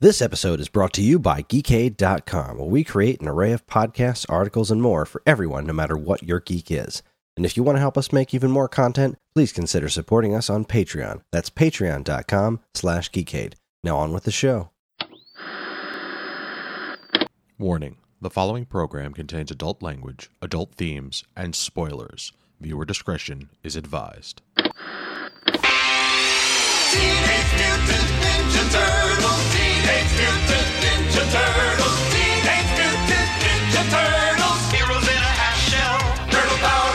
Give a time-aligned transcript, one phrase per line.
[0.00, 4.24] This episode is brought to you by Geekade.com, where we create an array of podcasts,
[4.28, 7.02] articles, and more for everyone, no matter what your geek is.
[7.36, 10.48] And if you want to help us make even more content, please consider supporting us
[10.48, 11.22] on Patreon.
[11.32, 13.54] That's patreon.com slash geekade.
[13.82, 14.70] Now on with the show.
[17.58, 22.32] Warning the following program contains adult language, adult themes, and spoilers.
[22.60, 24.42] Viewer discretion is advised.
[24.56, 24.72] Teenage
[27.56, 29.57] Mutant Ninja Turtles.
[31.18, 31.98] Ninja Turtles.
[32.14, 34.60] Teenage Mutant Ninja Turtles.
[34.70, 35.98] Heroes in a half shell.
[36.30, 36.94] Turtle power.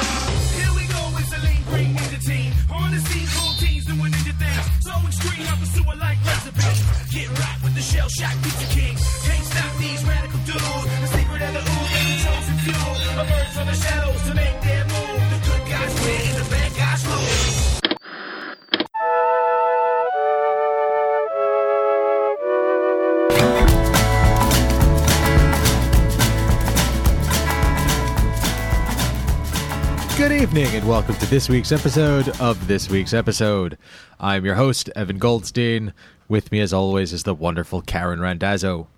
[0.56, 2.52] Here we go, it's a lean green ninja team.
[2.72, 4.66] On the scene, cool teens doing ninja things.
[4.80, 6.80] So extreme, I pursue it like recipes.
[7.12, 8.96] Get right with the shell shock pizza king.
[9.28, 10.88] Can't stop these radical dudes.
[11.04, 12.80] The secret of the ooze and the chosen few.
[13.20, 14.23] Emerge from the shadows
[30.44, 33.78] evening, and welcome to this week's episode of This Week's Episode.
[34.20, 35.94] I'm your host, Evan Goldstein.
[36.28, 38.90] With me, as always, is the wonderful Karen Randazzo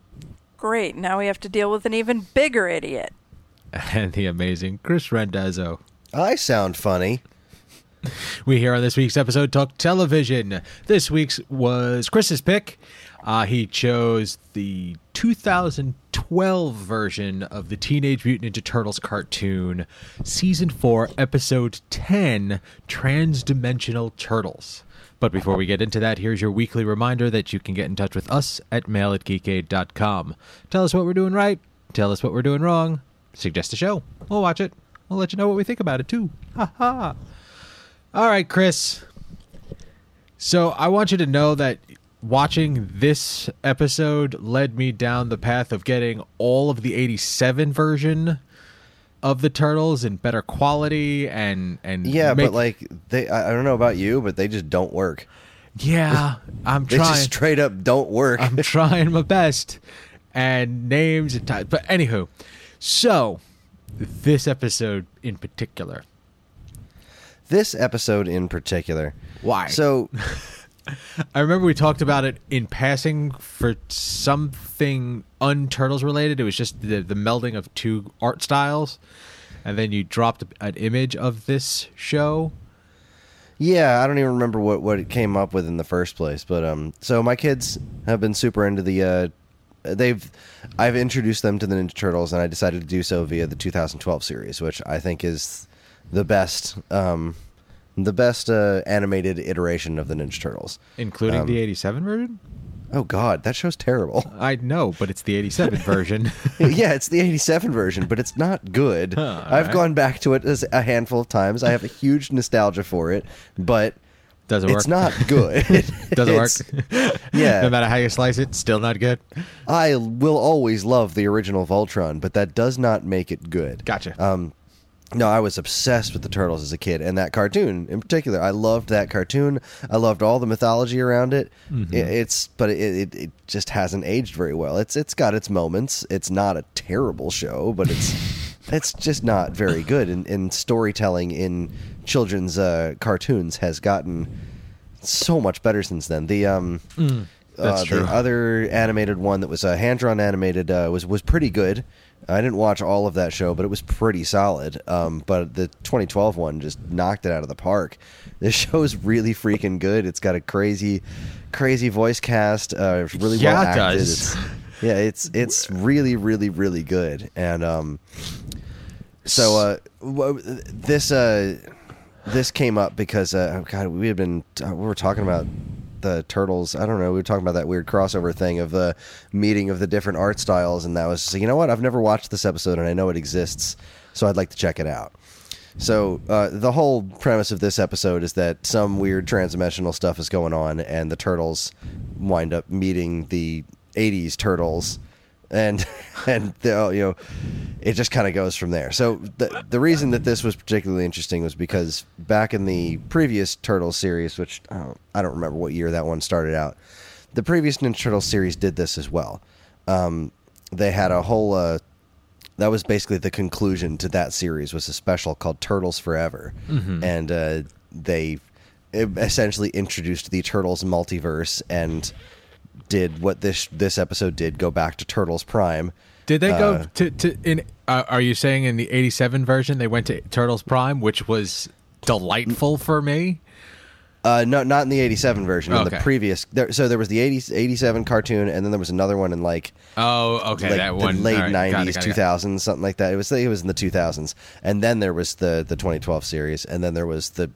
[0.58, 0.96] Great.
[0.96, 3.14] Now we have to deal with an even bigger idiot.
[3.94, 5.82] and the amazing Chris Randazzo.
[6.12, 7.22] I sound funny.
[8.48, 10.62] We here on this week's episode talk television.
[10.88, 12.80] This week's was Chris's pick.
[13.24, 19.86] Uh, he chose the 2012 version of the Teenage Mutant Ninja Turtles cartoon,
[20.24, 24.84] Season 4, Episode 10 Transdimensional Turtles.
[25.20, 27.96] But before we get into that, here's your weekly reminder that you can get in
[27.96, 30.36] touch with us at mail at geekade.com.
[30.70, 31.60] Tell us what we're doing right,
[31.94, 33.02] tell us what we're doing wrong,
[33.34, 34.04] suggest a show.
[34.30, 34.74] We'll watch it.
[35.10, 36.30] We'll let you know what we think about it, too.
[36.56, 37.16] Ha ha.
[38.14, 39.04] All right, Chris.
[40.38, 41.80] So I want you to know that
[42.30, 48.40] watching this episode led me down the path of getting all of the 87 version
[49.24, 53.64] of the turtles in better quality and and Yeah, make- but like they I don't
[53.64, 55.28] know about you, but they just don't work.
[55.78, 56.36] yeah
[56.66, 58.40] i'm They trying just straight up don't work.
[58.42, 59.80] i'm trying my best
[60.34, 62.28] and names and types but anywho
[62.80, 63.40] so
[64.00, 66.04] this episode in particular
[67.48, 69.14] this episode in particular.
[69.44, 69.68] Why?
[69.68, 70.10] So
[71.34, 76.40] I remember we talked about it in passing for something unturtles related.
[76.40, 79.00] It was just the the melding of two art styles,
[79.64, 82.52] and then you dropped an image of this show.
[83.58, 86.44] Yeah, I don't even remember what, what it came up with in the first place.
[86.44, 89.04] But um, so my kids have been super into the.
[89.04, 89.28] Uh,
[89.84, 90.30] they've,
[90.78, 93.56] I've introduced them to the Ninja Turtles, and I decided to do so via the
[93.56, 95.68] 2012 series, which I think is
[96.12, 97.36] the best, um,
[97.98, 100.80] the best uh, animated iteration of the Ninja Turtles.
[100.98, 102.40] Including Um, the 87 version?
[102.94, 104.24] Oh God, that show's terrible.
[104.40, 106.32] I know, but it's the 87 version.
[106.60, 109.16] yeah, it's the 87 version, but it's not good.
[109.16, 109.72] Huh, I've alright.
[109.74, 111.64] gone back to it as a handful of times.
[111.64, 113.26] I have a huge nostalgia for it,
[113.58, 113.96] but
[114.48, 114.78] Doesn't work.
[114.78, 115.66] it's not good.
[116.12, 116.52] Doesn't work.
[117.34, 117.62] Yeah.
[117.62, 119.20] no matter how you slice it, still not good.
[119.68, 123.84] I will always love the original Voltron, but that does not make it good.
[123.84, 124.14] Gotcha.
[124.24, 124.54] Um,
[125.16, 128.42] no, I was obsessed with the turtles as a kid, and that cartoon in particular.
[128.42, 129.60] I loved that cartoon.
[129.90, 131.52] I loved all the mythology around it.
[131.72, 131.94] Mm-hmm.
[131.94, 134.78] It- it's, but it, it it just hasn't aged very well.
[134.78, 136.06] It's it's got its moments.
[136.10, 140.10] It's not a terrible show, but it's it's just not very good.
[140.10, 141.72] And, and storytelling in
[142.06, 144.28] children's uh, cartoons has gotten
[145.02, 146.28] so much better since then.
[146.28, 146.80] The um.
[146.96, 147.26] Mm,
[147.58, 148.00] that's uh, true.
[148.00, 151.86] The other animated one that was a hand drawn animated uh, was was pretty good.
[152.28, 154.82] I didn't watch all of that show, but it was pretty solid.
[154.88, 157.98] Um, but the 2012 one just knocked it out of the park.
[158.40, 160.06] This show is really freaking good.
[160.06, 161.02] It's got a crazy,
[161.52, 162.74] crazy voice cast.
[162.74, 163.80] Uh, it's really Yeah, well it acted.
[163.80, 164.12] does.
[164.12, 164.36] It's,
[164.82, 167.30] yeah, it's it's really really really good.
[167.36, 168.00] And um,
[169.26, 170.38] so uh,
[170.74, 171.58] this uh,
[172.28, 175.46] this came up because uh, oh God, we had been uh, we were talking about
[176.06, 176.76] the turtles.
[176.76, 177.12] I don't know.
[177.12, 178.96] We were talking about that weird crossover thing of the
[179.34, 181.70] meeting of the different art styles, and that was just, you know what?
[181.70, 183.76] I've never watched this episode, and I know it exists,
[184.14, 185.14] so I'd like to check it out.
[185.78, 190.30] So uh, the whole premise of this episode is that some weird transdimensional stuff is
[190.30, 191.72] going on, and the turtles
[192.18, 193.66] wind up meeting the
[193.96, 195.00] '80s turtles,
[195.56, 195.86] and
[196.28, 197.16] and the, you know
[197.82, 198.92] it just kind of goes from there.
[198.92, 203.56] So the the reason that this was particularly interesting was because back in the previous
[203.58, 206.78] Turtles series, which I don't, I don't remember what year that one started out,
[207.34, 209.42] the previous Ninja Turtles series did this as well.
[209.88, 210.32] Um,
[210.72, 211.78] they had a whole uh,
[212.58, 216.54] that was basically the conclusion to that series was a special called Turtles Forever,
[217.04, 217.62] and uh,
[217.92, 218.40] they
[218.94, 222.12] essentially introduced the Turtles multiverse and
[222.90, 225.92] did what this this episode did go back to Turtles Prime.
[226.26, 227.64] Did they go Uh, to, to in?
[227.88, 231.70] Uh, are you saying in the '87 version they went to Turtles Prime, which was
[232.02, 233.42] delightful for me?
[234.24, 235.72] Uh, no, not in the '87 version.
[235.72, 238.90] In the previous, there, so there was the 80, 87 cartoon, and then there was
[238.90, 242.08] another one in like Oh, okay, like that one late all right, nineties, got it,
[242.08, 242.16] got it.
[242.16, 243.14] thousands, something like that.
[243.14, 244.34] It was it was in the two thousands,
[244.64, 247.52] and then there was the the twenty twelve series, and then there was the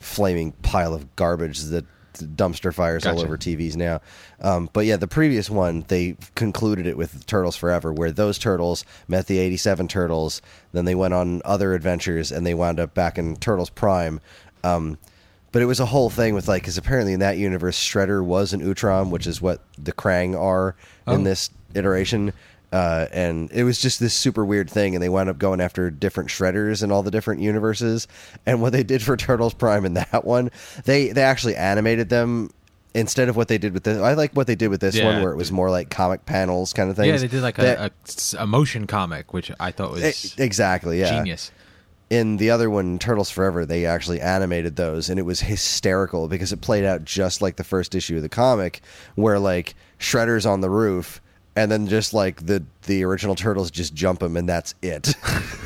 [0.00, 1.84] flaming pile of garbage that
[2.18, 4.00] dumpster fires all over TVs now.
[4.40, 8.84] Um, but yeah, the previous one they concluded it with Turtles Forever, where those turtles
[9.08, 10.40] met the eighty seven turtles.
[10.72, 14.20] Then they went on other adventures, and they wound up back in Turtles Prime.
[14.64, 14.98] Um,
[15.52, 18.52] but it was a whole thing with like, because apparently in that universe, Shredder was
[18.52, 20.74] an Utrom, which is what the Krang are
[21.06, 21.24] in Oh.
[21.24, 22.32] this iteration.
[22.72, 25.90] Uh, and it was just this super weird thing, and they wound up going after
[25.90, 28.08] different shredders in all the different universes.
[28.44, 30.50] And what they did for Turtles Prime in that one,
[30.84, 32.50] they they actually animated them
[32.92, 33.98] instead of what they did with this.
[33.98, 35.04] I like what they did with this Yeah.
[35.04, 37.08] one, where it was more like comic panels kind of thing.
[37.10, 37.90] Yeah, they did like a,
[38.36, 41.52] a, a motion comic, which I thought was exactly yeah genius.
[42.10, 46.52] in the other one, Turtles Forever, they actually animated those, and it was hysterical because
[46.52, 48.80] it played out just like the first issue of the comic,
[49.14, 51.20] where like Shredder's on the roof,
[51.56, 55.14] and then just like the the original Turtles just jump him, and that's it.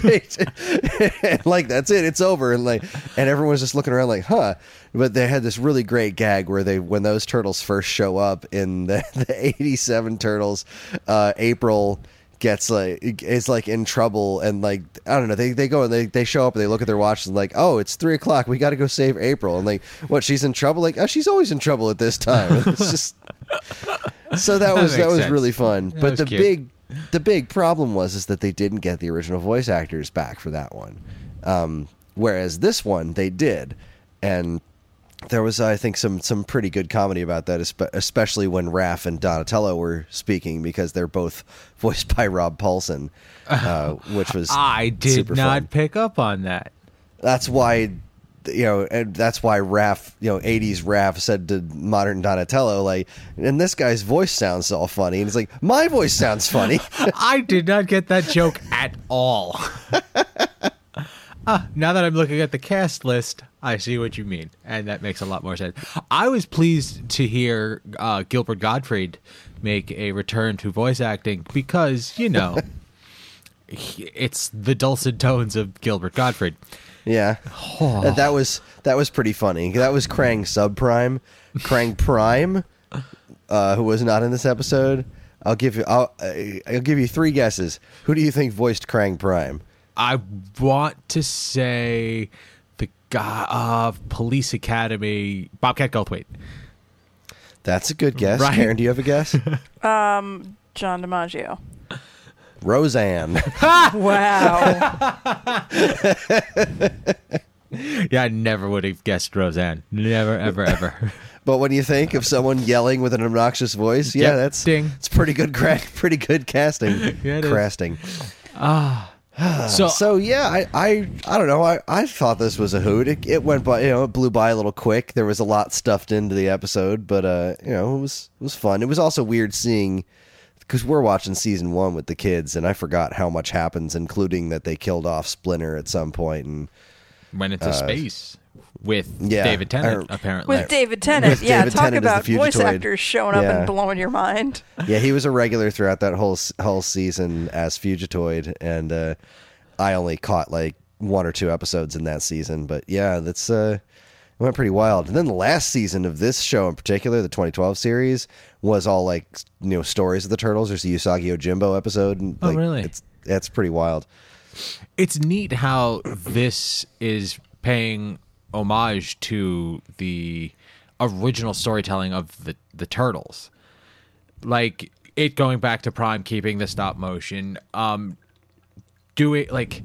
[0.03, 2.83] And, like that's it, it's over, and like
[3.19, 4.55] and everyone's just looking around like, huh.
[4.95, 8.47] But they had this really great gag where they when those turtles first show up
[8.53, 10.65] in the the eighty seven Turtles,
[11.09, 12.01] uh, April
[12.39, 15.35] gets like is like in trouble and like I don't know.
[15.35, 17.35] They they go and they, they show up and they look at their watch and
[17.35, 18.47] like oh it's three o'clock.
[18.47, 19.57] We got to go save April.
[19.57, 20.83] And like what she's in trouble?
[20.83, 22.63] Like oh she's always in trouble at this time.
[22.67, 23.17] It's just
[24.37, 25.31] so that was that was sense.
[25.31, 26.41] really fun That but the cute.
[26.41, 26.69] big
[27.13, 30.51] the big problem was is that they didn't get the original voice actors back for
[30.51, 31.01] that one
[31.45, 33.75] um, whereas this one they did
[34.23, 34.61] and
[35.29, 37.61] there was I think some some pretty good comedy about that,
[37.93, 41.45] especially when Raph and Donatello were speaking because they're both
[41.79, 43.11] voiced by Rob Paulsen,
[43.47, 45.67] uh, which was I did not fun.
[45.67, 46.73] pick up on that.
[47.19, 47.91] That's why
[48.53, 53.09] you know, and that's why Raph, you know, '80s Raph said to modern Donatello, like,
[53.37, 56.81] and this guy's voice sounds all funny, and he's like, my voice sounds funny.
[57.15, 59.59] I did not get that joke at all.
[61.47, 64.89] Ah, now that I'm looking at the cast list, I see what you mean, and
[64.89, 65.77] that makes a lot more sense.
[66.11, 69.19] I was pleased to hear uh, Gilbert Gottfried
[69.63, 72.59] make a return to voice acting because you know
[73.69, 76.57] it's the dulcet tones of Gilbert Gottfried.
[77.05, 77.37] Yeah,
[77.81, 79.73] that, that was that was pretty funny.
[79.73, 81.21] That was Krang Subprime,
[81.59, 82.65] Krang Prime,
[83.49, 85.05] uh, who was not in this episode.
[85.43, 86.33] I'll give you I'll, uh,
[86.67, 87.81] I'll give you three guesses.
[88.05, 89.63] Who do you think voiced Krang Prime?
[89.97, 90.21] I
[90.61, 92.31] want to say
[92.77, 96.25] the guy of Police Academy, Bobcat Goldthwait.
[97.63, 98.41] That's a good guess.
[98.41, 98.55] Right.
[98.55, 99.37] Karen, do you have a guess?
[99.83, 101.59] Um, John DiMaggio.
[102.63, 103.41] Roseanne.
[103.95, 105.67] Wow.
[108.11, 109.85] Yeah, I never would have guessed Roseanne.
[109.93, 111.13] Never, ever, ever.
[111.45, 114.13] But when you think of someone yelling with an obnoxious voice?
[114.13, 114.37] Yeah, Yep.
[114.37, 114.91] that's Ding.
[114.97, 115.55] It's pretty good.
[115.55, 117.17] Cra- pretty good casting.
[117.23, 117.41] Yeah.
[117.43, 117.97] Casting.
[119.69, 121.63] so, So yeah, I, I I don't know.
[121.63, 123.07] I, I thought this was a hoot.
[123.07, 125.13] It, it went by, you know, it blew by a little quick.
[125.13, 128.43] There was a lot stuffed into the episode, but uh, you know, it was it
[128.45, 128.83] was fun.
[128.83, 130.05] It was also weird seeing
[130.71, 134.51] because we're watching season one with the kids, and I forgot how much happens, including
[134.51, 136.69] that they killed off Splinter at some point, and
[137.35, 138.37] went into space
[138.81, 140.57] with uh, yeah, David Tennant, I- apparently.
[140.57, 141.33] With David Tennant.
[141.33, 143.59] With yeah, David talk Tennant about voice actors showing up Yeah.
[143.59, 144.63] and blowing your mind.
[144.87, 149.17] yeah, he was a regular throughout that whole whole season as Fugitoid, and uh,
[149.77, 152.67] I only caught like one or two episodes in that season.
[152.67, 153.83] But yeah, that's uh, it
[154.41, 155.07] went pretty wild.
[155.09, 158.27] And then the last season of this show in particular, the 2012 series,
[158.63, 159.27] was all like
[159.61, 160.69] you know stories of the turtles.
[160.71, 162.21] There's the Usagi Yojimbo episode.
[162.21, 162.83] And, Oh, like, really?
[162.83, 164.07] It's that's pretty wild.
[164.97, 168.19] it's neat how this is paying
[168.53, 170.51] homage to the
[171.01, 173.51] original storytelling of the the turtles
[174.43, 178.17] like it going back to prime keeping the stop motion um
[179.15, 179.83] doing like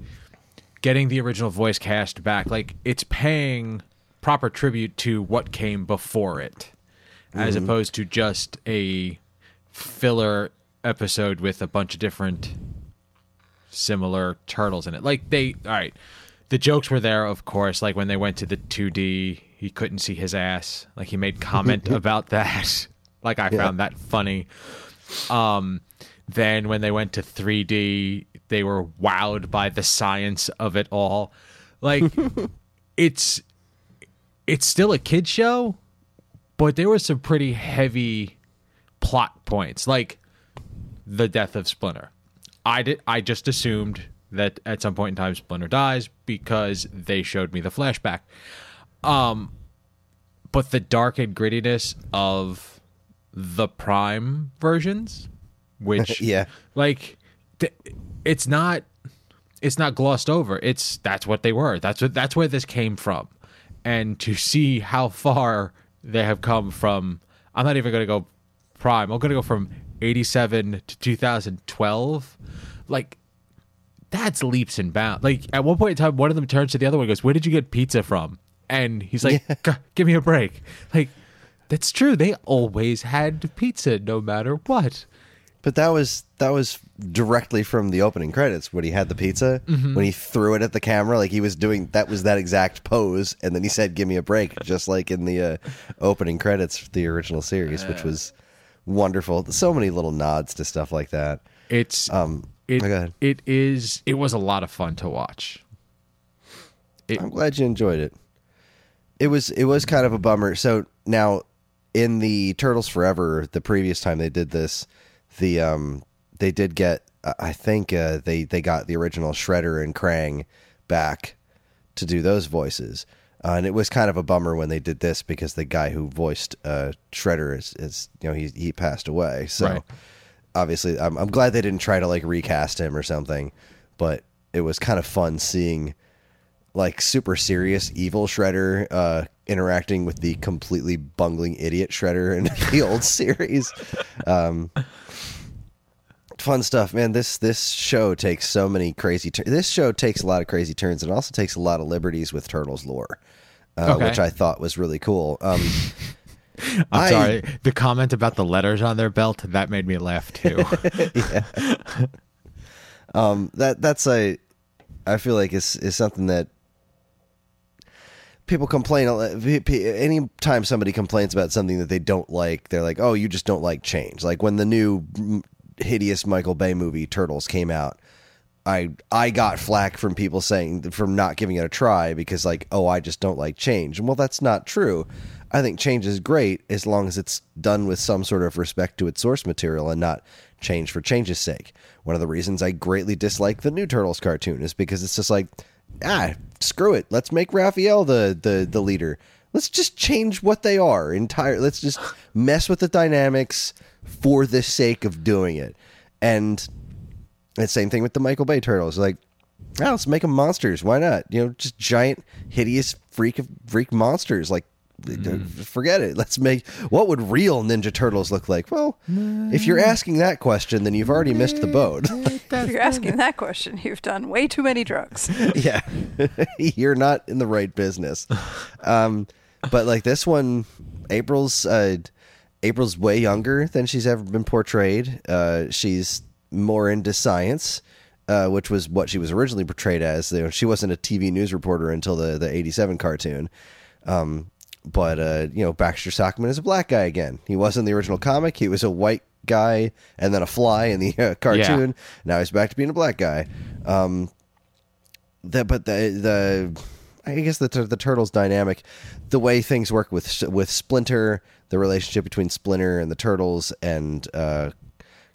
[0.81, 3.81] getting the original voice cast back like it's paying
[4.25, 6.72] proper tribute to what came before it
[7.36, 9.20] as opposed to just a
[9.72, 10.50] filler
[10.84, 12.55] episode with a bunch of different
[13.70, 15.03] similar turtles in it.
[15.03, 15.94] Like they, all right,
[16.50, 17.84] the jokes were there, of course.
[17.84, 20.88] Like when they went to the 2D, he couldn't see his ass.
[20.96, 22.88] Like he made comment about that.
[23.22, 24.48] Like I found that funny.
[25.29, 25.82] Um,
[26.27, 31.32] then when they went to 3D, they were wowed by the science of it all.
[31.79, 32.12] Like
[32.98, 33.44] it's
[34.48, 35.75] it's still a kid show,
[36.58, 38.38] but there were some pretty heavy
[39.00, 40.20] plot points, like
[41.06, 42.12] the death of Splinter.
[42.66, 43.02] I did.
[43.08, 47.62] I just assumed that at some point in time Splinter dies because they showed me
[47.62, 48.22] the flashback.
[49.04, 49.52] Um,
[50.52, 52.80] but the dark and grittiness of
[53.34, 55.30] the Prime versions,
[55.80, 56.46] which Yeah.
[56.74, 57.18] like
[57.60, 57.74] th-
[58.24, 58.84] it's not
[59.62, 60.60] it's not glossed over.
[60.64, 61.80] It's that's what they were.
[61.80, 63.28] That's what that's where this came from.
[63.86, 65.72] And to see how far
[66.04, 67.22] they have come from
[67.54, 68.27] I'm not even going to go
[68.77, 69.12] prime.
[69.12, 69.70] I'm going to go from
[70.01, 72.38] 87 to 2012.
[72.88, 73.18] Like
[74.10, 75.24] that's leaps and bounds.
[75.24, 77.10] Like at one point in time one of them turns to the other one and
[77.10, 78.39] goes, "Where did you get pizza from?"
[78.70, 80.62] And he's like, "G- "Give me a break."
[80.94, 81.10] Like
[81.70, 82.15] that's true.
[82.15, 85.06] They always had pizza no matter what.
[85.62, 86.80] But that was that was
[87.12, 89.96] directly from the opening credits when he had the pizza Mm-hmm.
[89.96, 92.86] when he threw it at the camera like he was doing that was that exact
[92.86, 95.58] pose and then he said give me a break just like in the uh,
[96.00, 98.32] opening credits for the original series which was
[98.86, 104.02] wonderful so many little nods to stuff like that It's um it, oh, it is
[104.06, 105.64] it was a lot of fun to watch.
[107.08, 108.14] It, I'm glad you enjoyed it.
[109.20, 110.56] It was it was kind of a bummer.
[110.56, 111.42] So now
[111.94, 114.88] in the Turtles Forever, the previous time they did this,
[115.38, 116.04] the um
[116.39, 120.46] they did get uh, I think uh, they they got the original Shredder and Krang
[120.88, 121.36] back
[121.96, 123.06] to do those voices.
[123.44, 125.89] Uh, and it was kind of a bummer when they did this because the guy
[125.89, 129.46] who voiced uh, Shredder is, is you know he he passed away.
[129.48, 129.82] So Right.
[130.56, 133.51] obviously I'm I'm glad they didn't try to like recast him or something,
[133.98, 134.24] but
[134.54, 135.94] it was kind of fun seeing
[136.74, 142.82] like super serious evil Shredder uh, interacting with the completely bungling idiot Shredder in the
[142.89, 143.72] old series.
[144.27, 144.72] Um,
[146.46, 147.12] fun stuff, man.
[147.12, 149.30] This this show takes so many crazy.
[149.32, 151.88] Tur- this show takes a lot of crazy turns and also takes a lot of
[151.88, 153.20] liberties with Turtles lore,
[153.78, 154.06] uh, Okay.
[154.06, 155.38] which I thought was really cool.
[155.42, 155.62] Um,
[156.60, 157.44] I'm I- sorry.
[157.64, 160.58] The comment about the letters on their belt that made me laugh too.
[163.14, 164.38] um, that that's a
[165.08, 166.48] I feel like is is something that
[168.48, 172.70] people complain a lot- p- p- anytime somebody complains about something that they don't like
[172.70, 175.04] they're like oh you just don't like change like when the new
[175.77, 178.00] hideous Michael Bay movie Turtles came out
[178.65, 182.67] I I got flack from people saying from not giving it a try because like
[182.72, 184.00] oh I just don't like change.
[184.00, 185.08] And well that's not true.
[185.51, 188.98] I think change is great as long as it's done with some sort of respect
[188.98, 190.24] to its source material and not
[190.60, 191.74] change for change's sake.
[192.03, 195.29] One of the reasons I greatly dislike the new Turtles cartoon is because it's just
[195.29, 195.48] like
[196.03, 197.05] ah screw it.
[197.12, 199.20] Let's make Raphael the the the leader.
[199.53, 202.00] Let's just change what they are entire let's just
[202.34, 205.75] mess with the dynamics for the sake of doing it
[206.21, 206.67] and
[207.57, 208.97] and same thing with the Michael Bay turtles.
[208.97, 209.17] Like,
[209.81, 210.83] ah, let's make them monsters.
[210.83, 211.24] Why not?
[211.29, 214.51] You know, just giant, hideous freak of freak monsters.
[214.51, 214.65] Like,
[215.63, 216.17] forget it.
[216.17, 218.71] Let's make what would real Ninja Turtles look like?
[218.71, 222.07] Well, if you're asking that question, then you've already missed the boat.
[222.51, 225.29] If you're asking that question, you've done way too many drugs.
[225.55, 225.81] yeah,
[226.57, 228.27] you're not in the right business.
[228.81, 229.27] Um,
[229.71, 230.65] but like this one,
[231.09, 231.97] April's uh,
[232.65, 235.22] April's way younger than she's ever been portrayed.
[235.27, 237.81] Uh, she's more into science,
[238.27, 240.31] uh, which was what she was originally portrayed as.
[240.31, 243.50] You know, she wasn't a TV news reporter until the the '87 cartoon.
[244.05, 244.50] Um,
[244.84, 247.39] but uh, you know, Baxter Stockman is a black guy again.
[247.48, 248.57] He wasn't the original comic.
[248.57, 251.93] He was a white guy and then a fly in the uh, cartoon.
[252.24, 253.48] Now he's back to being a black guy.
[253.86, 254.29] Um,
[255.43, 256.81] the but the the
[257.25, 258.84] I guess the the turtles dynamic,
[259.29, 264.27] the way things work with with Splinter, the relationship between Splinter and the turtles, and
[264.34, 264.72] uh,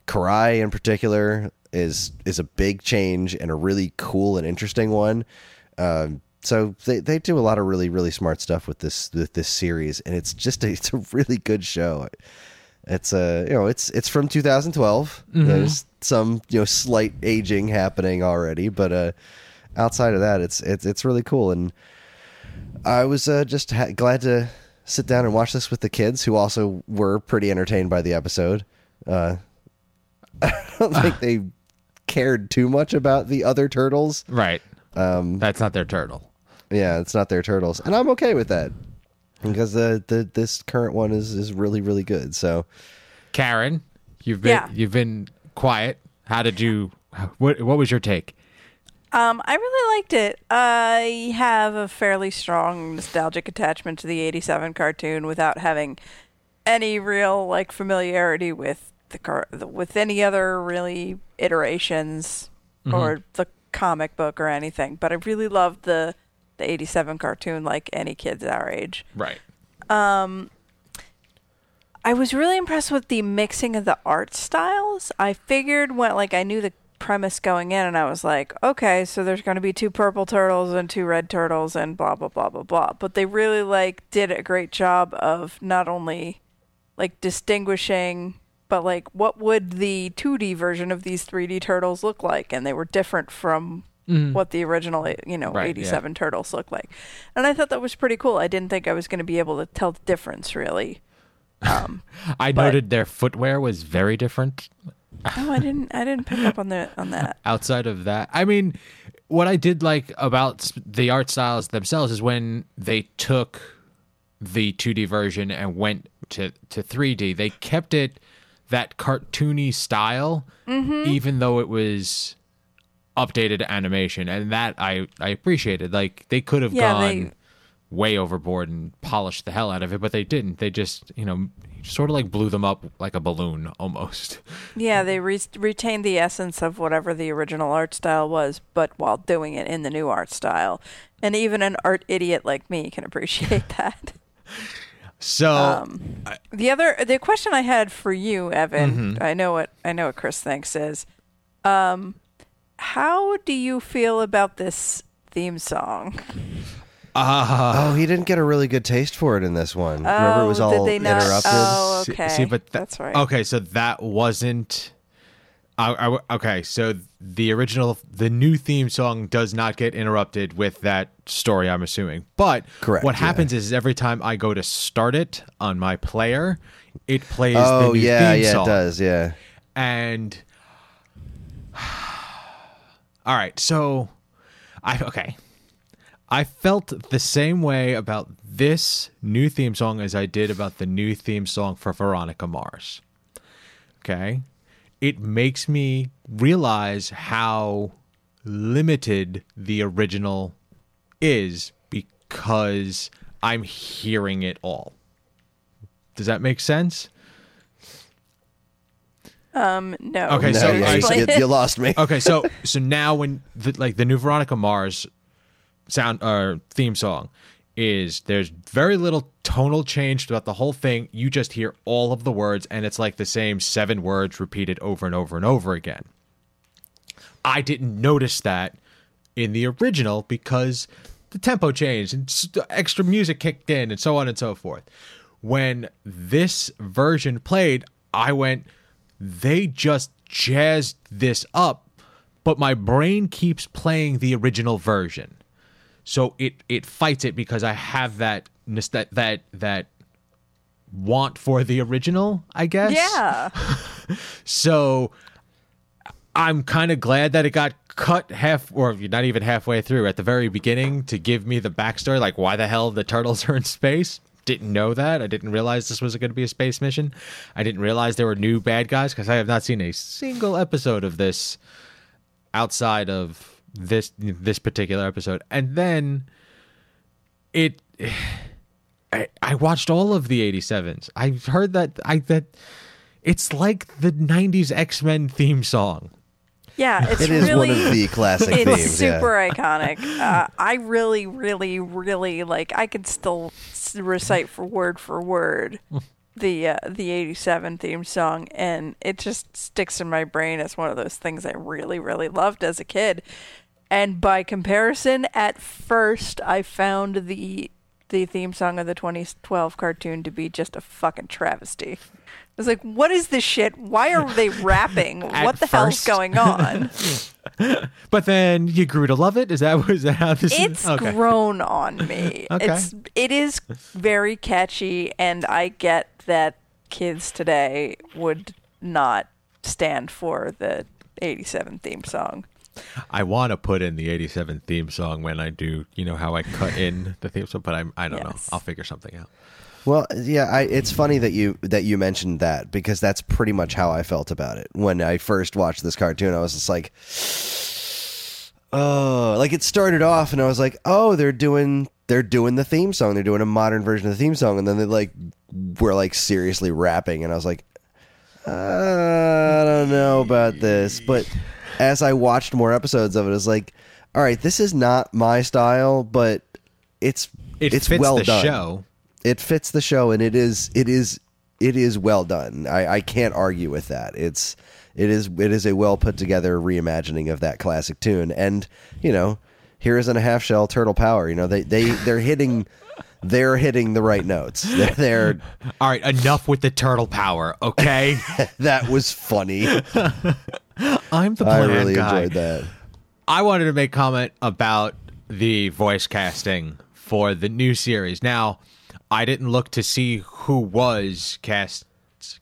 [0.07, 5.25] Karai in particular is is a big change and a really cool and interesting one.
[5.79, 9.33] Um, so they they do a lot of really really smart stuff with this with
[9.35, 12.09] this series, and it's just a, it's a really good show.
[12.87, 15.25] It's uh you know it's it's from 2012.
[15.47, 19.13] There's some you know slight aging happening already, but uh
[19.77, 21.51] outside of that, it's it's it's really cool.
[21.51, 21.73] And
[22.85, 24.49] I was uh, just ha- glad to
[24.91, 28.13] sit down and watch this with the kids, who also were pretty entertained by the
[28.15, 28.65] episode.
[29.07, 29.37] Uh,
[30.43, 31.41] I don't think they
[32.07, 34.25] cared too much about the other turtles.
[34.29, 34.63] right.
[34.95, 36.31] Um, That's not their turtle.
[36.71, 38.73] Yeah, it's not their turtles, and I'm okay with that
[39.43, 42.35] because the, the this current one is is really really good.
[42.35, 42.65] So
[43.33, 43.83] Karen,
[44.25, 44.69] you've been Yeah.
[44.73, 45.99] you've been quiet.
[46.25, 46.91] How did you?
[47.39, 48.37] What what was your take?
[49.13, 50.39] Um, I really liked it.
[50.51, 55.99] I have a fairly strong nostalgic attachment to the '87 cartoon without having
[56.65, 62.51] any real like familiarity with the car the, with any other really iterations
[62.93, 64.97] or the comic book or anything.
[64.97, 66.15] But I really loved the
[66.59, 69.05] the '87 cartoon, like any kids our age.
[69.17, 69.41] Right.
[69.89, 70.51] Um
[72.05, 75.13] I was really impressed with the mixing of the art styles.
[75.19, 79.05] I figured when like I knew the premise going in and I was like, okay,
[79.05, 82.29] so there's going to be two purple turtles and two red turtles and blah blah
[82.29, 82.93] blah blah blah.
[82.93, 86.41] But they really like did a great job of not only
[86.97, 88.35] like distinguishing
[88.69, 92.73] but like what would the 2D version of these 3D turtles look like and they
[92.73, 93.83] were different from
[94.33, 95.83] what the original you know Right, yeah.
[95.83, 96.91] 87 turtles look like.
[97.37, 98.39] And I thought that was pretty cool.
[98.39, 101.01] I didn't think I was going to be able to tell the difference really.
[101.63, 102.03] Um
[102.39, 104.69] I noted their footwear was very different.
[105.37, 105.95] Oh, I didn't.
[105.95, 107.39] I didn't pick up on the on that.
[107.45, 108.75] outside of that i mean
[109.29, 113.61] what i did like about the art styles themselves is when they took
[114.41, 118.19] the 2d version and went to, to 3d they kept it
[118.71, 121.09] that cartoony style mm-hmm.
[121.11, 122.37] even though it was
[123.17, 127.33] updated animation and that i i appreciated like they could have Yeah, gone they-
[127.91, 131.25] way overboard and polished the hell out of it but they didn't they just you
[131.25, 131.49] know
[131.83, 134.41] sort of like blew them up like a balloon almost
[134.77, 139.17] Yeah, they re- retained the essence of whatever the original art style was, but while
[139.17, 140.81] doing it in the new art style.
[141.23, 144.13] And even an art idiot like me can appreciate that.
[145.19, 149.23] so Um, the other, the question I had for you, Evan, Mm-hmm.
[149.23, 151.07] I know what I know what Chris thinks is,
[151.65, 152.15] um,
[152.79, 156.19] how do you feel about this theme song?
[157.15, 157.91] Ah.
[157.91, 159.99] oh, he didn't get a really good taste for it in this one.
[160.05, 161.23] Remember, it was Oh, all did they not?
[161.23, 161.51] interrupted.
[161.53, 162.29] Oh, okay.
[162.29, 163.15] See, but tha- that's right.
[163.17, 164.93] Okay, so that wasn't.
[165.79, 170.53] I, I w- okay, so the original, the new theme song does not get interrupted
[170.59, 171.71] with that story.
[171.71, 173.21] I'm assuming, but Correct, What yeah.
[173.21, 176.59] happens is every time I go to start it on my player,
[177.09, 178.67] it plays Oh, the new yeah, theme yeah, song.
[178.67, 179.01] it does.
[179.01, 179.33] Yeah.
[179.75, 180.37] And
[183.27, 184.09] all right, so
[184.83, 185.37] I okay.
[186.31, 190.87] I felt the same way about this new theme song as I did about the
[190.87, 193.01] new theme song for Veronica Mars.
[193.99, 194.43] Okay?
[195.01, 197.93] It makes me realize how
[198.45, 200.55] limited the original
[201.21, 203.11] is because
[203.43, 204.93] I'm hearing it all.
[206.15, 207.09] Does that make sense?
[209.53, 210.29] Um, no.
[210.31, 211.39] Okay, No, so yeah, I- you, Explain you, it.
[211.39, 211.93] you lost me.
[211.99, 215.07] okay, so so now when the, like the new Veronica Mars
[215.93, 217.29] sound uh, theme song
[217.77, 221.09] is there's very little tonal change throughout the whole thing.
[221.13, 224.79] You just hear all of the words, and it's like the same seven words repeated
[224.81, 226.05] over and over and over again.
[227.45, 228.77] I didn't notice that
[229.37, 230.87] in the original because
[231.31, 234.83] the tempo changed and extra music kicked in and so on and so forth.
[235.41, 238.67] When this version played, I went,
[239.19, 241.89] they just jazzed this up,
[242.45, 245.37] but my brain keeps playing the original version.
[246.05, 249.87] So it it fights it because I have that that that that
[250.93, 252.93] want for the original, I guess.
[252.93, 253.51] Yeah.
[254.45, 255.13] So
[256.35, 260.17] I'm kind of glad that it got cut half, or not even halfway through at
[260.17, 263.57] the very beginning to give me the backstory, like why the hell the turtles are
[263.57, 264.21] in space.
[264.47, 265.23] Didn't know that.
[265.23, 267.15] I didn't realize this was going to be a space mission.
[267.55, 270.57] I didn't realize there were new bad guys because I have not seen a single
[270.57, 271.59] episode of this
[272.55, 275.43] outside of this this particular episode.
[275.51, 276.25] And then
[277.53, 277.83] it
[279.13, 281.11] I, I watched all of the 87s.
[281.17, 282.45] I've heard that I that
[283.23, 286.11] it's like the 90s X-Men theme song.
[286.77, 288.95] Yeah, it's It is really one of the classic it's themes.
[288.95, 289.51] super yeah.
[289.51, 290.19] iconic.
[290.19, 292.73] Uh, I really, really, really like.
[292.75, 293.53] I could still
[293.95, 295.81] recite for word for word
[296.37, 300.89] the uh, the '87 theme song, and it just sticks in my brain as one
[300.89, 303.23] of those things I really, really loved as a kid.
[303.91, 307.71] And by comparison, at first, I found the
[308.11, 311.93] the theme song of the 2012 cartoon to be just a fucking travesty.
[311.93, 313.79] I was like, "What is this shit?
[313.79, 315.23] Why are they rapping?
[315.23, 316.91] What the hell's going on?"
[318.11, 319.51] But then you grew to love it.
[319.51, 320.89] Is that was that how this it's is?
[320.89, 321.13] Okay.
[321.13, 322.47] grown on me.
[322.51, 322.67] Okay.
[322.67, 326.57] It's it is very catchy, and I get that
[326.91, 329.29] kids today would not
[329.63, 330.87] stand for the
[331.21, 332.45] '87 theme song.
[333.11, 336.35] I want to put in the 87 theme song when I do, you know how
[336.35, 338.35] I cut in the theme song, but I'm I don't know.
[338.53, 339.29] I'll figure something out.
[339.87, 343.75] Well, yeah, I, it's funny that you that you mentioned that because that's pretty much
[343.75, 346.35] how I felt about it when I first watched this cartoon.
[346.35, 346.93] I was just like,
[348.73, 352.65] oh, like it started off, and I was like, oh, they're doing they're doing the
[352.65, 353.15] theme song.
[353.15, 355.13] They're doing a modern version of the theme song, and then they like
[355.81, 357.65] were like seriously rapping, and I was like,
[358.47, 361.27] I don't know about this, but
[361.81, 363.73] as I watched more episodes of it, I was like,
[364.15, 366.43] all right, this is not my style, but
[367.01, 368.85] it's It it's fits well the done show.
[369.25, 371.19] it fits the show and it is it is
[371.61, 372.67] it is well done.
[372.67, 374.15] I, I can't argue with that.
[374.17, 374.57] It's
[374.95, 378.33] it is it is a well put together reimagining of that classic tune.
[378.33, 378.67] And
[379.03, 379.39] you know,
[379.79, 381.29] here is in a half shell, turtle power.
[381.29, 382.67] You know, they they they're hitting
[383.23, 384.63] they're hitting the right notes.
[384.77, 385.39] They're, they're
[385.81, 388.17] All right, enough with the turtle power, okay?
[388.59, 389.67] that was funny.
[391.13, 392.23] I'm the plan I really guy.
[392.23, 392.65] enjoyed that.
[393.29, 394.95] I wanted to make comment about
[395.29, 398.23] the voice casting for the new series.
[398.23, 398.59] Now,
[399.11, 401.85] I didn't look to see who was cast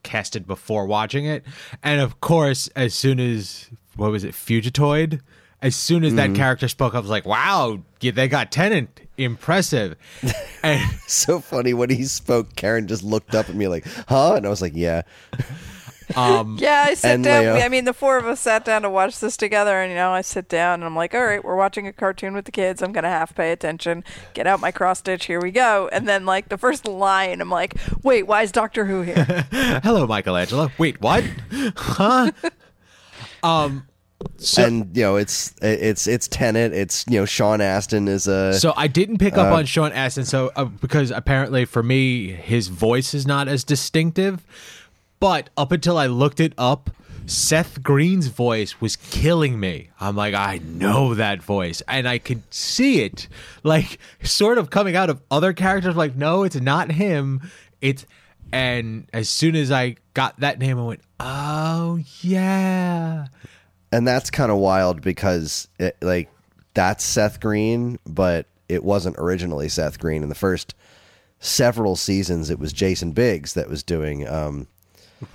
[0.03, 1.45] casted before watching it,
[1.83, 5.21] and of course, as soon as what was it, Fugitoid,
[5.63, 6.37] as soon as that mm-hmm.
[6.37, 9.97] character spoke, I was like, "Wow, yeah, they got Tennant, impressive."
[10.63, 12.55] and So funny when he spoke.
[12.55, 15.03] Karen just looked up at me like, "Huh?" And I was like, "Yeah."
[16.59, 17.43] Yeah, I sit down.
[17.43, 17.55] Leo.
[17.57, 20.11] I mean, the four of us sat down to watch this together, and you know,
[20.11, 22.83] I sit down and I'm like, "All right, we're watching a cartoon with the kids.
[22.83, 24.05] I'm gonna have to pay attention.
[24.35, 25.27] Get out my cross stitch.
[25.27, 28.85] Here we go." And then, like the first line, I'm like, "Wait, why is Doctor
[28.87, 29.47] Who here?"
[29.83, 30.71] hello, Michelangelo.
[30.79, 31.25] Wait, what?
[31.77, 32.33] huh?
[33.43, 33.87] Um.
[34.39, 36.75] So, and you know, it's it's it's Tennant.
[36.75, 39.93] It's you know, Sean Astin is a So I didn't pick up Uh, on Sean
[39.93, 44.45] Astin, so uh, because apparently for me his voice is not as distinctive.
[45.21, 46.91] But up until I looked it up,
[47.27, 49.91] Seth Green's voice was killing me.
[50.01, 53.29] I'm like, I know that voice, and I could see it,
[53.63, 55.97] like sort of coming out of other characters.
[55.97, 57.43] Like, no, it's not him.
[57.81, 58.07] It's
[58.51, 63.27] and as soon as I got that name, I went, oh yeah.
[63.93, 66.31] and that's kind of wild because it, like
[66.75, 70.23] that's Seth Green, but it wasn't originally Seth Green.
[70.23, 70.75] In the first
[71.41, 74.67] several seasons, it was Jason Biggs that was doing um,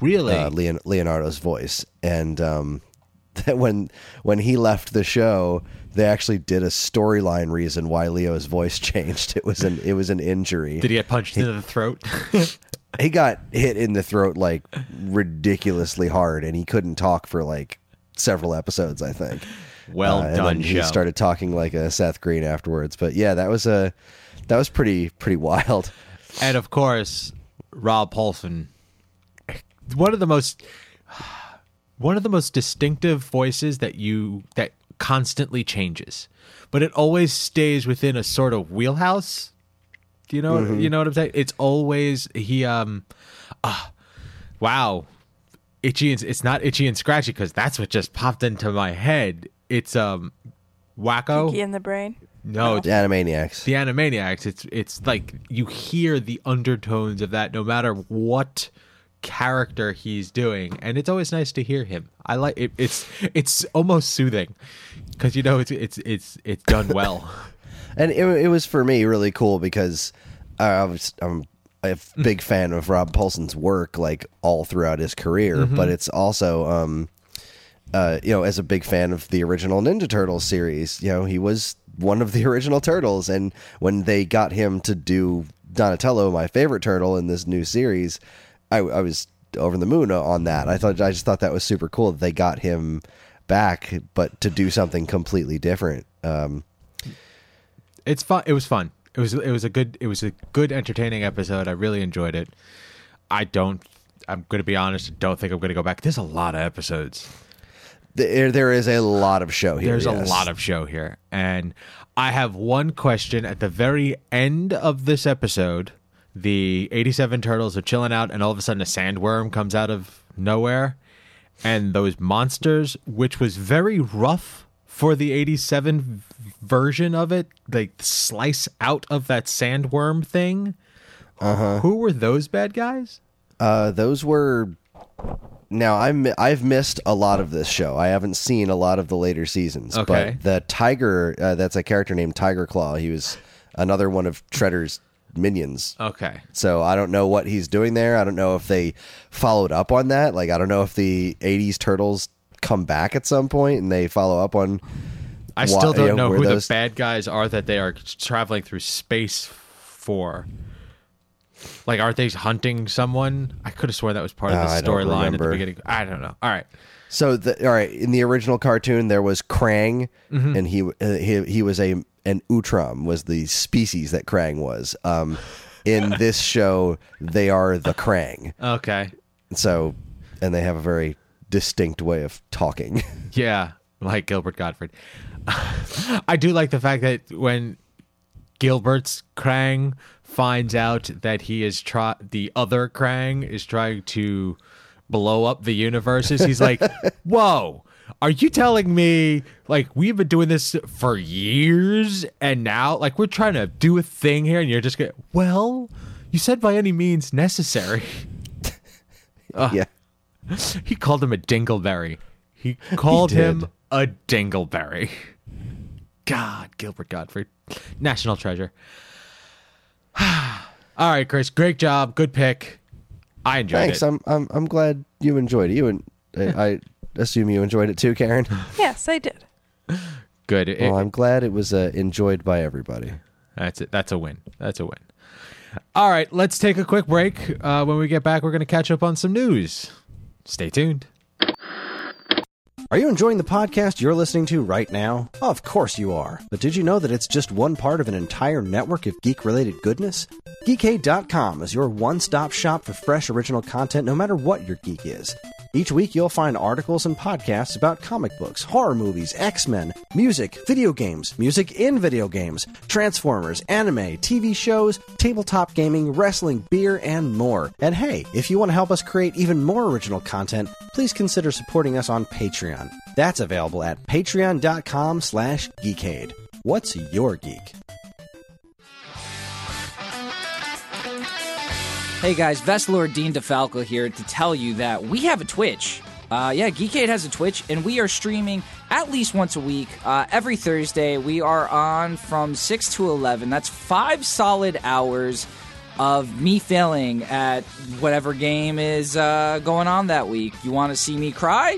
[0.02, 0.36] Really?
[0.36, 2.82] uh, Leon- Leonardo's voice, and um,
[3.46, 3.89] that when
[4.24, 9.36] when he left the show, they actually did a storyline reason why Leo's voice changed.
[9.38, 10.80] It was an it was an injury.
[10.80, 12.02] Did he get punched in the throat?
[13.00, 14.63] he got hit in the throat like
[15.02, 17.80] ridiculously hard, and he couldn't talk for like
[18.17, 19.02] several episodes.
[19.02, 19.43] I think.
[19.91, 22.96] well Uh, and done, then he started talking like a Seth Green afterwards.
[22.96, 23.93] But yeah, that was a
[24.48, 25.91] that was pretty pretty wild.
[26.41, 27.32] and of course
[27.72, 28.67] Rob Paulsen,
[29.96, 30.63] one of the most
[31.98, 36.28] one of the most distinctive voices that you that constantly changes,
[36.72, 39.52] but it always stays within a sort of wheelhouse.
[40.28, 41.32] Do you know you know what I'm saying?
[41.34, 43.06] It's always he um
[43.63, 43.91] ah
[44.60, 45.06] wow
[45.84, 49.50] itchy and it's not itchy and scratchy because that's what just popped into my head.
[49.69, 50.32] It's um
[50.98, 51.52] wacko.
[51.52, 52.15] Key in the brain.
[52.46, 53.63] No, it's The Animaniacs.
[53.63, 58.69] the Animaniacs, it's it's like you hear the undertones of that no matter what
[59.23, 62.09] character he's doing, and it's always nice to hear him.
[62.25, 62.71] I like it.
[62.77, 64.53] It's it's almost soothing
[65.12, 67.27] because you know it's it's it's it's done well.
[67.97, 70.13] and it, it was for me really cool because
[70.59, 71.45] I was I'm
[71.81, 76.65] a big fan of Rob Paulsen's work like all throughout his career, but it's also
[76.67, 77.09] um
[77.93, 81.25] uh you know as a big fan of the original Ninja Turtles series, you know
[81.25, 86.31] he was one of the original turtles, and when they got him to do Donatello,
[86.31, 88.19] my favorite turtle in this new series,
[88.73, 90.67] I, I was over the moon on that.
[90.67, 93.01] I thought I just thought that was super cool that they got him
[93.47, 96.05] back, but to do something completely different.
[96.23, 96.63] Um,
[98.05, 98.43] it's fun.
[98.45, 98.91] It was fun.
[99.15, 101.67] It was it was a good it was a good entertaining episode.
[101.67, 102.49] I really enjoyed it.
[103.29, 103.81] I don't.
[104.27, 105.19] I'm going to be honest.
[105.19, 106.01] Don't think I'm going to go back.
[106.01, 107.29] There's a lot of episodes.
[108.15, 109.91] there, there is a lot of show here.
[109.91, 110.27] There's yes.
[110.27, 111.17] a lot of show here.
[111.31, 111.73] And
[112.15, 115.91] I have one question at the very end of this episode.
[116.36, 119.89] The 87 turtles are chilling out, and all of a sudden a sandworm comes out
[119.89, 120.98] of nowhere.
[121.63, 126.24] And those monsters, which was very rough for the 87
[126.62, 130.76] version of it, like slice out of that sandworm thing.
[131.39, 131.80] Uh-huh.
[131.80, 133.19] Who were those bad guys?
[133.60, 134.69] Uh, those were.
[135.69, 137.98] Now I'm I've missed a lot of this show.
[137.98, 139.98] I haven't seen a lot of the later seasons.
[139.98, 140.38] Okay.
[140.38, 142.96] But the tiger, uh, that's a character named Tiger Claw.
[142.96, 143.38] He was
[143.76, 145.00] another one of Shredder's
[145.36, 145.96] minions.
[146.00, 146.41] Okay.
[146.52, 148.17] So I don't know what he's doing there.
[148.17, 148.93] I don't know if they
[149.30, 150.34] followed up on that.
[150.36, 152.30] Like I don't know if the '80s turtles
[152.62, 154.80] come back at some point and they follow up on.
[155.56, 157.78] I why- still you don't know, know who those- the bad guys are that they
[157.80, 160.48] are traveling through space for.
[161.88, 163.54] Like, aren't they hunting someone?
[163.63, 165.78] I could have sworn that was part of Uh, the don't storyline at the beginning.
[165.86, 166.36] I don't know.
[166.41, 166.65] All right.
[167.10, 170.56] So the, all right, in the original cartoon there was Krang, Mm-hmm.
[170.58, 174.95] and he uh, he he was a an Utrom was the species that Krang was.
[175.03, 175.38] Um,
[175.86, 178.53] in this show, they are the Krang.
[178.62, 179.12] Okay.
[179.53, 179.95] So,
[180.41, 181.15] and they have a very
[181.49, 183.03] distinct way of talking.
[183.36, 184.91] Yeah, like Gilbert Gottfried.
[186.27, 187.77] I do like the fact that when
[188.59, 194.55] Gilbert's Krang finds out that he is try the other Krang is trying to
[195.09, 196.79] blow up the universes, he's like,
[197.23, 197.83] "Whoa."
[198.21, 203.28] Are you telling me like we've been doing this for years and now like we're
[203.28, 205.89] trying to do a thing here and you're just going well
[206.32, 208.04] you said by any means necessary
[209.73, 209.86] yeah.
[210.86, 212.17] he called him a dingleberry.
[212.54, 215.10] He called him a dingleberry.
[216.26, 217.47] God, Gilbert Gottfried
[217.99, 218.71] national treasure.
[220.19, 222.80] All right, Chris, great job, good pick.
[223.45, 223.97] I enjoyed Thanks.
[223.97, 224.06] it.
[224.06, 225.73] Thanks i'm I'm I'm glad you enjoyed it.
[225.73, 226.04] You and
[226.38, 226.80] I, I
[227.15, 228.45] assume you enjoyed it too, Karen.
[228.78, 229.45] Yes, I did.
[230.47, 230.69] good.
[230.69, 233.12] It- Well, I'm glad it was uh, enjoyed by everybody.
[233.58, 233.91] that's it.
[233.91, 234.38] That's a win.
[234.60, 234.99] That's a win.
[235.95, 237.58] All right, let's take a quick break.
[237.62, 239.91] Uh, when we get back, we're going to catch up on some news.
[240.45, 241.08] Stay tuned.
[242.91, 245.30] Are you enjoying the podcast you're listening to right now?
[245.41, 246.39] Of course you are.
[246.52, 249.45] But did you know that it's just one part of an entire network of geek
[249.45, 250.28] related goodness?
[250.67, 255.06] Geekade.com is your one stop shop for fresh original content no matter what your geek
[255.08, 255.36] is.
[255.75, 260.55] Each week you'll find articles and podcasts about comic books, horror movies, X Men, music,
[260.67, 267.36] video games, music in video games, Transformers, anime, TV shows, tabletop gaming, wrestling, beer, and
[267.36, 267.71] more.
[267.79, 271.51] And hey, if you want to help us create even more original content, please consider
[271.51, 272.91] supporting us on Patreon.
[273.15, 276.33] That's available at patreon.com slash geekade.
[276.62, 277.73] What's your geek?
[282.23, 286.01] Hey guys, Vestlord Dean DeFalco here to tell you that we have a Twitch.
[286.31, 289.89] Uh, yeah, Geekade has a Twitch, and we are streaming at least once a week.
[290.05, 293.49] Uh, every Thursday, we are on from 6 to 11.
[293.49, 295.45] That's five solid hours
[295.99, 297.65] of me failing at
[297.99, 300.53] whatever game is uh, going on that week.
[300.63, 301.77] You want to see me cry?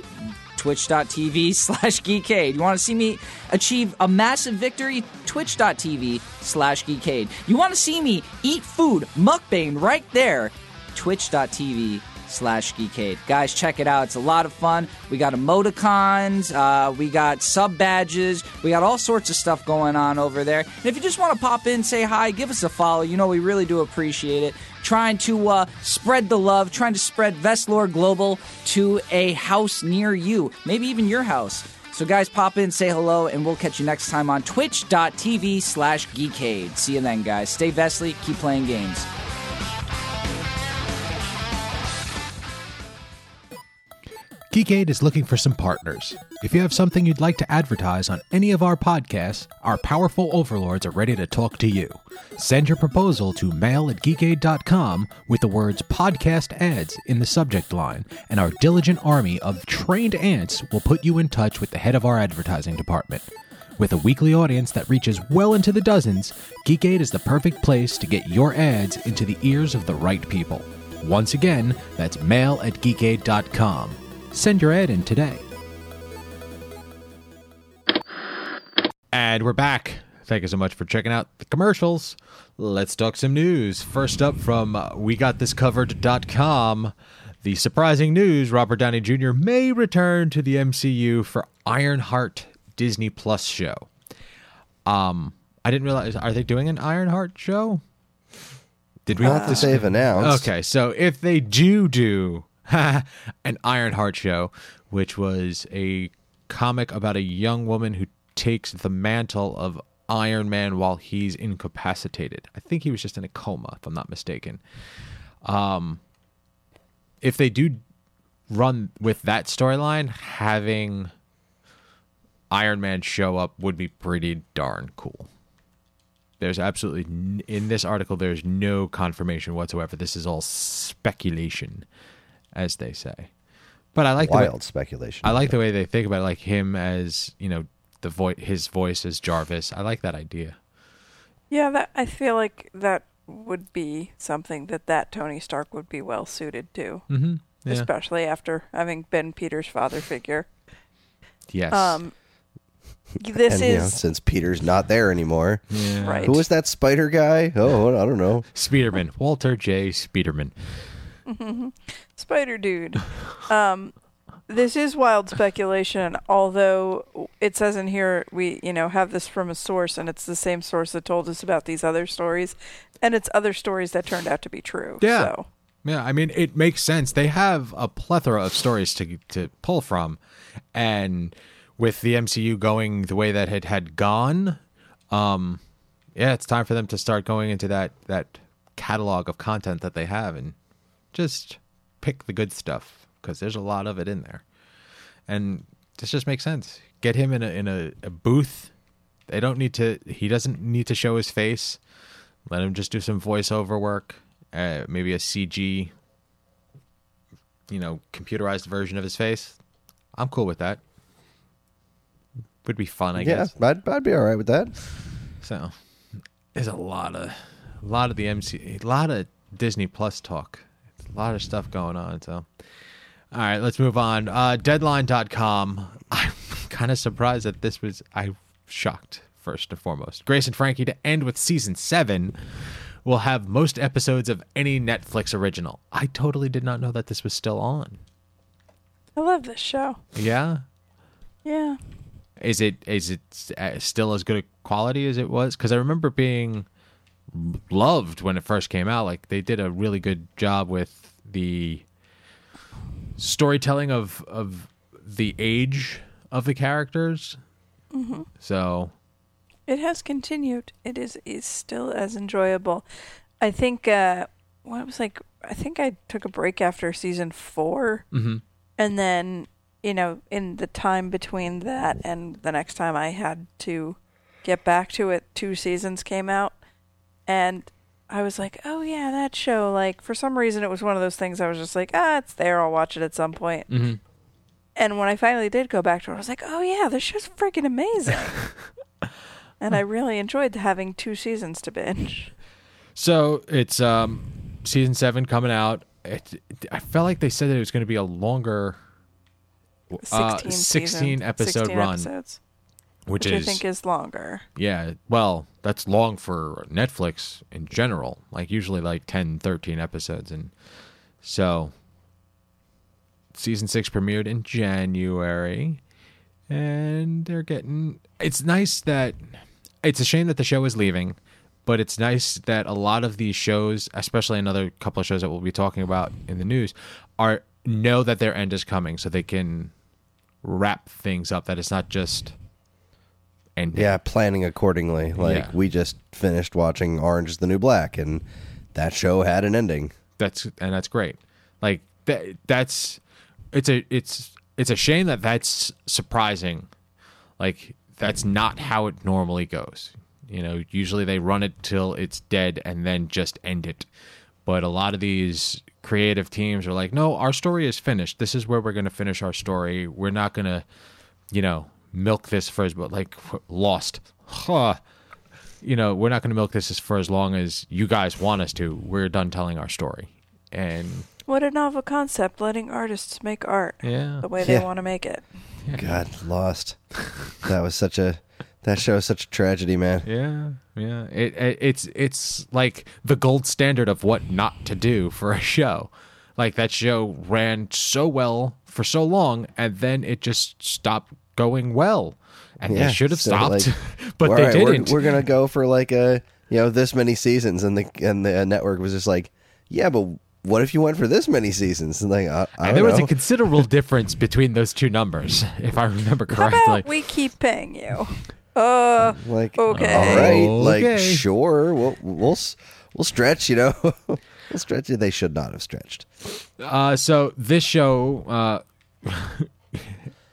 [0.58, 2.56] twitch.tv slash geekade.
[2.56, 3.18] You want to see me
[3.52, 5.04] achieve a massive victory?
[5.26, 7.30] Twitch.tv slash geekade.
[7.48, 10.52] You want to see me eat food, mukbang right there?
[10.96, 13.18] Twitch.tv slash geekade.
[13.28, 14.06] Guys, check it out.
[14.06, 14.88] It's a lot of fun.
[15.10, 19.96] We got emoticons, uh, we got sub badges, we got all sorts of stuff going
[19.96, 20.60] on over there.
[20.60, 23.04] And if you just want to pop in, say hi, give us a follow.
[23.04, 27.00] You know, we really do appreciate it trying to uh, spread the love, trying to
[27.00, 31.68] spread Vestlore Global to a house near you, maybe even your house.
[31.92, 36.08] So, guys, pop in, say hello, and we'll catch you next time on twitch.tv slash
[36.10, 36.78] geekade.
[36.78, 37.50] See you then, guys.
[37.50, 39.06] Stay Vestly, keep playing games.
[44.56, 46.16] Geekade is looking for some partners.
[46.42, 50.30] If you have something you'd like to advertise on any of our podcasts, our powerful
[50.32, 51.90] overlords are ready to talk to you.
[52.38, 57.74] Send your proposal to mail at geekade.com with the words podcast ads in the subject
[57.74, 61.78] line, and our diligent army of trained ants will put you in touch with the
[61.78, 63.24] head of our advertising department.
[63.78, 66.32] With a weekly audience that reaches well into the dozens,
[66.66, 70.26] Geekade is the perfect place to get your ads into the ears of the right
[70.30, 70.62] people.
[71.04, 73.94] Once again, that's mail at geekade.com.
[74.36, 75.40] Send your ad in today.
[79.14, 80.00] And we're back.
[80.26, 82.18] Thank you so much for checking out the commercials.
[82.58, 83.82] Let's talk some news.
[83.82, 86.92] First up from WeGotThisCovered.com.
[87.44, 89.32] The surprising news Robert Downey Jr.
[89.32, 93.76] may return to the MCU for Ironheart Disney Plus show.
[94.86, 95.32] Um,
[95.64, 96.18] I didn't realize.
[96.18, 97.80] Are they doing an Ironheart show?
[99.06, 100.46] Did we Not that they've announced.
[100.46, 104.52] Okay, so if they do do an Ironheart show,
[104.90, 106.10] which was a
[106.48, 112.48] comic about a young woman who takes the mantle of Iron Man while he's incapacitated.
[112.56, 114.62] I think he was just in a coma, if I'm not mistaken.
[115.46, 116.00] Um,
[117.22, 117.78] if they do
[118.50, 121.10] run with that storyline, having
[122.52, 125.28] Iron Man show up would be pretty darn cool.
[126.40, 128.18] There's absolutely in this article.
[128.18, 129.96] There's no confirmation whatsoever.
[129.96, 131.86] This is all speculation,
[132.56, 133.30] as they say.
[133.94, 135.22] But I like the way- Wild speculation.
[135.26, 137.66] I like the way they think about it, like him as you know
[138.02, 139.72] the voice, his voice as Jarvis.
[139.74, 140.58] I like that idea.
[141.50, 146.02] Yeah, that I feel like that would be something that that Tony Stark would be
[146.02, 147.36] well suited to, Mm-hmm.
[147.64, 147.74] Yeah.
[147.74, 150.46] especially after having been Peter's father figure.
[151.52, 151.74] yes.
[151.74, 152.12] Um,
[153.22, 155.62] this and, you know, is since Peter's not there anymore.
[155.70, 156.06] yeah.
[156.08, 156.26] right.
[156.26, 157.54] Who was that spider guy?
[157.56, 158.44] Oh, I don't know.
[158.54, 159.90] Speederman, Walter J.
[159.90, 160.52] Speederman.
[162.16, 163.02] Spider Dude.
[163.50, 163.94] Um,
[164.48, 169.50] this is wild speculation, although it says in here we, you know, have this from
[169.50, 172.56] a source, and it's the same source that told us about these other stories,
[173.02, 175.00] and it's other stories that turned out to be true.
[175.02, 175.22] Yeah.
[175.24, 175.46] So.
[175.84, 177.12] Yeah, I mean it makes sense.
[177.12, 180.18] They have a plethora of stories to to pull from,
[180.74, 181.36] and
[181.78, 184.58] with the MCU going the way that it had gone,
[185.12, 185.60] um,
[186.16, 188.40] yeah, it's time for them to start going into that that
[188.76, 190.54] catalog of content that they have and
[191.16, 191.58] just
[192.02, 194.44] pick the good stuff because there's a lot of it in there.
[195.28, 195.66] And
[195.98, 196.80] this just makes sense.
[197.02, 198.72] Get him in a in a, a booth.
[199.28, 199.98] They don't need to.
[200.06, 201.80] He doesn't need to show his face.
[202.52, 204.16] Let him just do some voiceover work.
[204.54, 205.90] Uh, maybe a CG,
[207.70, 209.58] you know, computerized version of his face.
[210.16, 210.80] I'm cool with that.
[212.68, 213.56] Would be fun, I yeah, guess.
[213.62, 214.68] I'd, I'd be all right with that.
[215.42, 215.72] So
[216.54, 220.65] there's a lot of a lot of the MC a lot of Disney Plus talk.
[221.16, 222.22] A lot of stuff going on.
[222.22, 222.46] So
[223.32, 224.28] all right, let's move on.
[224.28, 225.88] Uh deadline.com.
[226.12, 226.32] I'm
[226.70, 228.32] kind of surprised that this was I
[228.66, 230.26] shocked first and foremost.
[230.26, 232.36] Grace and Frankie to end with season 7
[233.04, 235.80] will have most episodes of any Netflix original.
[235.92, 238.00] I totally did not know that this was still on.
[239.16, 239.98] I love this show.
[240.16, 240.58] Yeah.
[241.44, 241.78] Yeah.
[242.42, 243.22] Is it is it
[243.58, 245.56] uh, still as good a quality as it was?
[245.56, 246.66] Because I remember being
[247.70, 249.06] loved when it first came out.
[249.06, 251.84] Like they did a really good job with the
[253.18, 254.68] storytelling of of
[255.06, 257.38] the age of the characters.
[258.40, 258.92] So
[259.68, 260.74] It has continued.
[260.84, 262.86] It is is still as enjoyable.
[263.42, 264.28] I think uh
[264.64, 268.42] what it was like I think I took a break after season 4 Mhm.
[268.78, 269.48] and then
[269.82, 273.96] you know in the time between that and the next time I had to
[274.44, 276.54] get back to it two seasons came out
[277.28, 277.64] and
[278.10, 281.02] I was like, "Oh yeah, that show." Like for some reason it was one of
[281.02, 282.62] those things I was just like, "Ah, it's there.
[282.62, 284.00] I'll watch it at some point." Mhm.
[284.76, 287.04] And when I finally did go back to it, I was like, "Oh yeah, this
[287.04, 288.18] show's freaking amazing."
[289.60, 292.34] and I really enjoyed having two seasons to binge.
[292.94, 295.84] So it's um season seven coming out.
[296.04, 298.76] It, I felt like they said that it was going to be a longer,
[300.12, 302.40] uh, 16, 16 episode 16 run, episodes,
[303.06, 304.42] which, which is I think is longer.
[304.58, 304.94] yeah.
[305.10, 308.20] Well, that's long for Netflix in general.
[308.32, 310.52] Like usually like 10, 13 episodes, and
[311.22, 311.72] so
[313.34, 315.82] season six premiered in January,
[316.50, 318.00] and they're getting.
[318.20, 319.16] It's nice that
[319.84, 321.16] it's a shame that the show is leaving,
[321.66, 325.30] but it's nice that a lot of these shows, especially another couple of shows that
[325.30, 326.74] we'll be talking about in the news,
[327.20, 329.72] are know that their end is coming, so they can
[330.44, 331.46] wrap things up.
[331.46, 332.34] That it's not just
[333.58, 333.82] ending.
[333.82, 335.14] Yeah, planning accordingly.
[335.14, 335.50] Like Yeah.
[335.54, 338.22] we just finished watching Orange is the New Black, and
[338.74, 339.92] that show had an ending.
[340.18, 341.18] that's and that's great.
[341.62, 343.00] Like that that's
[343.52, 346.68] it's a it's it's a shame that that's surprising.
[347.40, 349.92] Like that's not how it normally goes.
[350.30, 353.86] You know, usually they run it till it's dead and then just end it.
[354.44, 358.20] But a lot of these creative teams are like, "No, our story is finished.
[358.20, 359.88] This is where we're going to finish our story.
[359.88, 360.64] We're not going to,
[361.32, 363.16] you know, milk this for as but like
[363.50, 364.00] Lost.
[364.26, 364.76] Huh
[365.62, 368.20] you know, we're not going to milk this as for as long as you guys
[368.20, 368.76] want us to.
[368.84, 370.10] We're done telling our story.
[370.52, 374.64] And What a novel concept, letting artists make art yeah, the way they Yeah.
[374.64, 375.24] want to make it.
[375.78, 376.76] God, Lost.
[377.48, 378.20] that was such a
[378.62, 380.04] that show is such a tragedy, man.
[380.06, 381.06] yeah, yeah.
[381.12, 385.40] It, it it's it's like the gold standard of what not to do for a
[385.40, 385.90] show.
[386.38, 391.74] Like that show ran so well for so long, and then it just stopped going
[391.74, 392.16] well.
[392.60, 393.76] And Yeah, they should have so, stopped, like,
[394.18, 394.90] but All they right, didn't.
[394.90, 398.46] We're, gonna go for like a you know this many seasons, and the and the
[398.46, 399.32] network was just like,
[399.70, 400.08] yeah, but
[400.44, 402.02] what if you went for this many seasons?
[402.02, 403.06] And like, I, I and don't there was know.
[403.06, 406.44] a considerable difference between those two numbers, if I remember correctly.
[406.60, 406.80] How correctly.
[406.80, 408.08] about we keep paying you?
[408.56, 409.94] Uh, like, Okay.
[409.94, 410.98] all right, like Okay.
[411.16, 412.38] sure, we'll we'll
[412.94, 413.74] we'll stretch, you know,
[414.08, 414.20] we'll
[414.56, 414.88] stretch.
[414.88, 416.06] They should not have stretched.
[416.58, 419.10] Uh, so this show, uh,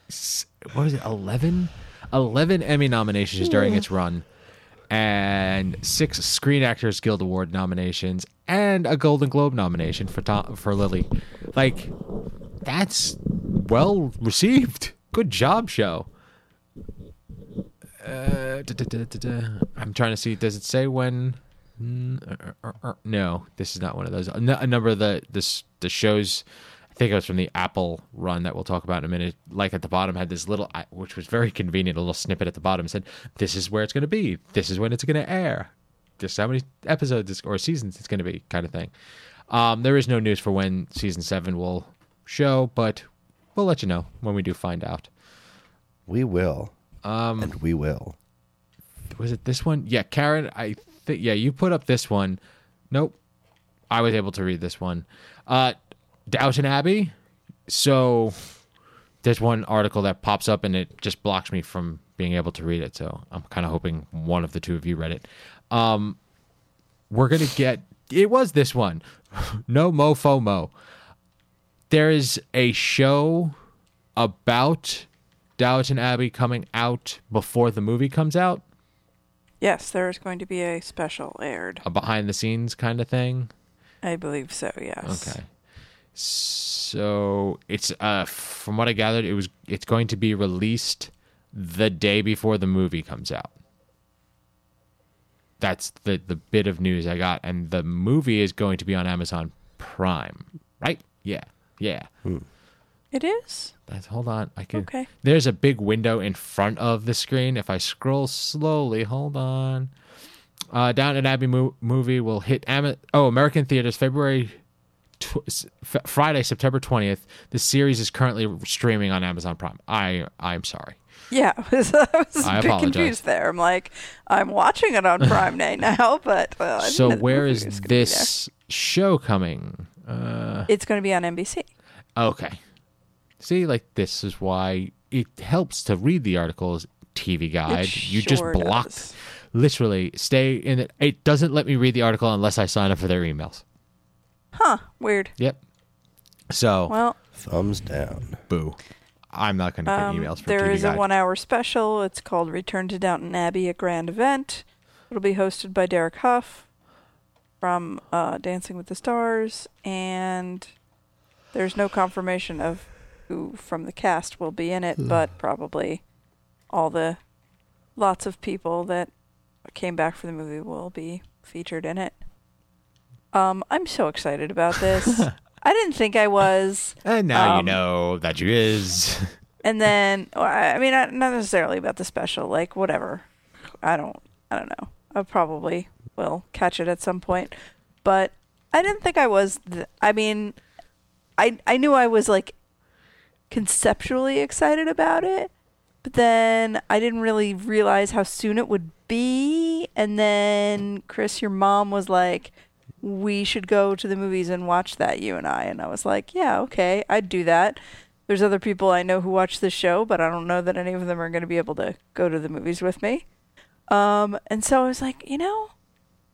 [0.09, 1.03] s- what is it?
[1.03, 1.69] 11?
[2.11, 4.23] 11 Emmy nominations during its run,
[4.89, 10.75] and six Screen Actors Guild Award nominations, and a Golden Globe nomination for Tom, for
[10.75, 11.07] Lily.
[11.55, 11.89] Like,
[12.61, 14.91] that's well received.
[15.11, 16.07] Good job, show.
[18.05, 19.41] Uh, da, da, da.
[19.77, 20.35] I'm trying to see.
[20.35, 21.35] Does it say when?
[21.81, 24.27] Mm, er, er, er, No, this is not one of those.
[24.27, 26.43] A, a number of the this the shows.
[26.93, 29.35] I think it was from the Apple run that we'll talk about in a minute.
[29.49, 32.53] Like at the bottom had this little, which was very convenient, a little snippet at
[32.53, 33.03] the bottom said,
[33.37, 34.37] "This is where it's going to be.
[34.53, 35.71] This is when it's going to air.
[36.19, 38.91] This is how many episodes or seasons it's going to be." Kind of thing.
[39.49, 41.87] Um, there is no news for when season seven will
[42.25, 43.03] show, but
[43.55, 45.09] we'll let you know when we do find out.
[46.05, 46.71] We will,
[47.03, 48.15] Um, and we will.
[49.17, 49.85] was it this one?
[49.87, 50.51] Yeah, Karen.
[50.55, 50.75] I
[51.05, 52.39] think yeah, you put up this one.
[52.91, 53.17] Nope,
[53.89, 55.05] I was able to read this one.
[55.47, 55.73] Uh,
[56.29, 57.11] Downton Abbey.
[57.67, 58.33] So
[59.23, 62.63] there's one article that pops up and it just blocks me from being able to
[62.63, 62.95] read it.
[62.95, 65.27] So I'm kind of hoping one of the two of you read it.
[65.71, 66.17] Um,
[67.09, 69.01] we're gonna get it was this one.
[69.67, 70.69] No mofo mo.
[71.89, 73.55] There is a show
[74.15, 75.05] about
[75.57, 78.61] Downton Abbey coming out before the movie comes out,
[79.59, 81.81] Yes, there is going to be a special aired.
[81.85, 83.49] a behind the scenes kind of thing.
[84.03, 84.69] I believe so.
[84.79, 85.25] Yes.
[85.25, 85.41] Okay.
[86.13, 91.09] So it's uh from what I gathered it was it's going to be released
[91.51, 93.51] the day before the movie comes out.
[95.59, 98.93] That's the the bit of news I got and the movie is going to be
[98.95, 101.01] on Amazon Prime, right?
[101.23, 101.43] Yeah.
[101.79, 102.03] Yeah.
[103.11, 103.73] It is.
[103.85, 104.49] That's, hold on.
[104.57, 105.07] I can Okay.
[105.21, 107.57] There's a big window in front of the screen.
[107.57, 109.89] If I scroll slowly, hold on.
[110.71, 114.51] Uh, Downton Abbey mo- movie will hit Am- oh American theaters February
[115.23, 115.65] tw-
[116.07, 117.19] Friday September 20th.
[117.51, 119.79] The series is currently streaming on Amazon Prime.
[119.87, 120.95] I I'm sorry.
[121.31, 122.81] Yeah, I was, I was I a bit apologize.
[122.93, 123.49] confused there.
[123.49, 123.91] I'm like,
[124.27, 127.95] I'm watching it on Prime Day now, but uh, So where is was gonna be
[127.95, 129.87] this show coming?
[130.05, 130.65] there.
[130.69, 131.63] It's going to be on NBC.
[132.17, 132.59] Okay.
[133.39, 136.85] See, like this is why it helps to read the articles.
[137.15, 137.95] TV guide.
[137.95, 138.85] You just block.
[138.85, 139.13] does.
[139.53, 140.91] Literally, stay in it.
[140.99, 143.63] It doesn't let me read the article unless I sign up for their emails.
[144.53, 144.77] Huh?
[144.99, 145.31] Weird.
[145.37, 145.61] Yep.
[146.51, 148.37] So, Well, Thumbs down.
[148.49, 148.75] boo.
[149.31, 150.95] I'm not going to get um, emails from there TV is guide.
[150.95, 152.03] a one-hour special.
[152.03, 154.63] It's called "Return to Downton Abbey: A Grand Event."
[155.09, 156.67] It'll be hosted by Derek Hough
[157.59, 160.67] from uh, Dancing with the Stars, and
[161.53, 162.85] there's no confirmation of
[163.27, 166.03] who from the cast will be in it, but probably
[166.69, 167.17] all the
[167.95, 169.09] lots of people that
[169.73, 172.13] came back for the movie will be featured in it.
[173.33, 175.19] Um, I'm so excited about this.
[175.63, 176.95] I didn't think I was.
[177.03, 179.19] and now you um, know that you is.
[179.63, 183.21] And then, I mean, not not necessarily about the special, like whatever.
[183.81, 184.17] I don't,
[184.51, 184.89] I don't know.
[185.15, 187.55] I probably will catch it at some point,
[188.03, 188.33] but
[188.73, 189.59] I didn't think I was.
[189.69, 190.53] Th- I mean,
[191.37, 192.55] I I knew I was like
[193.49, 195.49] conceptually excited about it,
[196.01, 199.87] but then I didn't really realize how soon it would be.
[199.95, 202.51] And then Chris, your mom was like,
[203.03, 206.05] "We should go to the movies and watch that." You and I, and I was
[206.05, 207.79] like, "Yeah, okay, I'd do that."
[208.25, 210.93] There's other people I know who watch this show, but I don't know that any
[210.93, 213.25] of them are going to be able to go to the movies with me.
[213.89, 215.71] Um, and so I was like, you know,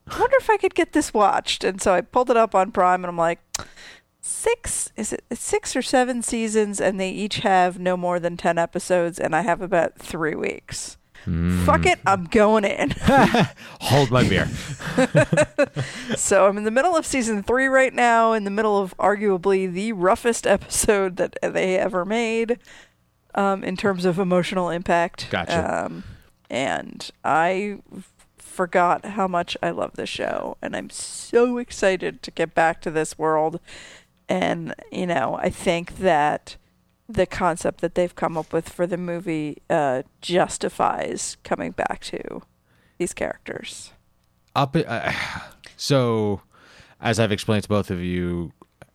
[0.06, 1.64] I wonder if I could get this watched.
[1.64, 3.40] And so I pulled it up on Prime, and I'm like,
[4.20, 8.58] six is it six or seven seasons, and they each have no more than ten
[8.58, 10.96] episodes, and I have about three weeks.
[11.24, 12.90] Fuck it, I'm going in.
[13.80, 14.46] Hold my beer.
[16.16, 19.70] so I'm in the middle of season three right now, in the middle of arguably
[19.70, 22.58] the roughest episode that they ever made,
[23.34, 25.28] um, in terms of emotional impact.
[25.30, 25.84] Gotcha.
[25.86, 26.04] Um,
[26.48, 27.78] and I
[28.38, 32.90] forgot how much I love this show, and I'm so excited to get back to
[32.90, 33.60] this world.
[34.28, 36.56] And you know, I think that
[37.14, 42.42] the concept that they've come up with for the movie uh, justifies coming back to
[42.98, 43.92] these characters.
[44.54, 44.76] Up.
[44.76, 45.12] Uh,
[45.76, 46.42] so,
[47.00, 48.52] as I've explained to both of you,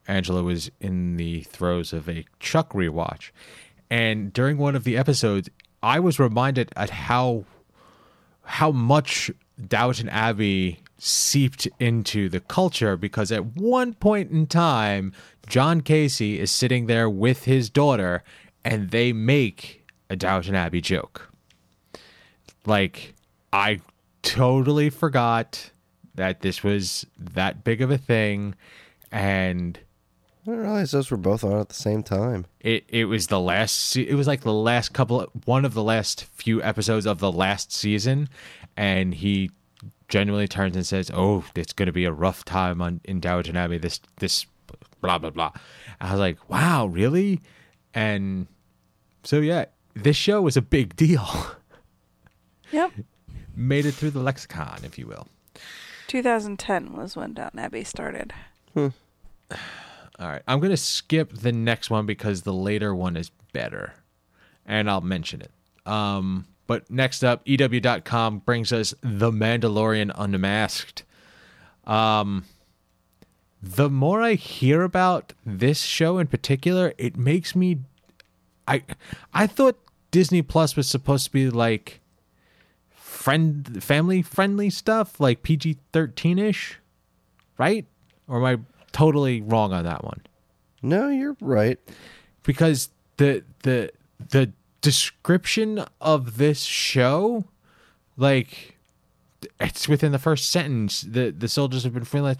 [0.07, 3.31] Angela was in the throes of a Chuck rewatch,
[3.89, 5.49] and during one of the episodes,
[5.81, 7.45] I was reminded at how
[8.43, 9.31] how much
[9.67, 15.13] Downton Abbey seeped into the culture because at one point in time,
[15.47, 18.23] John Casey is sitting there with his daughter
[18.63, 21.29] and they make a Downton Abbey joke.
[22.65, 23.13] Like,
[23.53, 23.81] I
[24.21, 25.71] totally forgot
[26.15, 28.55] that this was that big of a thing
[29.11, 29.79] and
[30.47, 32.45] I didn't realize those were both on at the same time.
[32.59, 36.23] it it was the last it was like the last couple one of the last
[36.23, 38.29] few episodes of the last season
[38.77, 39.51] and he
[40.07, 43.57] genuinely turns and says oh it's going to be a rough time on in Downton
[43.57, 44.45] Abbey this this
[45.01, 45.51] blah blah blah.
[45.99, 47.41] I was like wow really?
[47.93, 48.47] And
[49.23, 51.27] so yeah this show was a big deal.
[52.71, 52.91] Yep.
[53.55, 55.27] made it through the lexicon if you will.
[56.07, 58.33] 2010 was when Downton Abbey started.
[58.75, 58.89] all
[60.19, 63.93] right I'm going to skip the next one because the later one is better
[64.65, 65.51] and I'll mention it.
[65.85, 71.03] Um, but next up, EW.com brings us The Mandalorian Unmasked.
[71.85, 72.45] Um,
[73.61, 77.79] the more I hear about this show in particular, it makes me.
[78.67, 78.83] I
[79.33, 79.77] I thought
[80.11, 82.01] Disney Plus was supposed to be like
[82.91, 86.79] friend family friendly stuff, like PG thirteen ish,
[87.57, 87.85] right?
[88.27, 88.59] Or am I
[88.91, 90.21] totally wrong on that one?
[90.81, 91.79] No, you're right.
[92.43, 93.91] because the the
[94.29, 94.51] the
[94.85, 97.43] description of this show
[98.17, 98.77] like
[99.59, 101.01] it's within the first sentence.
[101.01, 102.39] The the soldiers have been freelanced.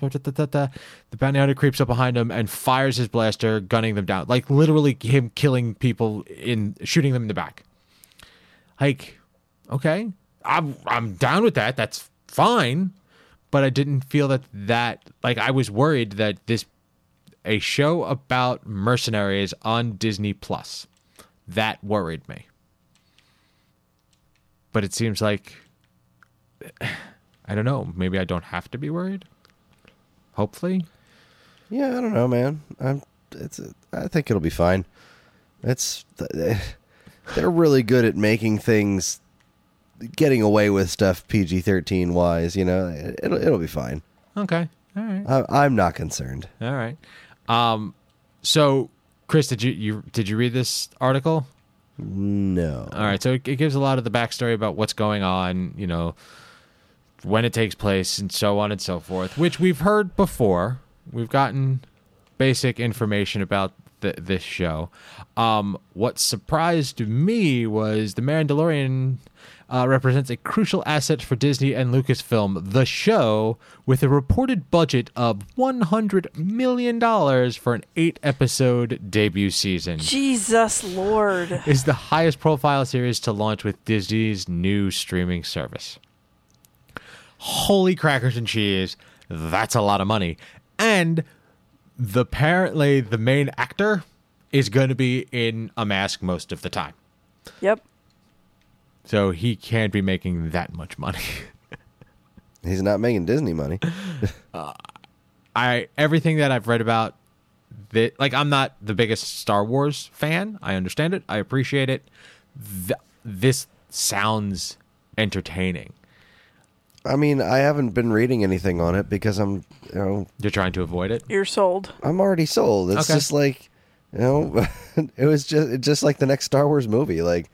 [0.52, 0.68] blah.
[1.10, 4.26] The bounty hunter creeps up behind him and fires his blaster, gunning them down.
[4.28, 7.64] Like literally him killing people in shooting them in the back.
[8.80, 9.18] Like,
[9.72, 10.12] okay,
[10.44, 11.76] I'm I'm down with that.
[11.76, 12.92] That's fine.
[13.50, 16.66] But I didn't feel that that like I was worried that this
[17.44, 20.86] a show about mercenaries on Disney Plus.
[21.48, 22.48] That worried me.
[24.72, 25.56] But it seems like
[27.48, 29.26] I don't know, maybe I don't have to be worried.
[30.34, 30.86] Hopefully.
[31.70, 32.62] Yeah, I don't know, man.
[32.80, 33.02] I'm.
[33.32, 33.60] It's.
[33.94, 34.86] I think it'll be fine.
[35.64, 36.06] It's.
[37.36, 39.20] They're really good at making things,
[40.16, 42.56] getting away with stuff PG thirteen wise.
[42.56, 44.04] You know, it'll it'll be fine.
[44.38, 44.70] Okay.
[44.96, 45.26] All right.
[45.28, 46.48] I, I'm not concerned.
[46.62, 46.98] All right.
[47.50, 47.96] Um
[48.44, 48.90] so
[49.28, 51.48] Chris, did you, you did you read this article?
[51.98, 52.88] No.
[52.92, 55.74] All right, so it, it gives a lot of the backstory about what's going on,
[55.78, 56.14] you know,
[57.24, 60.80] when it takes place, and so on and so forth, which we've heard before.
[61.12, 61.82] We've gotten
[62.38, 64.90] basic information about th- this show.
[65.38, 69.18] Um, what surprised me was the Mandalorian
[69.70, 72.72] uh, represents a crucial asset for Disney and Lucasfilm.
[72.72, 77.00] The show, with a reported budget of $100 million
[77.52, 81.64] for an eight episode debut season Jesus Lord.
[81.66, 85.98] is the highest profile series to launch with Disney's new streaming service.
[87.38, 88.98] Holy crackers and cheese,
[89.30, 90.38] that's a lot of money.
[90.78, 91.24] And
[91.98, 94.04] the apparently the main actor
[94.52, 96.94] is going to be in a mask most of the time.
[97.62, 97.82] Yep.
[99.06, 101.20] So he can't be making that much money.
[102.64, 103.80] He's not making Disney money.
[104.54, 104.72] Uh,
[105.54, 107.16] I everything that I've read about
[107.90, 110.58] that like I'm not the biggest Star Wars fan.
[110.62, 111.24] I understand it.
[111.28, 112.04] I appreciate it.
[112.88, 114.78] Th- this sounds
[115.18, 115.92] entertaining.
[117.06, 120.72] I mean, I haven't been reading anything on it because I'm, you know, You're trying
[120.72, 121.24] to avoid it.
[121.28, 121.92] You're sold.
[122.02, 122.92] I'm already sold.
[122.92, 123.18] It's Okay.
[123.18, 123.70] just like,
[124.14, 124.68] you know,
[125.18, 127.22] it was just just like the next Star Wars movie.
[127.22, 127.50] Like,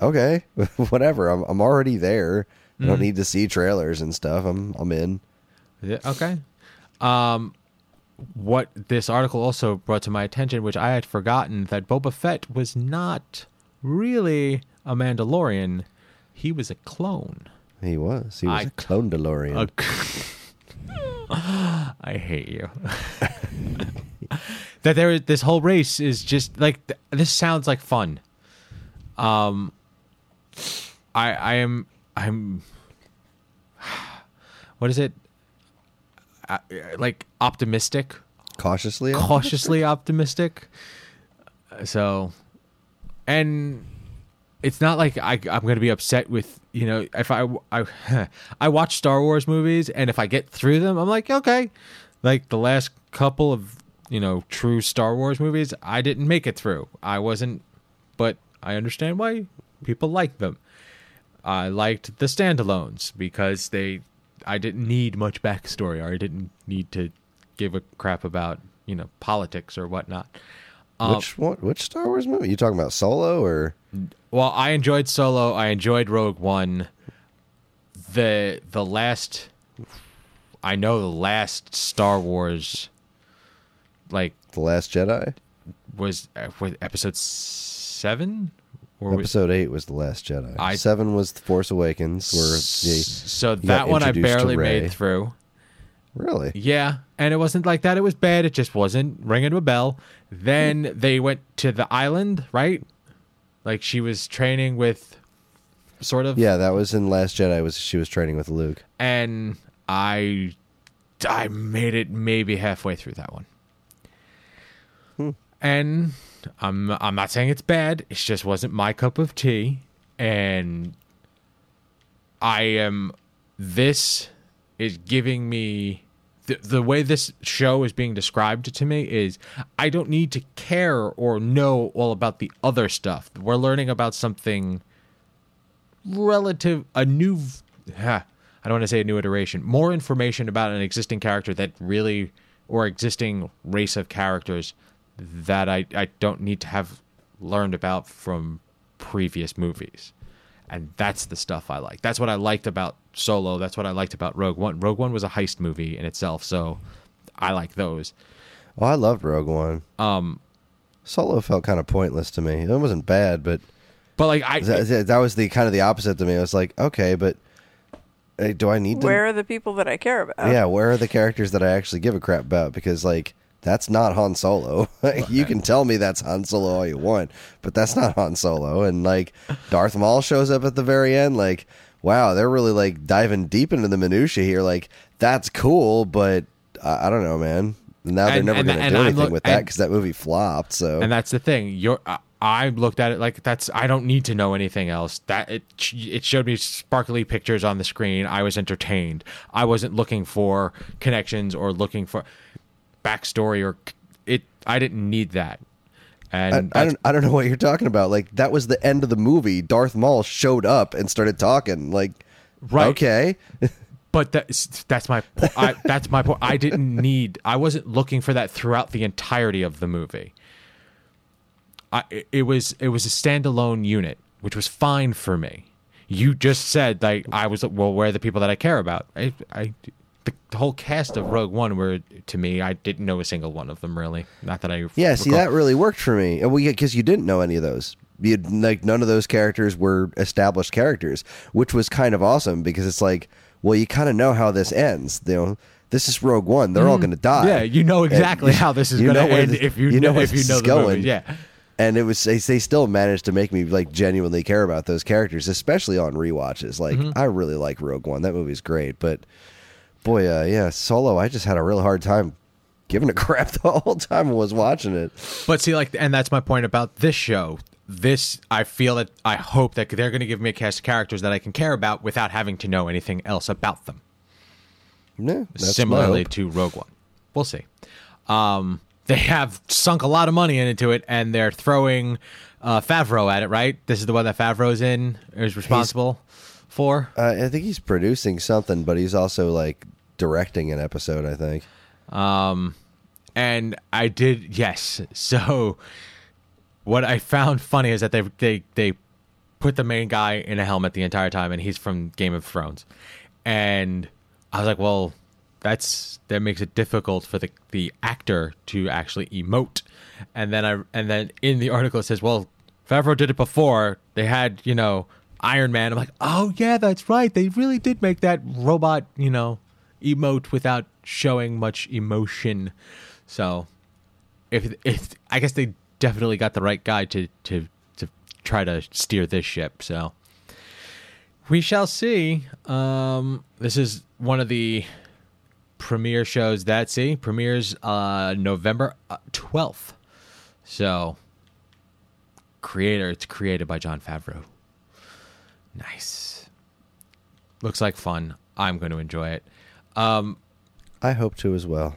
[0.00, 0.44] okay,
[0.90, 1.28] whatever.
[1.28, 2.46] I'm I'm already there.
[2.80, 4.44] I don't need to see trailers and stuff.
[4.44, 5.20] I'm I'm in.
[5.82, 6.38] Yeah, okay.
[7.00, 7.54] Um,
[8.34, 12.46] what this article also brought to my attention, which I had forgotten, that Boba Fett
[12.52, 13.46] was not
[13.82, 15.84] really a Mandalorian.
[16.32, 17.48] He was a clone.
[17.82, 18.40] He was.
[18.40, 19.56] He was I- a clone DeLorean.
[19.56, 19.68] A-
[22.00, 22.70] I hate you.
[24.82, 28.20] that there, this whole race is just like this sounds like fun.
[29.16, 29.72] Um,
[31.14, 31.86] I I am
[32.16, 32.62] I'm.
[34.78, 35.12] What is it?
[36.48, 36.58] Uh,
[36.98, 38.14] like optimistic
[38.58, 39.12] Cautiously.
[39.12, 40.68] cautiously optimistic.
[41.84, 42.32] So,
[43.26, 43.84] and
[44.62, 47.84] it's not like I, I'm going to be upset with you know if I I
[48.60, 51.70] I watch Star Wars movies and if I get through them, I'm like okay,
[52.22, 53.76] like the last couple of
[54.08, 56.88] you know true Star Wars movies, I didn't make it through.
[57.02, 57.62] I wasn't,
[58.16, 59.46] but I understand why
[59.84, 60.58] people like them.
[61.44, 64.00] I liked the standalones because they
[64.46, 67.10] I didn't need much backstory or I didn't need to
[67.56, 70.26] give a crap about, you know, politics or whatnot.
[71.00, 71.56] Um, which one?
[71.58, 72.48] Which Star Wars movie?
[72.48, 73.74] You talking about Solo or?
[74.30, 76.88] well, I enjoyed Solo, I enjoyed Rogue One.
[78.12, 79.48] The the last
[80.62, 82.88] I know the last Star Wars
[84.10, 85.34] like The Last Jedi.
[85.96, 88.50] was uh, was episode 7
[89.00, 90.54] was- Episode eight was The Last Jedi.
[90.58, 92.32] I- Seven was The Force Awakens.
[92.32, 95.32] Where they so that one I barely made through.
[96.14, 97.96] really Yeah, and it wasn't like that.
[97.96, 98.44] It was bad.
[98.44, 99.98] It just wasn't ringing a bell.
[100.30, 100.98] Then hmm.
[100.98, 102.82] they went to the island, right?
[103.64, 105.16] Like she was training with,
[106.00, 106.38] sort of.
[106.38, 107.62] yeah, that was in Last Jedi.
[107.62, 108.82] Was she was training with Luke?
[108.98, 109.56] And
[109.88, 110.54] I,
[111.28, 113.46] I made it maybe halfway through that one.
[115.16, 115.30] Hmm.
[115.60, 116.12] And
[116.60, 118.04] I'm I'm not saying it's bad.
[118.10, 119.80] It just wasn't my cup of tea.
[120.18, 120.94] And
[122.40, 123.12] I am.
[123.58, 124.28] This
[124.78, 126.04] is giving me
[126.46, 129.38] the the way this show is being described to me is
[129.78, 133.30] I don't need to care or know all about the other stuff.
[133.40, 134.82] We're learning about something
[136.04, 137.40] relative a new
[137.96, 138.22] huh,
[138.64, 141.72] I don't want to say a new iteration, more information about an existing character that
[141.80, 142.32] really
[142.68, 144.74] or existing race of characters
[145.18, 147.00] that I, I don't need to have
[147.40, 148.60] learned about from
[148.98, 150.12] previous movies.
[150.70, 152.02] And that's the stuff I like.
[152.02, 153.58] That's what I liked about Solo.
[153.58, 154.80] That's what I liked about Rogue One.
[154.80, 156.78] Rogue One was a heist movie in itself, so
[157.38, 158.12] I like those.
[158.78, 159.82] Oh, I loved Rogue One.
[159.98, 160.40] Um,
[161.04, 162.62] Solo felt kind of pointless to me.
[162.62, 163.60] It wasn't bad, but
[164.18, 166.36] But like I that, that was the kind of the opposite to me.
[166.36, 167.38] I was like, okay, but
[168.56, 169.06] do I need to?
[169.06, 170.52] Where are the people that I care about?
[170.52, 172.72] yeah, where are the characters that I actually give a crap about?
[172.72, 174.88] Because like that's not Han Solo.
[175.28, 177.30] you can tell me that's Han Solo all you want,
[177.62, 178.82] but that's not Han Solo.
[178.82, 179.32] And like
[179.70, 181.66] Darth Maul shows up at the very end, like
[182.02, 184.62] wow, they're really like diving deep into the minutia here.
[184.62, 184.88] Like
[185.18, 186.44] that's cool, but
[186.82, 187.74] I, I don't know, man.
[188.04, 190.72] Now they're And- never going to do anything look- with that because that movie flopped.
[190.72, 191.74] So and that's the thing.
[191.76, 193.68] You're, I, I looked at it like that's.
[193.74, 195.18] I don't need to know anything else.
[195.26, 198.26] That it it showed me sparkly pictures on the screen.
[198.26, 199.24] I was entertained.
[199.52, 202.22] I wasn't looking for connections or looking for
[203.04, 203.76] backstory or
[204.26, 204.42] it.
[204.66, 205.60] I didn't need that.
[206.30, 208.10] And I, I don't I don't know what you're talking about.
[208.10, 209.62] Like that was the end of the movie.
[209.62, 211.90] Darth Maul showed up and started talking.
[211.90, 212.12] Like
[212.60, 212.88] Right.
[212.88, 213.36] okay.
[214.10, 216.38] But that's that's my po- I, that's my point.
[216.40, 217.38] I didn't need.
[217.44, 220.32] I wasn't looking for that throughout the entirety of the movie.
[221.92, 225.66] I it- it was it was a standalone unit, which was fine for me.
[226.08, 229.06] You just said like I was well, where are the people that I care about?
[229.14, 229.74] I I
[230.50, 232.60] the whole cast of Rogue One were to me.
[232.60, 234.26] I didn't know a single one of them really.
[234.42, 236.40] Not that I Yeah, see that really worked for me.
[236.40, 237.96] And we because you didn't know any of those.
[238.20, 241.22] You like none of those characters were established characters,
[241.52, 243.28] which was kind of awesome because it's like,
[243.62, 245.20] well, you kind of know how this ends.
[245.26, 245.58] You know,
[245.90, 247.44] this is Rogue One; they're all going to die.
[247.44, 247.48] Mm.
[247.48, 250.00] Yeah, you know And exactly how this is you know where end this- if you
[250.00, 251.22] know- where if you this know the movie, yeah.
[251.80, 255.04] And it was they, they still managed to make me like genuinely care about those
[255.04, 256.80] characters, especially on rewatches.
[256.80, 257.16] Like Mm-hmm.
[257.16, 258.98] I really like Rogue One; that movie's great.
[258.98, 259.20] But
[260.04, 262.36] boy, uh, yeah, Solo, I just had a real hard time
[262.88, 265.12] giving a crap the whole time I was watching it.
[265.46, 267.58] But see, like, and that's my point about this show.
[267.90, 270.82] This, I feel that I hope that they're going to give me a cast of
[270.82, 274.02] characters that I can care about without having to know anything else about them.
[275.18, 276.86] Yeah, Similarly to Rogue One,
[277.34, 277.64] we'll see.
[278.28, 282.18] Um, they have sunk a lot of money into it, and they're throwing
[282.60, 283.48] uh, Favreau at it.
[283.48, 283.78] Right?
[283.86, 286.20] This is the one that Favreau's in is responsible
[286.78, 287.10] for.
[287.18, 289.84] Uh, I think he's producing something, but he's also like
[290.16, 291.26] directing an episode.
[291.26, 291.64] I think.
[292.14, 292.76] Um,
[293.34, 295.00] and I did yes.
[295.12, 295.76] So
[296.84, 298.92] what I found funny is that they they they
[299.58, 302.44] put the main guy in a helmet the entire time, and he's from Game of
[302.44, 302.86] Thrones,
[303.44, 304.08] and
[304.52, 305.12] I was like, well,
[305.58, 309.82] that's that makes it difficult for the the actor to actually emote,
[310.32, 312.46] and then I and then in the article it says, well,
[312.88, 313.98] Favreau did it before.
[314.14, 315.06] They had you know
[315.40, 315.92] Iron Man.
[315.92, 317.32] I'm like, oh yeah, that's right.
[317.32, 319.58] They really did make that robot you know
[320.02, 322.72] emote without showing much emotion.
[323.26, 323.66] So
[324.50, 328.08] if if I guess they definitely got the right guy to to to
[328.44, 329.82] try to steer this ship.
[329.82, 330.12] So
[331.48, 332.44] we shall see.
[332.66, 334.84] Um, this is one of the
[335.78, 338.94] premiere shows that see premieres uh, November
[339.32, 339.94] twelfth.
[340.64, 341.16] So
[342.60, 344.44] creator, it's created by Jon Favreau.
[345.78, 346.48] Nice.
[347.62, 348.34] Looks like fun.
[348.56, 349.42] I'm going to enjoy it.
[351.02, 351.96] I hope to as well.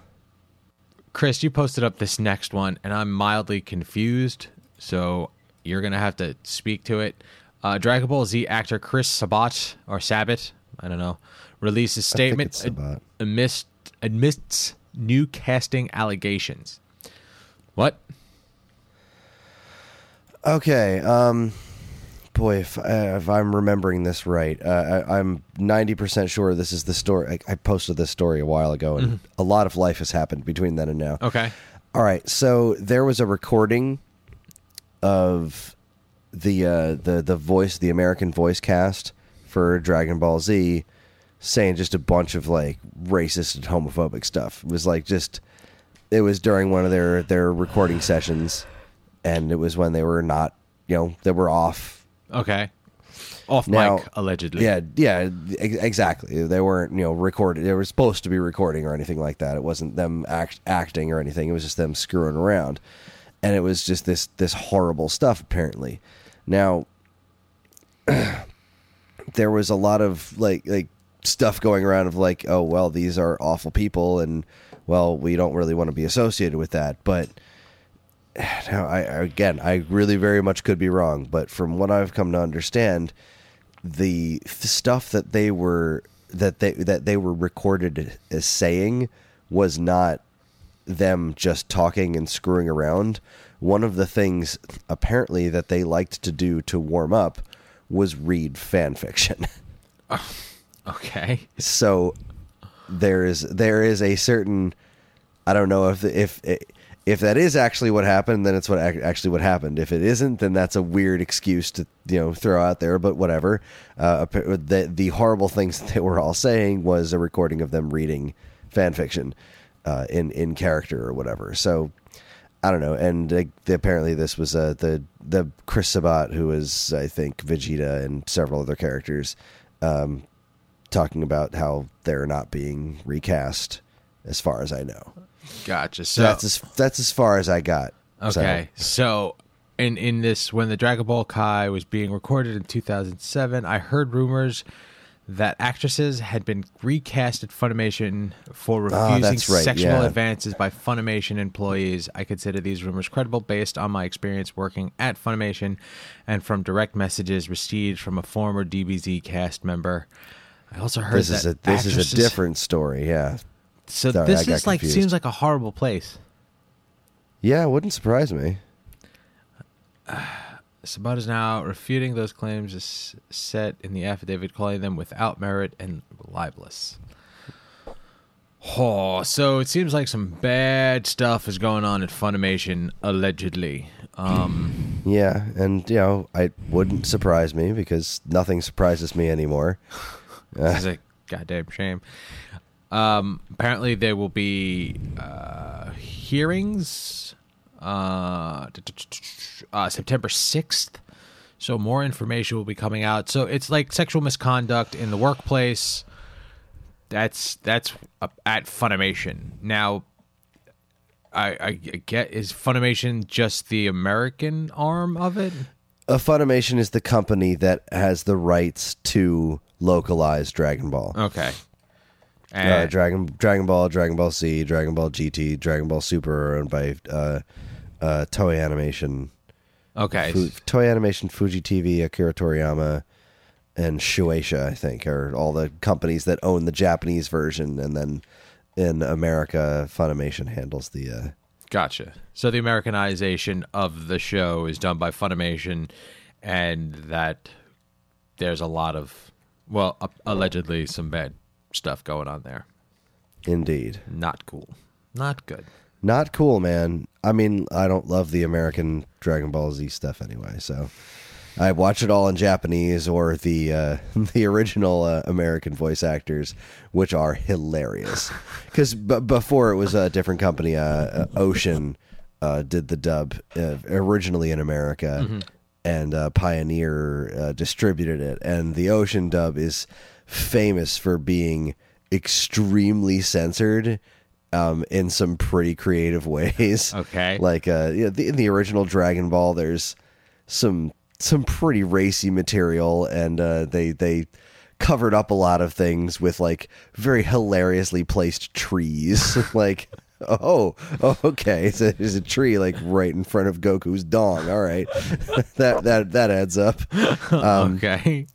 [1.14, 5.30] Chris, you posted up this next one, and I'm mildly confused, so
[5.64, 7.22] you're gonna have to speak to it.
[7.64, 11.18] Uh, Dragon Ball Z actor Chris Sabat or Sabat, I don't know,
[11.60, 13.02] releases statement Sabat.
[13.20, 13.68] amidst
[14.02, 16.80] amidst new casting allegations.
[17.76, 18.00] What?
[20.46, 21.00] Okay.
[21.02, 21.52] Um,
[22.34, 26.86] boy, if, uh, if I'm remembering this right, uh, I, I'm 90% sure this is
[26.86, 27.40] the story.
[27.48, 30.46] I, I posted this story a while ago, and a lot of life has happened
[30.46, 31.18] between then and now.
[31.22, 31.52] Okay.
[31.94, 32.28] All right.
[32.28, 34.00] So there was a recording
[35.02, 35.76] of
[36.34, 39.12] the uh, the the voice, the American voice cast
[39.46, 40.86] for Dragon Ball Z,
[41.40, 44.64] saying just a bunch of like racist and homophobic stuff.
[44.64, 45.42] It was like just
[46.10, 48.66] it was during one of their their recording sessions,
[49.24, 50.56] and it was when they were not,
[50.88, 52.01] you know, they were off.
[52.34, 52.72] Okay.
[53.50, 54.64] Off Now- mic, allegedly.
[54.64, 55.30] Yeah, yeah,
[55.60, 56.44] ex- exactly.
[56.46, 57.66] They weren't, you know, recorded.
[57.66, 59.58] They were supposed to be recording or anything like that.
[59.58, 61.50] It wasn't them act, acting or anything.
[61.50, 62.80] It was just them screwing around,
[63.44, 65.42] and it was just this this horrible stuff.
[65.42, 66.00] Apparently,
[66.48, 66.86] now
[69.34, 70.88] there was a lot of like like
[71.24, 74.46] stuff going around of like, oh well, these are awful people, and
[74.88, 77.30] well, we don't really want to be associated with that, but.
[78.72, 82.32] Now, I again, I really very much could be wrong, but from what I've come
[82.32, 83.12] to understand,
[83.84, 89.10] the th- stuff that they were that they that they were recorded as saying
[89.50, 90.22] was not
[90.86, 93.20] them just talking and screwing around.
[93.60, 94.58] One of the things
[94.90, 97.40] apparently that they liked to do to warm up
[97.90, 99.46] was read fan fiction.
[100.88, 101.42] Okay.
[101.60, 102.16] so
[102.90, 104.74] there is there is a certain
[105.46, 106.42] I don't know if if
[107.06, 109.80] if that is actually what happened, then it's what ac- actually what happened.
[109.80, 113.00] If it isn't, then that's a weird excuse to you know throw out there.
[113.00, 113.62] But whatever.
[113.98, 117.90] Uh, the the horrible things that they were all saying was a recording of them
[117.90, 118.34] reading
[118.70, 119.34] fan fiction
[119.86, 121.56] uh, in in character or whatever.
[121.56, 121.92] So
[122.64, 122.94] I don't know.
[122.94, 128.04] And uh, apparently, this was uh, the the Chris Sabat, who was I think Vegeta
[128.06, 129.36] and several other characters,
[129.82, 130.24] um,
[130.92, 133.82] talking about how they're not being recast,
[134.26, 135.14] as far as I know.
[135.66, 136.06] Gotcha.
[136.06, 137.94] So So that's as that's as far as I got.
[138.22, 138.70] Okay.
[138.76, 139.36] So,
[139.78, 144.14] in in this when the Dragon Ball Kai was being recorded in 2007, I heard
[144.14, 144.64] rumors
[145.28, 150.06] that actresses had been recast at Funimation for refusing Ah, that's right, sexual yeah.
[150.06, 152.10] advances by Funimation employees.
[152.14, 155.78] I consider these rumors credible based on my experience working at Funimation
[156.28, 160.08] and from direct messages received from a former DBZ cast member.
[160.72, 163.08] I also heard this that is a this is a different story.
[163.08, 163.38] Yeah,
[163.92, 164.96] So Sorry, this is like confused.
[164.96, 166.18] seems like a horrible place.
[167.42, 168.58] yeah, it wouldn't surprise me.
[170.84, 175.74] Sabat is now refuting those claims as set in the affidavit, calling them without merit
[175.80, 176.98] and libelous.
[178.78, 183.90] Oh, so it seems like some bad stuff is going on at Funimation, allegedly.
[184.16, 189.80] Um, Yeah, and you know, it wouldn't surprise me because nothing surprises me anymore.
[190.54, 192.02] this is a goddamn shame.
[192.92, 197.36] Um, apparently, there will be uh, hearings
[197.82, 198.68] uh,
[199.74, 200.92] uh, September 6th.
[201.58, 203.30] So more information will be coming out.
[203.30, 206.04] So it's like sexual misconduct in the workplace.
[207.10, 207.94] That's that's
[208.46, 209.62] at Funimation.
[209.62, 210.04] Now
[211.34, 215.54] I, I get is Funimation just the American arm of it?
[216.08, 221.14] Uh, Funimation is the company that has the rights to localize Dragon Ball.
[221.16, 221.52] Okay.
[222.54, 226.70] Uh, Dragon Dragon Ball, Dragon Ball Z, Dragon Ball GT, Dragon Ball Super are owned
[226.70, 227.40] by uh,
[228.02, 229.32] uh, Toei Animation,
[229.96, 230.32] okay.
[230.32, 233.04] Fu- Toei Animation, Fuji TV, Akira Toriyama,
[233.76, 234.66] and Shueisha.
[234.66, 238.22] I think are all the companies that own the Japanese version, and then
[238.76, 241.10] in America, Funimation handles the.
[241.10, 241.28] Uh,
[241.70, 242.14] Gotcha.
[242.34, 245.90] So the Americanization of the show is done by Funimation,
[246.44, 247.50] and that
[248.38, 249.32] there's a lot of,
[249.70, 251.34] well, uh, allegedly some bad
[251.74, 252.66] stuff going on there.
[253.48, 254.70] indeed, Not cool.
[255.14, 255.66] Not good.
[256.02, 257.08] not cool, man.
[257.24, 260.90] I mean, I don't love the American Dragon Ball Z stuff anyway, so.
[261.60, 266.56] I watch it all in Japanese or the uh, the original uh, American voice actors,
[266.94, 268.32] which are hilarious.
[268.68, 271.98] Because b- before it was a different company, uh, uh, Ocean
[272.42, 275.42] uh, did the dub uh, originally in America,
[275.84, 278.38] and uh, Pioneer uh, distributed it.
[278.42, 279.88] And the Ocean dub is
[280.32, 281.76] famous for being
[282.12, 284.00] extremely censored.
[284.54, 286.94] Um, in some pretty creative ways.
[286.94, 287.38] Okay.
[287.38, 289.96] Like uh, you know, the, in the original Dragon Ball, there's
[290.46, 294.26] some some pretty racy material, and uh, they they
[294.80, 299.38] covered up a lot of things with like very hilariously placed trees.
[299.56, 299.88] like,
[300.28, 304.50] oh, oh, okay, so there's a tree like right in front of Goku's dong.
[304.50, 304.88] All right,
[305.56, 306.82] that that that adds up.
[307.32, 308.28] Um, okay.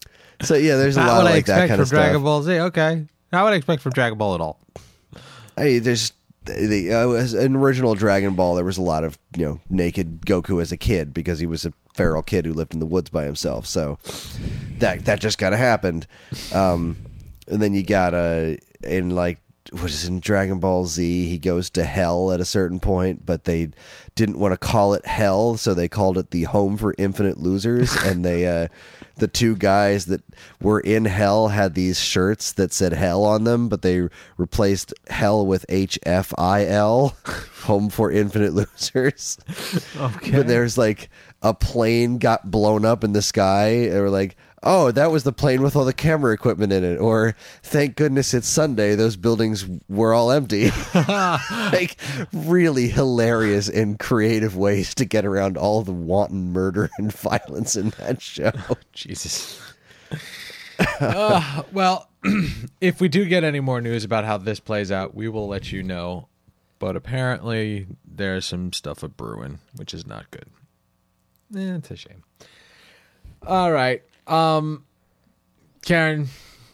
[0.42, 1.88] So yeah, there's a Not lot what of I like that expect kind from of
[1.88, 1.98] stuff.
[2.00, 2.60] Dragon Ball Z.
[2.60, 3.06] Okay.
[3.32, 4.60] Not what I expect from Dragon Ball at all.
[5.56, 6.12] Hey, there's
[6.44, 8.54] the uh, as an original Dragon Ball.
[8.54, 11.64] There was a lot of you know naked Goku as a kid because he was
[11.64, 13.66] a feral kid who lived in the woods by himself.
[13.66, 13.98] So
[14.78, 16.06] that that just kind of happened.
[16.52, 16.96] Um,
[17.48, 19.38] and then you got uh, in like
[19.72, 21.28] what is in Dragon Ball Z?
[21.28, 23.70] He goes to hell at a certain point, but they
[24.14, 27.94] didn't want to call it hell, so they called it the Home for Infinite Losers.
[28.04, 28.68] and they uh,
[29.16, 30.22] the two guys that
[30.60, 35.46] were in hell had these shirts that said hell on them, but they replaced hell
[35.46, 37.16] with H F I L,
[37.64, 39.38] Home for Infinite Losers.
[39.96, 40.30] Okay.
[40.32, 41.10] But there's like
[41.42, 43.88] a plane got blown up in the sky.
[43.88, 46.98] They were like, oh, that was the plane with all the camera equipment in it.
[46.98, 48.94] Or thank goodness it's Sunday.
[48.94, 50.70] Those buildings were all empty.
[50.94, 51.96] like
[52.32, 57.90] really hilarious and creative ways to get around all the wanton murder and violence in
[57.98, 58.52] that show.
[58.70, 59.60] Oh, Jesus.
[61.00, 62.08] uh, well,
[62.80, 65.72] if we do get any more news about how this plays out, we will let
[65.72, 66.28] you know.
[66.78, 70.44] But apparently, there's some stuff a brewing, which is not good.
[71.54, 72.22] Eh, it's a shame.
[73.46, 74.02] All right.
[74.26, 74.84] Um,
[75.82, 76.28] Karen,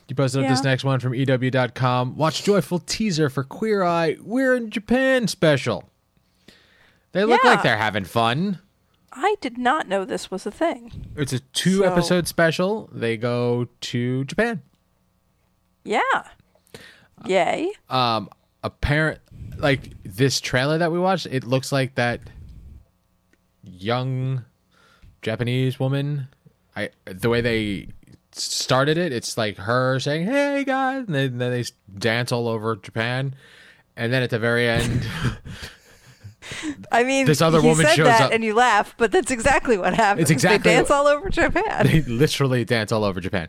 [0.08, 2.16] you posted up this next one from EW.com.
[2.16, 4.16] Watch joyful teaser for Queer Eye.
[4.22, 5.88] We're in Japan special.
[7.12, 7.50] They look Yeah.
[7.50, 8.58] like they're having fun.
[9.12, 11.12] I did not know this was a thing.
[11.16, 12.88] It's a two So- episode special.
[12.92, 14.62] They go to Japan.
[15.84, 16.00] Yeah.
[17.26, 17.70] Yay.
[17.90, 18.28] um
[18.64, 19.20] apparent
[19.58, 22.20] like this trailer that we watched, it looks like that
[23.62, 24.44] young
[25.20, 26.28] Japanese woman.
[26.76, 27.88] I the way they
[28.32, 31.64] started it, it's like her saying "Hey guys," and then, then they
[31.98, 33.34] dance all over Japan,
[33.96, 35.06] and then at the very end,
[36.90, 38.32] I mean, This other you woman said shows that up.
[38.32, 40.22] and you laugh, but that's exactly what happens.
[40.22, 41.86] It's exactly they dance all over Japan.
[41.86, 43.48] they literally dance all over Japan,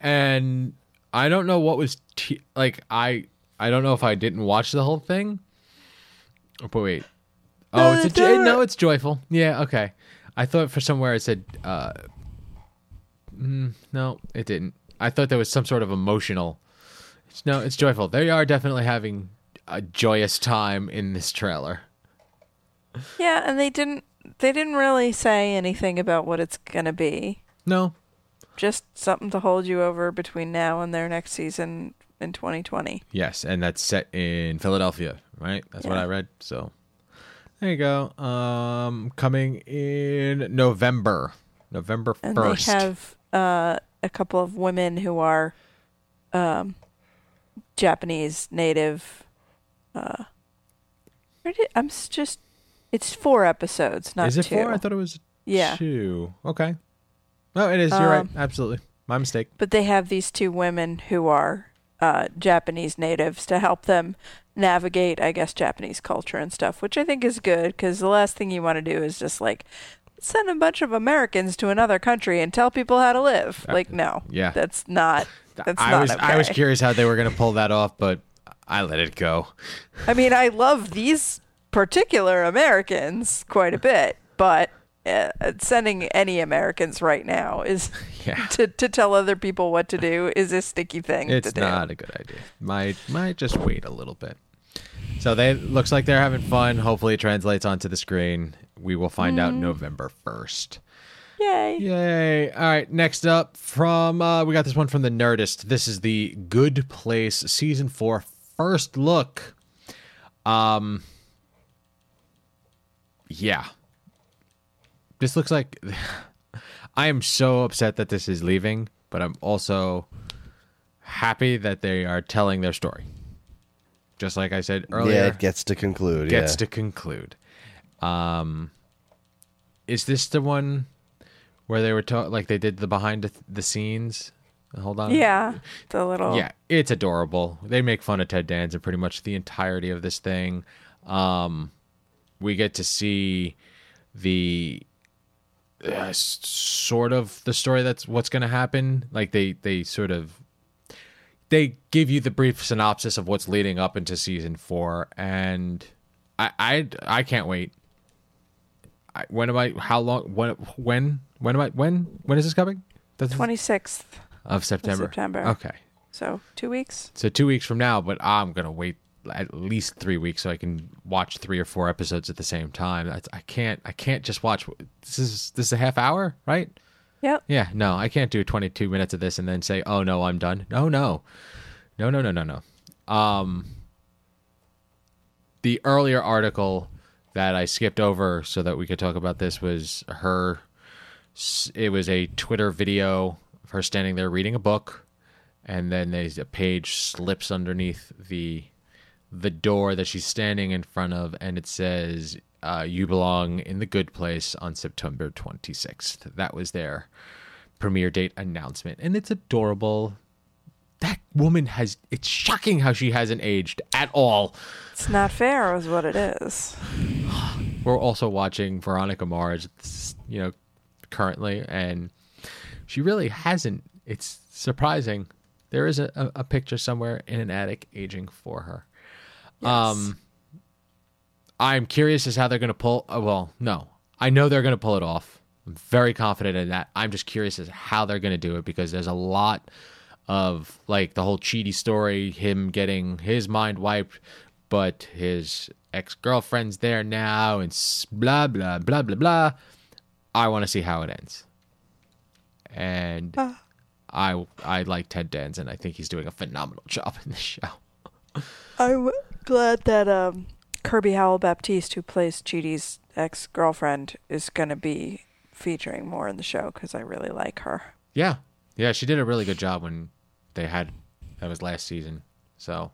[0.00, 0.72] and
[1.12, 2.80] I don't know what was t- like.
[2.90, 3.24] I
[3.58, 5.38] I don't know if I didn't watch the whole thing.
[6.62, 7.04] Oh, but wait.
[7.72, 8.60] Oh, it's a jo- no.
[8.62, 9.20] It's joyful.
[9.30, 9.60] Yeah.
[9.62, 9.92] Okay.
[10.40, 11.44] I thought for somewhere it said.
[11.62, 11.92] uh
[13.36, 14.72] mm, No, it didn't.
[14.98, 16.58] I thought there was some sort of emotional.
[17.44, 18.08] No, it's joyful.
[18.08, 19.28] They are definitely having
[19.68, 21.82] a joyous time in this trailer.
[23.18, 24.04] yeah, and they didn't.
[24.38, 27.42] They didn't really say anything about what it's gonna be.
[27.66, 27.92] No.
[28.56, 33.02] Just something to hold you over between now and their next season in 2020.
[33.12, 35.64] Yes, and that's set in Philadelphia, right?
[35.70, 36.28] That's what I read.
[36.40, 36.72] So
[37.60, 38.10] there you go.
[38.22, 41.32] Um, coming in November,
[41.70, 42.66] November And first.
[42.66, 45.54] they have uh, a couple of women who are
[46.32, 46.74] um,
[47.76, 49.24] Japanese native.
[49.94, 50.24] Uh,
[51.44, 52.38] did- I'm just.
[52.92, 54.56] It's four episodes, not Is it two.
[54.56, 54.72] four?
[54.72, 55.76] I thought it was Yeah.
[55.76, 56.34] two.
[56.44, 56.74] Okay.
[57.54, 57.90] No, it is.
[57.92, 58.20] You're right.
[58.20, 59.48] Um, Absolutely, my mistake.
[59.58, 61.66] But they have these two women who are
[62.00, 64.16] uh, Japanese natives to help them
[64.56, 68.36] navigate, I guess, Japanese culture and stuff, which I think is good because the last
[68.36, 69.64] thing you want to do is just like
[70.20, 73.64] send a bunch of Americans to another country and tell people how to live.
[73.68, 74.50] Like, no, yeah.
[74.50, 75.26] that's not.
[75.56, 76.26] That's I not was okay.
[76.26, 78.20] I was curious how they were going to pull that off, but
[78.66, 79.48] I let it go.
[80.06, 81.40] I mean, I love these
[81.70, 84.70] particular Americans quite a bit, but
[85.10, 87.90] uh, sending any Americans right now is
[88.26, 88.46] Yeah.
[88.48, 91.94] to to tell other people what to do is a sticky thing It's not a
[91.94, 92.36] good idea.
[92.60, 94.36] Might might just wait a little bit.
[95.20, 96.78] So they looks like they're having fun.
[96.78, 98.54] Hopefully, it translates onto the screen.
[98.78, 99.58] We will find out Mm.
[99.58, 100.78] November first.
[101.38, 101.78] Yay!
[101.78, 102.50] Yay!
[102.52, 105.62] All right, next up from uh, we got this one from the Nerdist.
[105.64, 108.22] This is the Good Place season four
[108.56, 109.54] first look.
[110.44, 111.02] Um,
[113.28, 113.64] yeah,
[115.20, 115.78] this looks like
[116.96, 120.06] I am so upset that this is leaving, but I'm also
[121.00, 123.04] happy that they are telling their story.
[124.18, 126.28] Just like I said earlier, Yeah, it gets to conclude.
[126.28, 126.56] gets yeah.
[126.58, 127.36] to conclude.
[128.00, 128.70] Um,
[129.86, 130.86] is this the one
[131.66, 134.32] where they were ta- like they did the behind the, the scenes?
[134.78, 135.12] Hold on.
[135.12, 135.58] Yeah,
[135.88, 137.58] the little Yeah, it's adorable.
[137.62, 140.64] They make fun of Ted Danson pretty much the entirety of this thing.
[141.06, 141.72] Um,
[142.40, 143.56] we get to see
[144.14, 144.82] the
[145.84, 149.04] uh, sort of the story that's what's going to happen.
[149.12, 150.40] Like they they sort of
[151.48, 155.84] they give you the brief synopsis of what's leading up into season four, and
[156.38, 157.72] I I, I can't wait.
[159.14, 159.74] I, when am I?
[159.76, 160.34] How long?
[160.34, 160.50] When?
[160.76, 161.20] When?
[161.38, 161.68] When am I?
[161.70, 162.06] When?
[162.22, 162.82] When is this coming?
[163.18, 164.20] That's twenty sixth.
[164.44, 165.04] of September.
[165.04, 165.46] September.
[165.48, 165.72] Okay.
[166.12, 167.10] So two weeks.
[167.14, 168.96] So two weeks from now, but I'm gonna wait
[169.32, 172.70] at least three weeks so I can watch three or four episodes at the same
[172.70, 173.06] time.
[173.06, 173.80] That's, I can't.
[173.84, 174.66] I can't just watch.
[175.02, 176.70] This is this is a half hour, right?
[177.22, 177.44] Yep.
[177.48, 177.68] Yeah.
[177.74, 180.66] No, I can't do 22 minutes of this and then say, "Oh no, I'm done."
[180.70, 181.22] No, no,
[181.98, 183.14] no, no, no, no, no.
[183.14, 183.66] Um,
[185.62, 186.88] the earlier article
[187.34, 190.60] that I skipped over so that we could talk about this was her.
[191.74, 195.06] It was a Twitter video of her standing there reading a book,
[195.64, 198.64] and then there's a page slips underneath the
[199.32, 203.78] the door that she's standing in front of, and it says, uh, "You belong in
[203.78, 206.34] the good place" on September 26th.
[206.34, 207.08] That was their
[207.78, 210.14] premiere date announcement, and it's adorable.
[211.00, 211.96] That woman has.
[212.10, 214.54] It's shocking how she hasn't aged at all.
[214.92, 216.76] It's not fair, is what it is.
[217.84, 219.68] We're also watching Veronica Mars,
[220.28, 220.52] you know,
[221.08, 222.10] currently, and
[222.86, 223.84] she really hasn't.
[224.04, 225.26] It's surprising.
[225.70, 228.84] There is a, a, a picture somewhere in an attic aging for her.
[229.62, 230.16] Um,
[231.58, 233.04] I'm curious as how they're going to pull.
[233.08, 233.88] Uh, well, no,
[234.18, 235.40] I know they're going to pull it off.
[235.66, 236.88] I'm very confident in that.
[236.96, 239.70] I'm just curious as how they're going to do it because there's a lot
[240.26, 244.20] of like the whole Chidi story, him getting his mind wiped,
[244.68, 247.76] but his ex girlfriend's there now, and
[248.12, 249.52] blah blah blah blah blah.
[250.34, 251.44] I want to see how it ends,
[252.72, 253.36] and
[254.12, 255.68] I I like Ted Danson.
[255.68, 257.68] I think he's doing a phenomenal job in this show.
[258.78, 259.10] I'm
[259.50, 260.46] glad that um,
[260.84, 266.36] Kirby Howell Baptiste, who plays Chidi's ex girlfriend, is going to be featuring more in
[266.36, 267.94] the show because I really like her.
[268.14, 268.36] Yeah,
[268.76, 270.10] yeah, she did a really good job when
[270.54, 270.92] they had
[271.40, 272.22] that was last season.
[272.58, 272.92] So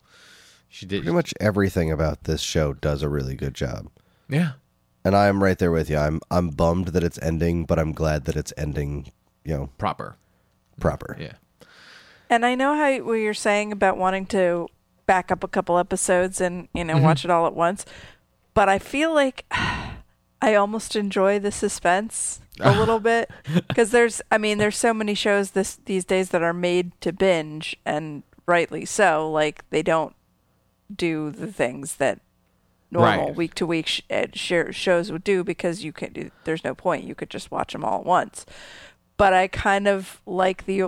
[0.68, 1.02] She did.
[1.02, 3.88] Pretty much everything about this show does a really good job.
[4.28, 4.52] Yeah.
[5.04, 5.98] And I'm right there with you.
[5.98, 9.12] I'm I'm bummed that it's ending, but I'm glad that it's ending,
[9.44, 10.16] you know, Proper.
[10.80, 11.16] proper.
[11.20, 11.34] Yeah.
[12.30, 14.68] And I know how what you're saying about wanting to
[15.06, 17.04] back up a couple episodes and you know Mm-hmm.
[17.04, 17.84] watch it all at once,
[18.54, 19.44] but I feel like
[20.42, 23.30] I almost enjoy the suspense a little bit
[23.68, 27.12] because there's I mean there's so many shows this these days that are made to
[27.12, 30.14] binge and rightly so like they don't
[30.94, 32.20] do the things that
[32.90, 33.36] normal Right.
[33.36, 34.02] week to week sh-
[34.70, 38.00] shows would do because you can there's no point you could just watch them all
[38.00, 38.46] at once
[39.16, 40.82] but I kind of like the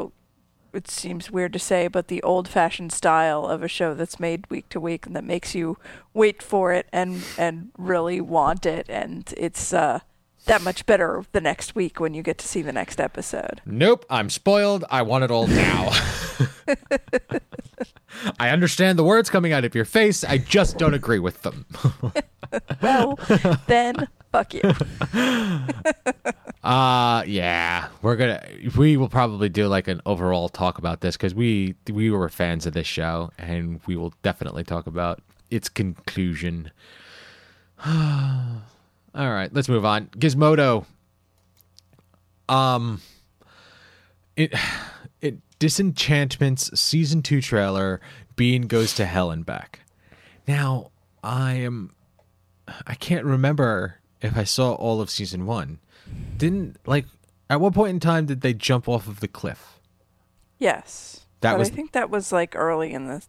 [0.79, 4.49] it seems weird to say but the old fashioned style of a show that's made
[4.49, 5.77] week to week and that makes you
[6.15, 9.99] wait for it and and really want it and it's uh
[10.47, 13.61] that much better the next week when you get to see the next episode.
[13.67, 14.83] Nope, I'm spoiled.
[14.89, 15.91] I want it all now.
[18.41, 20.25] I understand the words coming out of your face.
[20.25, 21.67] I just don't agree with them.
[22.81, 23.19] Well,
[23.67, 24.63] then fuck you.
[26.69, 28.45] Uh yeah, we're gonna
[28.77, 32.67] we will probably do like an overall talk about this because we we were fans
[32.67, 36.71] of this show and we will definitely talk about its conclusion.
[37.87, 38.61] All
[39.15, 40.09] right, let's move on.
[40.09, 40.85] Gizmodo.
[42.49, 43.01] Um,
[44.37, 44.53] it
[45.23, 48.01] it Disenchantment's season two trailer.
[48.37, 49.81] Bean goes to hell and back.
[50.47, 50.91] Now
[51.23, 51.95] I am
[52.87, 55.79] I can't remember if I saw all of season one.
[56.37, 57.07] Didn't like
[57.51, 59.79] at what point in time did they jump off of the cliff?
[60.59, 61.27] Yes.
[61.41, 63.23] That but was- I think that was like early in the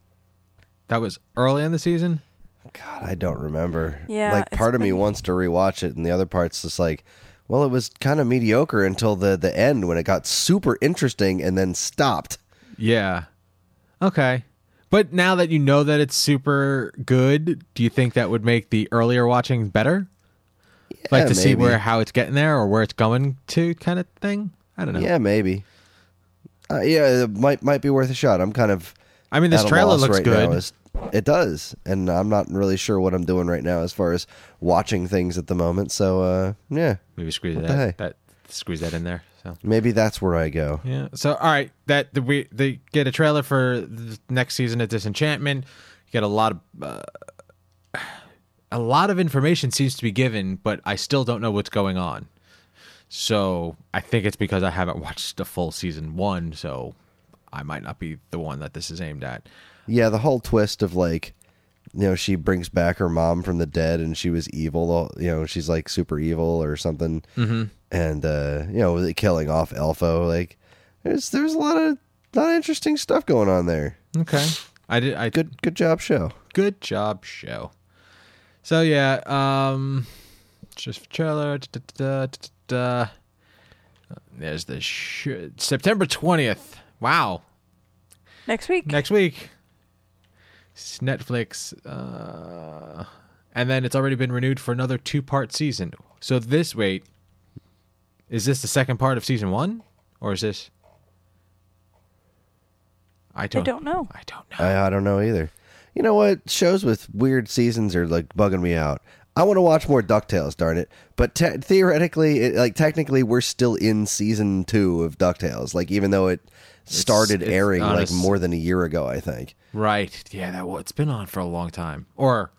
[0.88, 2.22] That was early in the season.
[2.74, 4.00] God, I don't remember.
[4.08, 7.04] Yeah, like part of me wants to rewatch it, and the other part's just like,
[7.48, 11.42] well, it was kind of mediocre until the the end when it got super interesting
[11.42, 12.38] and then stopped.
[12.78, 13.26] Yeah.
[14.02, 14.44] Okay.
[14.90, 18.70] But now that you know that it's super good, do you think that would make
[18.72, 20.08] the earlier watching better?
[21.12, 21.62] Like to see maybe.
[21.62, 24.52] where how it's getting there or where it's going to kind of thing?
[24.78, 25.00] I don't know.
[25.00, 25.64] Yeah, maybe.
[26.72, 28.42] Uh, yeah, it might might be worth a shot.
[28.42, 28.94] I'm kind of.
[29.32, 30.52] I mean, this trailer looks right good.
[30.52, 30.74] as-
[31.14, 34.28] it does, and I'm not really sure what I'm doing right now as far as
[34.60, 35.92] watching things at the moment.
[35.92, 38.18] So, uh, yeah, Maybe squeeze that, that
[38.50, 39.24] squeeze that in there.
[39.44, 40.82] So maybe that's where I go.
[40.84, 41.08] yeah.
[41.14, 44.90] So all right, that the, we they get a trailer for the next season of
[44.90, 45.66] Disenchantment.
[46.08, 48.00] You get a lot of uh,
[48.72, 51.98] a lot of information seems to be given, but I still don't know what's going
[51.98, 52.28] on.
[53.10, 56.94] So I think it's because I haven't watched the full season one, so
[57.52, 59.50] I might not be the one that this is aimed at.
[59.88, 61.34] Yeah, the whole twist of like,
[61.94, 65.12] you know, she brings back her mom from the dead, and she was evil.
[65.18, 67.64] You know, she's like super evil or something, mm-hmm.
[67.92, 70.28] and uh, you know, killing off Elfo.
[70.28, 70.60] Like,
[71.02, 71.98] there's there's a lot of
[72.36, 73.98] lot of interesting stuff going on there.
[74.16, 74.46] Okay,
[74.88, 75.16] I did.
[75.16, 76.30] I Good good job, show.
[76.54, 77.72] good job show
[78.64, 80.06] so yeah um
[80.76, 83.08] just for trailer da, da, da, da, da.
[84.38, 87.42] there's the sh- september 20th wow
[88.48, 88.88] next week.
[88.88, 89.50] next week
[90.74, 93.06] It's netflix uh
[93.54, 97.04] and then it's already been renewed for another two part season so this wait
[98.30, 99.82] is this the second part of season one
[100.22, 100.70] or is this
[103.36, 104.08] i I don't don't know.
[104.12, 105.50] i don't know I, I don't know either.
[105.96, 106.50] You know what?
[106.50, 109.02] Shows with weird seasons are like bugging me out.
[109.36, 110.90] I want to watch more Ducktales, darn it.
[111.16, 115.74] But te- theoretically, it, like technically, we're still in season two of Ducktales.
[115.74, 116.42] Like even though it
[116.86, 119.56] started it's airing on a like more than a year ago, I think.
[119.72, 120.24] Right.
[120.32, 122.08] Yeah, that well, it's been on for a long time.
[122.16, 122.52] Or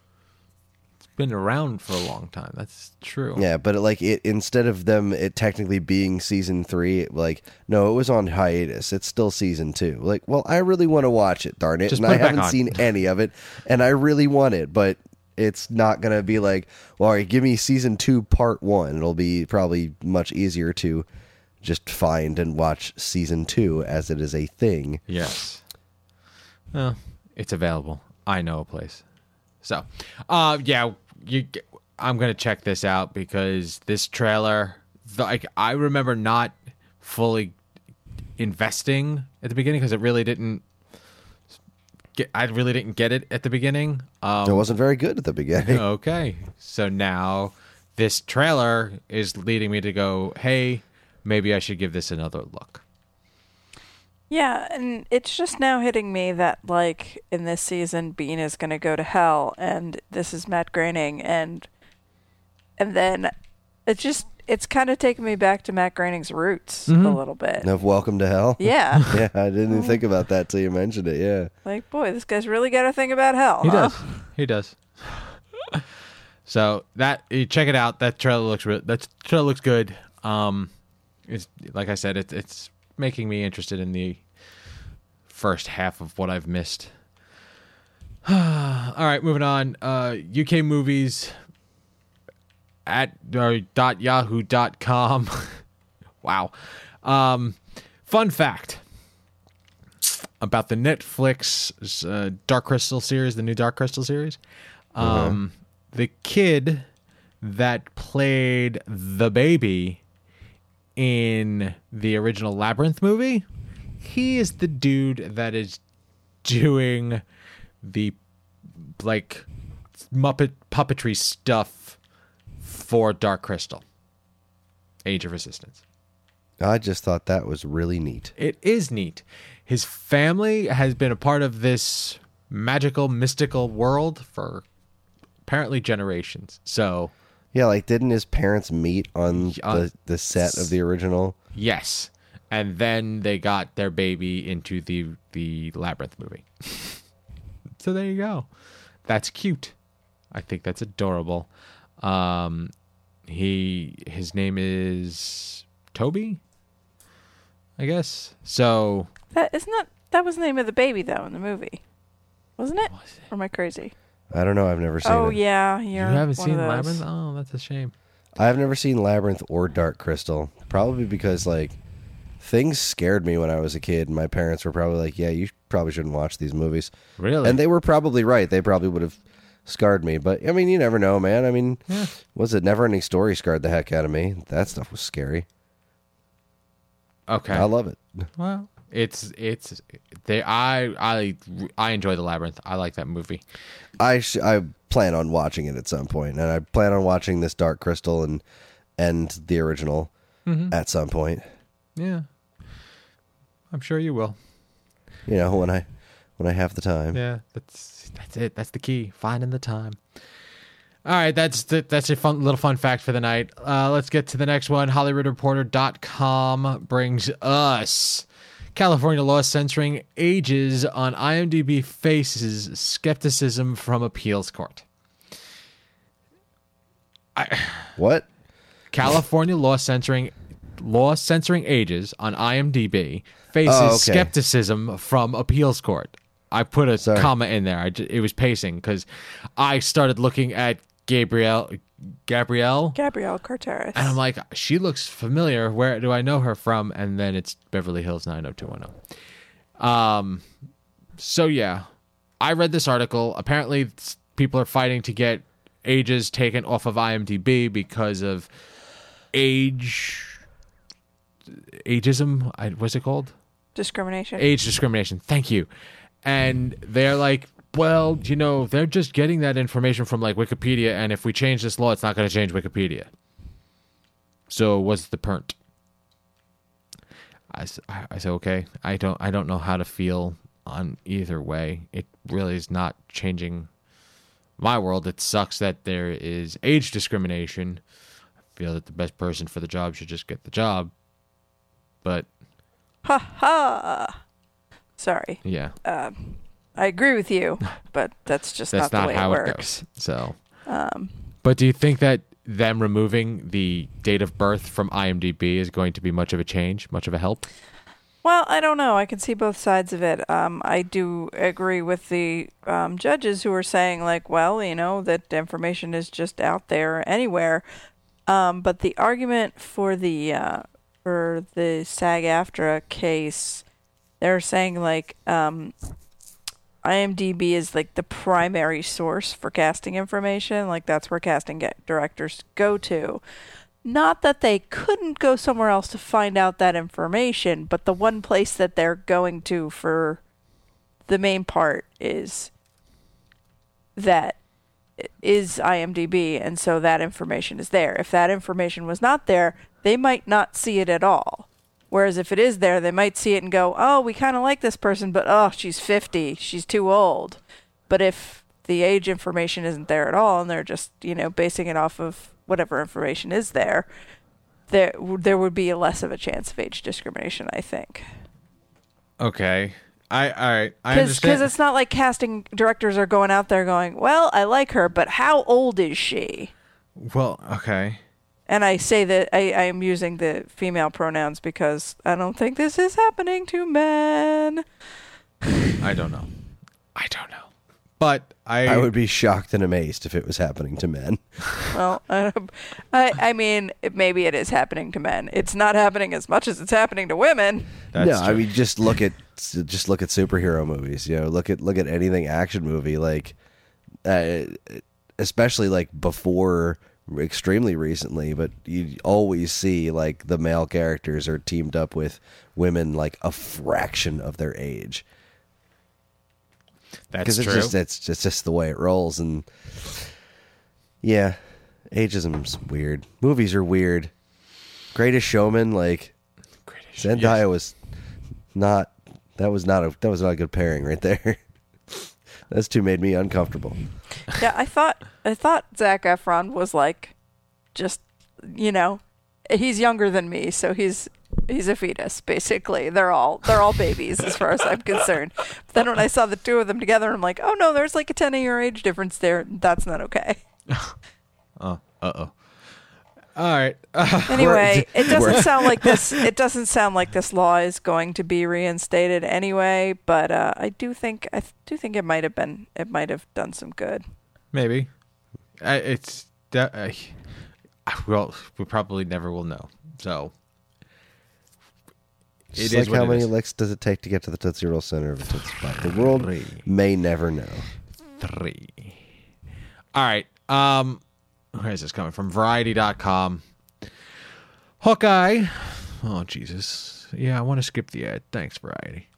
[1.21, 2.53] been around for a long time.
[2.55, 3.37] That's true.
[3.39, 7.91] Yeah, but it, like it instead of them it technically being season three, like no,
[7.91, 8.93] it was on hiatus.
[8.93, 9.99] It's still season two.
[10.01, 12.41] Like, well, I really want to watch it, darn it, Just and I it haven't
[12.41, 12.51] on.
[12.51, 13.31] seen any of it,
[13.67, 14.97] and I really want it, but
[15.37, 16.67] it's not gonna be like,
[16.99, 18.97] well, all right, give me season two, part one.
[18.97, 21.05] It'll be probably much easier to
[21.63, 25.01] just find and watch season two as it is a thing.
[25.07, 25.63] Yes.
[26.73, 26.97] Well,
[27.37, 28.01] it's available.
[28.27, 29.03] I know a place.
[29.63, 29.85] So,
[30.29, 30.93] uh, yeah,
[31.27, 31.47] you.
[31.99, 34.77] I'm gonna check this out because this trailer,
[35.19, 36.53] like, I remember not
[37.01, 37.53] fully
[38.39, 40.63] investing at the beginning because it really didn't.
[42.17, 44.03] Get, I really didn't get it at the beginning.
[44.23, 45.79] Um, it wasn't very good at the beginning.
[45.79, 46.37] okay.
[46.59, 47.53] So now
[47.97, 50.83] this trailer is leading me to go, hey,
[51.23, 52.83] maybe I should give this another look.
[54.31, 58.71] Yeah, and it's just now hitting me that like in this season Bean is going
[58.71, 61.67] to go to hell and this is Matt Groening and
[62.79, 63.31] and then
[63.87, 67.07] it just it's kind of taken me back to Matt Groening's roots Mm-hmm.
[67.07, 67.67] a little bit.
[67.67, 68.57] Of Welcome to Hell.
[68.61, 71.21] Yeah, Yeah, I didn't even think about that till you mentioned it.
[71.21, 71.49] Yeah.
[71.65, 73.63] like boy, this guy's really got to think about hell.
[73.65, 73.89] He huh?
[73.89, 73.97] does.
[74.37, 74.77] He does.
[76.45, 77.99] so that you check it out.
[77.99, 79.97] That trailer looks re- that trailer looks good.
[80.23, 80.71] Um,
[81.27, 82.71] it's like I said, it's it's
[83.01, 84.17] making me interested in the
[85.27, 86.91] first half of what I've missed.
[88.29, 89.77] All right, moving on.
[89.81, 91.33] Uh, UK movies
[92.87, 95.29] at uh, dot yahoo dot com.
[96.23, 96.53] wow.
[97.03, 97.55] Um,
[98.05, 98.79] fun fact
[100.43, 101.73] about the Netflix
[102.09, 104.39] uh, Dark Crystal series, the new Dark Crystal series.
[104.95, 105.53] Um,
[105.93, 106.83] The kid
[107.43, 110.03] that played the baby
[111.01, 113.47] in the original Labyrinth movie,
[113.97, 115.81] he is the dude that is
[116.43, 117.23] doing
[117.83, 118.13] the
[119.03, 119.47] like
[120.15, 121.99] Muppet puppetry stuff
[122.59, 123.83] for Dark Crystal,
[125.07, 125.81] Age of Resistance.
[126.61, 128.35] I just thought that was really neat.
[128.37, 129.23] It is neat.
[129.65, 132.19] His family has been a part of this
[132.51, 134.65] magical, mystical world for
[135.41, 136.61] apparently generations.
[136.63, 137.11] So,
[137.53, 141.35] Yeah, like didn't his parents meet on Uh, the, the set of the original?
[141.55, 142.11] yes.
[142.53, 146.45] And then they got their baby into the the Labyrinth movie.
[147.79, 148.47] so there you go.
[149.05, 149.73] That's cute.
[150.33, 151.49] I think that's adorable.
[152.03, 152.71] Um
[153.27, 156.41] he his name is Toby,
[157.79, 158.35] I guess.
[158.43, 161.83] So That isn't that that was the name of the baby though in the movie,
[162.57, 162.91] wasn't it?
[162.93, 163.93] Or am I crazy?
[164.33, 164.67] I don't know.
[164.69, 165.37] I've never seen Oh it.
[165.37, 166.69] yeah, you you're haven't one seen of those.
[166.69, 167.03] Labyrinth?
[167.05, 167.93] Oh, that's a shame.
[168.39, 170.51] I've never seen Labyrinth or Dark Crystal.
[170.69, 171.73] Probably because like
[172.39, 174.07] things scared me when I was a kid.
[174.09, 177.49] and My parents were probably like, "Yeah, you probably shouldn't watch these movies," Really?
[177.51, 178.49] and they were probably right.
[178.49, 179.19] They probably would have
[179.65, 180.17] scarred me.
[180.19, 181.45] But I mean, you never know, man.
[181.45, 181.79] I mean,
[182.35, 184.37] was it Never Ending Story scarred the heck out of me?
[184.49, 185.47] That stuff was scary.
[187.29, 187.53] okay.
[187.55, 187.99] I love it.
[188.39, 189.81] Well, it's it's
[190.25, 191.37] they I I
[191.79, 192.61] I enjoy the labyrinth.
[192.65, 193.41] I like that movie.
[193.99, 197.41] I sh- I plan on watching it at some point, and I plan on watching
[197.41, 198.43] this Dark Crystal and
[198.99, 200.11] and the original
[200.73, 201.43] at some point.
[201.95, 202.23] Yeah,
[203.73, 204.37] I'm sure you will.
[205.27, 205.87] You know, when I
[206.39, 207.17] when I have the time.
[207.17, 208.55] Yeah, that's that's it.
[208.57, 209.13] That's the key.
[209.15, 209.93] Finding the time.
[211.05, 213.51] All right, that's the, that's a fun little fun fact for the night.
[213.57, 214.91] Uh, let's get to the next one.
[214.91, 218.27] HollywoodReporter.com brings us
[218.75, 224.85] California law censoring ages on IMDb faces skepticism from appeals court.
[227.97, 228.27] What?
[228.93, 230.31] California law censoring
[230.81, 233.97] law censoring ages on IMDb faces Oh, okay.
[234.13, 236.17] skepticism from appeals court.
[236.51, 237.21] I put a Sorry.
[237.21, 237.79] comma in there.
[237.79, 239.07] I it was pacing because
[239.57, 241.71] I started looking at Gabrielle
[242.27, 243.93] Gabrielle Gabrielle Carteris.
[243.95, 245.71] and I'm like, she looks familiar.
[245.71, 246.93] Where do I know her from?
[246.95, 249.87] And then it's Beverly Hills 90210.
[249.87, 250.41] Um,
[251.17, 251.85] so yeah,
[252.41, 253.35] I read this article.
[253.37, 253.89] Apparently,
[254.37, 255.43] people are fighting to get
[255.85, 258.49] ages taken off of IMDb because of
[259.35, 260.27] age
[261.87, 262.51] ageism.
[262.57, 263.33] I, what's it called?
[263.75, 264.41] Discrimination.
[264.41, 265.21] age discrimination.
[265.21, 265.67] Thank you.
[266.25, 267.47] And they're like,
[267.77, 271.63] well, you know, they're just getting that information from like Wikipedia, and if we change
[271.63, 273.07] this law, it's not going to change Wikipedia.
[274.49, 275.55] So what's the point?
[277.53, 278.67] I say okay.
[278.85, 281.89] I don't I don't know how to feel on either way.
[281.93, 283.69] It really is not changing
[284.57, 285.07] my world.
[285.07, 287.81] It sucks that there is age discrimination.
[288.37, 290.91] I feel that the best person for the job should just get the job.
[292.03, 292.27] But
[293.05, 294.23] ha ha.
[294.97, 295.41] Sorry.
[295.43, 295.71] yeah.
[295.85, 296.37] Um,
[296.77, 297.59] I agree with you,
[297.93, 299.85] but that's just that's not not, the way how it it, works.
[299.95, 300.03] goes.
[300.03, 300.35] So,
[301.43, 305.93] but do you think that them removing the date of birth from IMDb is going
[305.93, 307.47] to be much of a change, much of a help?
[308.23, 308.99] Well, I don't know.
[308.99, 310.29] I can see both sides of it.
[310.29, 315.01] Um, I do agree with the um, judges who are saying, like, well, you know,
[315.03, 317.63] that information is just out there anywhere.
[318.27, 320.63] Um, but the argument for the uh,
[321.03, 323.65] for the SAG-AFTRA case,
[324.21, 325.73] they're saying like um,
[326.85, 330.69] IMDb is like the primary source for casting information.
[330.69, 333.21] Like that's where casting directors go to.
[333.83, 338.21] Not that they couldn't go somewhere else to find out that information, but the one
[338.23, 340.21] place that they're going to for
[341.07, 342.51] the main part is
[343.97, 344.37] that
[345.23, 347.95] is IMDb, and so that information is there.
[347.95, 351.50] If that information was not there, they might not see it at all.
[351.91, 354.43] Whereas if it is there, they might see it and go, "Oh, we kind of
[354.43, 357.39] like this person, but oh, she's 50, she's too old."
[357.89, 361.67] But if the age information isn't there at all, and they're just, you know, basing
[361.67, 363.87] it off of whatever information is there,
[364.69, 367.49] there there would be less of a chance of age discrimination.
[367.53, 368.03] I think
[369.21, 369.75] Okay.
[370.11, 370.73] I all right.
[370.85, 371.43] I because understand.
[371.43, 375.09] it's not like casting directors are going out there going, "Well, I like her, but
[375.09, 376.53] how old is she?"
[376.95, 377.99] well, okay.
[378.51, 382.57] And I say that I, I am using the female pronouns because I don't think
[382.57, 384.65] this is happening to men.
[385.41, 386.27] I don't know.
[386.97, 387.37] I don't know.
[388.01, 391.19] But I, I would be shocked and amazed if it was happening to men.
[391.77, 392.33] Well, I,
[392.93, 395.31] I, I mean, it- maybe it is happening to men.
[395.33, 397.65] It's not happening as much as it's happening to women.
[397.93, 398.39] That's no, I true.
[398.39, 401.07] mean just look at just look at superhero movies.
[401.07, 403.35] You know, look at look at anything action movie like,
[404.05, 404.41] uh,
[405.19, 406.79] especially like before
[407.19, 408.33] extremely recently.
[408.35, 412.21] But you always see like the male characters are teamed up with
[412.57, 415.05] women like a fraction of their age
[417.11, 417.55] that's because it's true.
[417.55, 419.45] just it's just just the way it rolls and
[421.03, 421.37] yeah,
[421.93, 423.07] ageism's weird.
[423.21, 424.11] Movies are weird.
[424.95, 426.15] Greatest Showman like.
[426.95, 427.75] Zendaya was
[428.55, 428.93] not.
[429.37, 429.95] That was not a.
[430.01, 431.39] That was not a good pairing right there.
[432.51, 433.77] Those two made me uncomfortable.
[434.43, 437.15] Yeah, I thought I thought Zac Efron was like,
[437.75, 438.01] just
[438.57, 439.01] you know,
[439.51, 441.09] he's younger than me, so he's
[441.49, 442.91] he's a fetus basically.
[442.91, 445.33] They're all they're all babies as far as I'm concerned.
[445.37, 447.95] But then when I saw the two of them together, I'm like, oh no, there's
[447.95, 449.47] like a ten year age difference there.
[449.49, 450.39] That's not okay.
[451.61, 452.33] Uh oh.
[453.41, 453.77] All right.
[454.31, 456.13] Anyway, it doesn't sound like this.
[456.31, 459.95] It doesn't sound like this law is going to be reinstated anyway.
[460.05, 462.67] But uh, I do think I do think it might have been.
[462.77, 464.05] It might have done some good.
[464.53, 464.89] Maybe.
[465.63, 466.27] I, it's.
[466.51, 466.91] that- Uh,
[468.07, 469.69] well, we probably never will know.
[469.99, 470.33] So.
[472.53, 473.29] Just It like is what how it many is.
[473.29, 475.77] licks does it take to get to the Tootsie Roll center of a Tootsie Pop?
[475.83, 476.45] The world Three.
[476.67, 477.49] may never know.
[478.19, 478.69] three.
[479.95, 480.27] All right.
[480.49, 481.01] Um,
[481.59, 482.31] where is this coming from?
[482.31, 483.43] Variety.com.
[484.81, 485.45] Hawkeye.
[486.03, 487.09] Oh, Jesus.
[487.17, 488.23] Yeah, I want to skip the ad.
[488.33, 489.09] Thanks, Variety.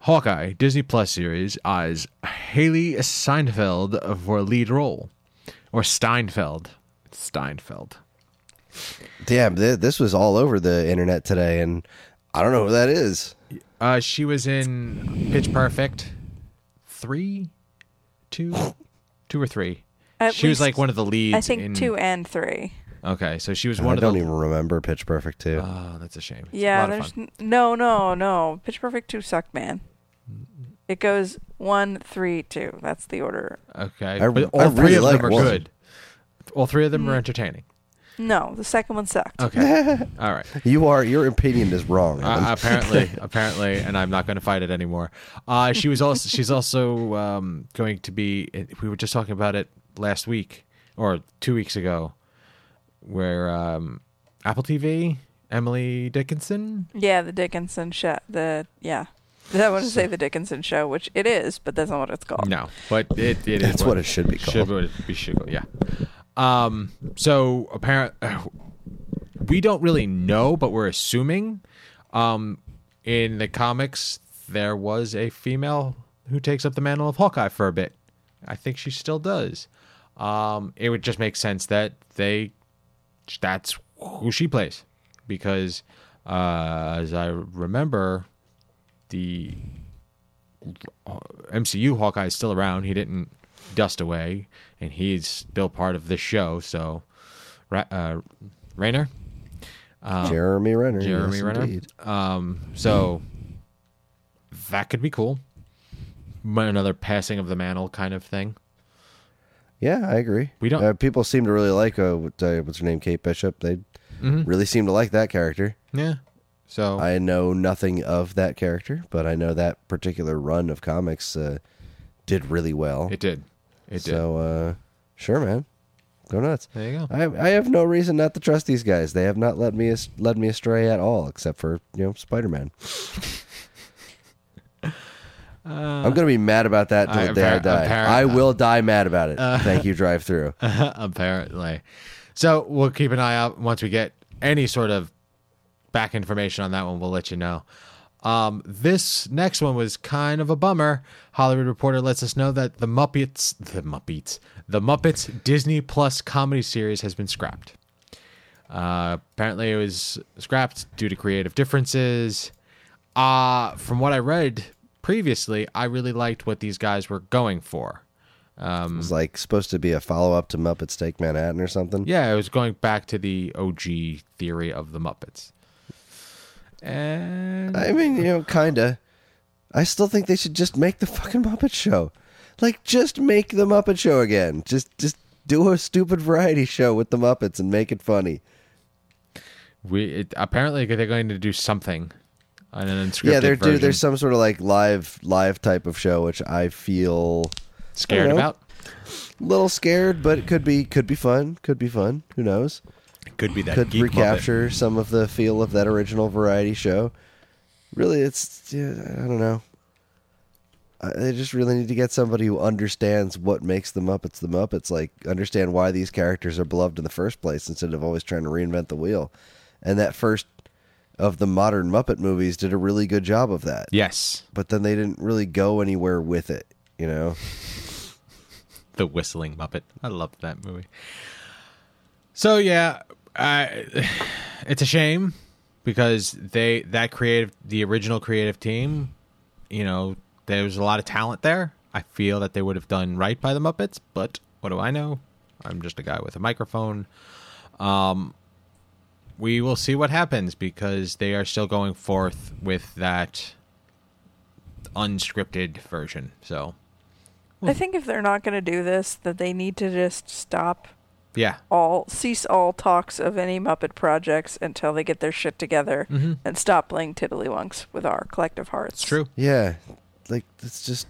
[0.00, 5.10] Hawkeye, Disney Plus series, eyes Hailee Steinfeld for a lead role.
[5.72, 6.70] Or Steinfeld.
[7.12, 7.98] Steinfeld.
[9.26, 11.86] Damn, th- this was all over the internet today, and
[12.32, 13.34] I don't know who that is.
[13.80, 16.12] Uh, she was in Pitch Perfect.
[16.86, 17.50] Three?
[18.30, 18.74] Two?
[19.28, 19.82] Two or three?
[20.20, 21.36] At she was least- like one of the leads.
[21.36, 22.74] I think in, two and three.
[23.02, 24.06] Okay, so she was I one of the.
[24.06, 24.24] I don't the.
[24.26, 25.62] even remember Pitch Perfect too.
[25.64, 26.44] Oh, that's a shame.
[26.46, 28.60] It's a Yeah, lot there's n- no, no, no.
[28.64, 29.80] Pitch Perfect two sucked, man.
[30.86, 32.76] It goes one, three, two.
[32.82, 33.58] That's the order.
[33.74, 35.44] Okay, I- but all I three really of like them are one.
[35.44, 35.70] good.
[36.54, 37.10] All three of them Mm.
[37.10, 37.62] are entertaining.
[38.18, 39.40] No, the second one sucked.
[39.40, 40.44] Okay, all right.
[40.64, 42.22] You are your opinion is wrong.
[42.22, 45.10] Uh, apparently, apparently, and I'm not going to fight it anymore.
[45.48, 48.48] Uh, she was also she's also um, going to be.
[48.82, 49.70] We were just talking about it
[50.00, 50.64] last week
[50.96, 52.14] or two weeks ago,
[53.00, 54.00] where um,
[54.44, 55.18] Apple TV
[55.50, 56.88] Emily Dickinson.
[56.94, 58.18] Yeah, the Dickinson show.
[58.28, 59.06] The yeah,
[59.54, 62.24] I want to say the Dickinson show, which it is, but that's not what it's
[62.24, 62.48] called.
[62.48, 64.70] No, but it, it is That's what it should be Should called.
[64.70, 65.62] what it be should yeah.
[66.36, 66.92] Um.
[67.16, 68.14] So apparent,
[69.46, 71.60] we don't really know, but we're assuming.
[72.12, 72.58] Um,
[73.04, 75.96] in the comics, there was a female
[76.28, 77.94] who takes up the mantle of Hawkeye for a bit.
[78.46, 79.68] I think she still does.
[80.20, 82.52] Um, it would just make sense that they
[83.40, 84.84] that's who she plays
[85.26, 85.82] because
[86.26, 88.26] uh, as I remember,
[89.08, 89.54] the
[91.50, 92.84] MCU Hawkeye is still around.
[92.84, 93.30] He didn't
[93.74, 94.48] dust away,
[94.80, 96.60] and he's still part of this show.
[96.60, 97.02] So,
[97.72, 98.20] uh,
[98.76, 99.08] Rayner,
[100.28, 101.00] Jeremy Renner.
[101.00, 101.80] Jeremy yes, Renner.
[101.98, 103.22] Um, so
[104.70, 105.38] that could be cool.
[106.44, 108.56] Another passing of the mantle kind of thing.
[109.80, 110.50] Yeah, I agree.
[110.60, 113.22] We don't- Uh, people seem to really like uh, what, uh, what's her name, Kate
[113.22, 113.60] Bishop.
[113.60, 113.78] They
[114.22, 114.42] Mm-hmm.
[114.44, 115.76] really seem to like that character.
[115.94, 116.16] Yeah.
[116.66, 121.34] So I know nothing of that character, but I know that particular run of comics
[121.36, 121.56] uh,
[122.26, 123.08] did really well.
[123.10, 123.42] it did.
[123.88, 124.12] It did.
[124.12, 124.74] so, uh,
[125.16, 125.64] sure, man,
[126.28, 126.68] go nuts.
[126.74, 127.06] There you go.
[127.10, 129.14] I I have no reason not to trust these guys.
[129.14, 132.48] They have not led me led me astray at all, except for you know Spider
[132.48, 132.70] Man.
[135.64, 137.86] I'm gonna be mad about that till I- the day I appar- die.
[137.86, 139.36] appar- I will die mad about it.
[139.62, 140.54] Thank you, drive through.
[140.62, 141.80] apparently.
[142.34, 145.12] So we'll keep an eye out once we get any sort of
[145.92, 147.00] back information on that one.
[147.00, 147.64] We'll let you know.
[148.22, 151.02] Um, this next one was kind of a bummer.
[151.32, 154.38] Hollywood Reporter lets us know that the Muppets, the Muppets,
[154.68, 157.74] the Muppets Disney Plus comedy series has been scrapped.
[158.68, 162.52] Uh, apparently, it was scrapped due to creative differences.
[163.16, 164.64] Uh, from what I read
[165.02, 168.02] previously, I really liked what these guys were going for.
[168.58, 172.06] it was like supposed to be a follow up to Muppets Take Manhattan or something.
[172.06, 173.82] Yeah, it was going back to the OG
[174.38, 175.52] theory of the Muppets.
[176.82, 178.98] And I mean, you know, kinda.
[179.72, 182.12] I still think they should just make the fucking Muppet Show.
[182.60, 184.62] Like, just make the Muppet Show again.
[184.66, 185.16] Just, just
[185.46, 188.40] do a stupid variety show with the Muppets and make it funny.
[189.82, 192.12] we it, apparently they're going to do something
[192.72, 193.64] on an unscripted yeah, there do.
[193.64, 193.80] version.
[193.80, 197.50] There's some sort of like live, live type of show, which I feel
[197.92, 198.36] scared I know.
[198.36, 198.58] about.
[199.40, 201.58] a little scared, but it could be, could be fun.
[201.62, 202.22] Could be fun.
[202.36, 202.82] Who knows?
[203.36, 207.12] Could be that could geek recapture some of the feel of that original variety show.
[207.94, 209.62] Really, it's yeah, I don't know.
[211.00, 214.48] I, they just really need to get somebody who understands what makes the Muppets the
[214.48, 214.90] Muppets.
[214.90, 218.44] Like understand why these characters are beloved in the first place, instead of always trying
[218.44, 219.32] to reinvent the wheel.
[219.82, 220.46] And that first
[221.20, 223.88] of the modern Muppet movies did a really good job of that.
[223.92, 226.66] Yes, But then they didn't really go anywhere with it.
[226.98, 227.36] You know.
[228.94, 229.82] the whistling Muppet.
[230.02, 230.86] I loved that movie.
[232.34, 233.02] So yeah,
[233.36, 233.86] I,
[234.66, 235.34] it's a shame
[235.84, 239.14] because they that creative the original creative team,
[239.68, 240.16] you know,
[240.46, 241.72] there was a lot of talent there.
[241.92, 244.90] I feel that they would have done right by the Muppets, but what do I
[244.90, 245.18] know?
[245.64, 247.06] I'm just a guy with a microphone.
[247.78, 248.34] Um,
[249.40, 253.54] we will see what happens because they are still going forth with that
[254.94, 256.32] unscripted version.
[256.42, 256.74] So
[257.62, 260.88] I think if they're not going to do this, that they need to just stop
[261.34, 266.08] yeah, all cease all talks of any Muppet projects until they get their shit together
[266.10, 266.32] mm-hmm.
[266.44, 268.94] and stop playing tiddlywunks with our collective hearts.
[268.94, 269.28] it's true.
[269.36, 269.74] Yeah,
[270.28, 271.06] like it's just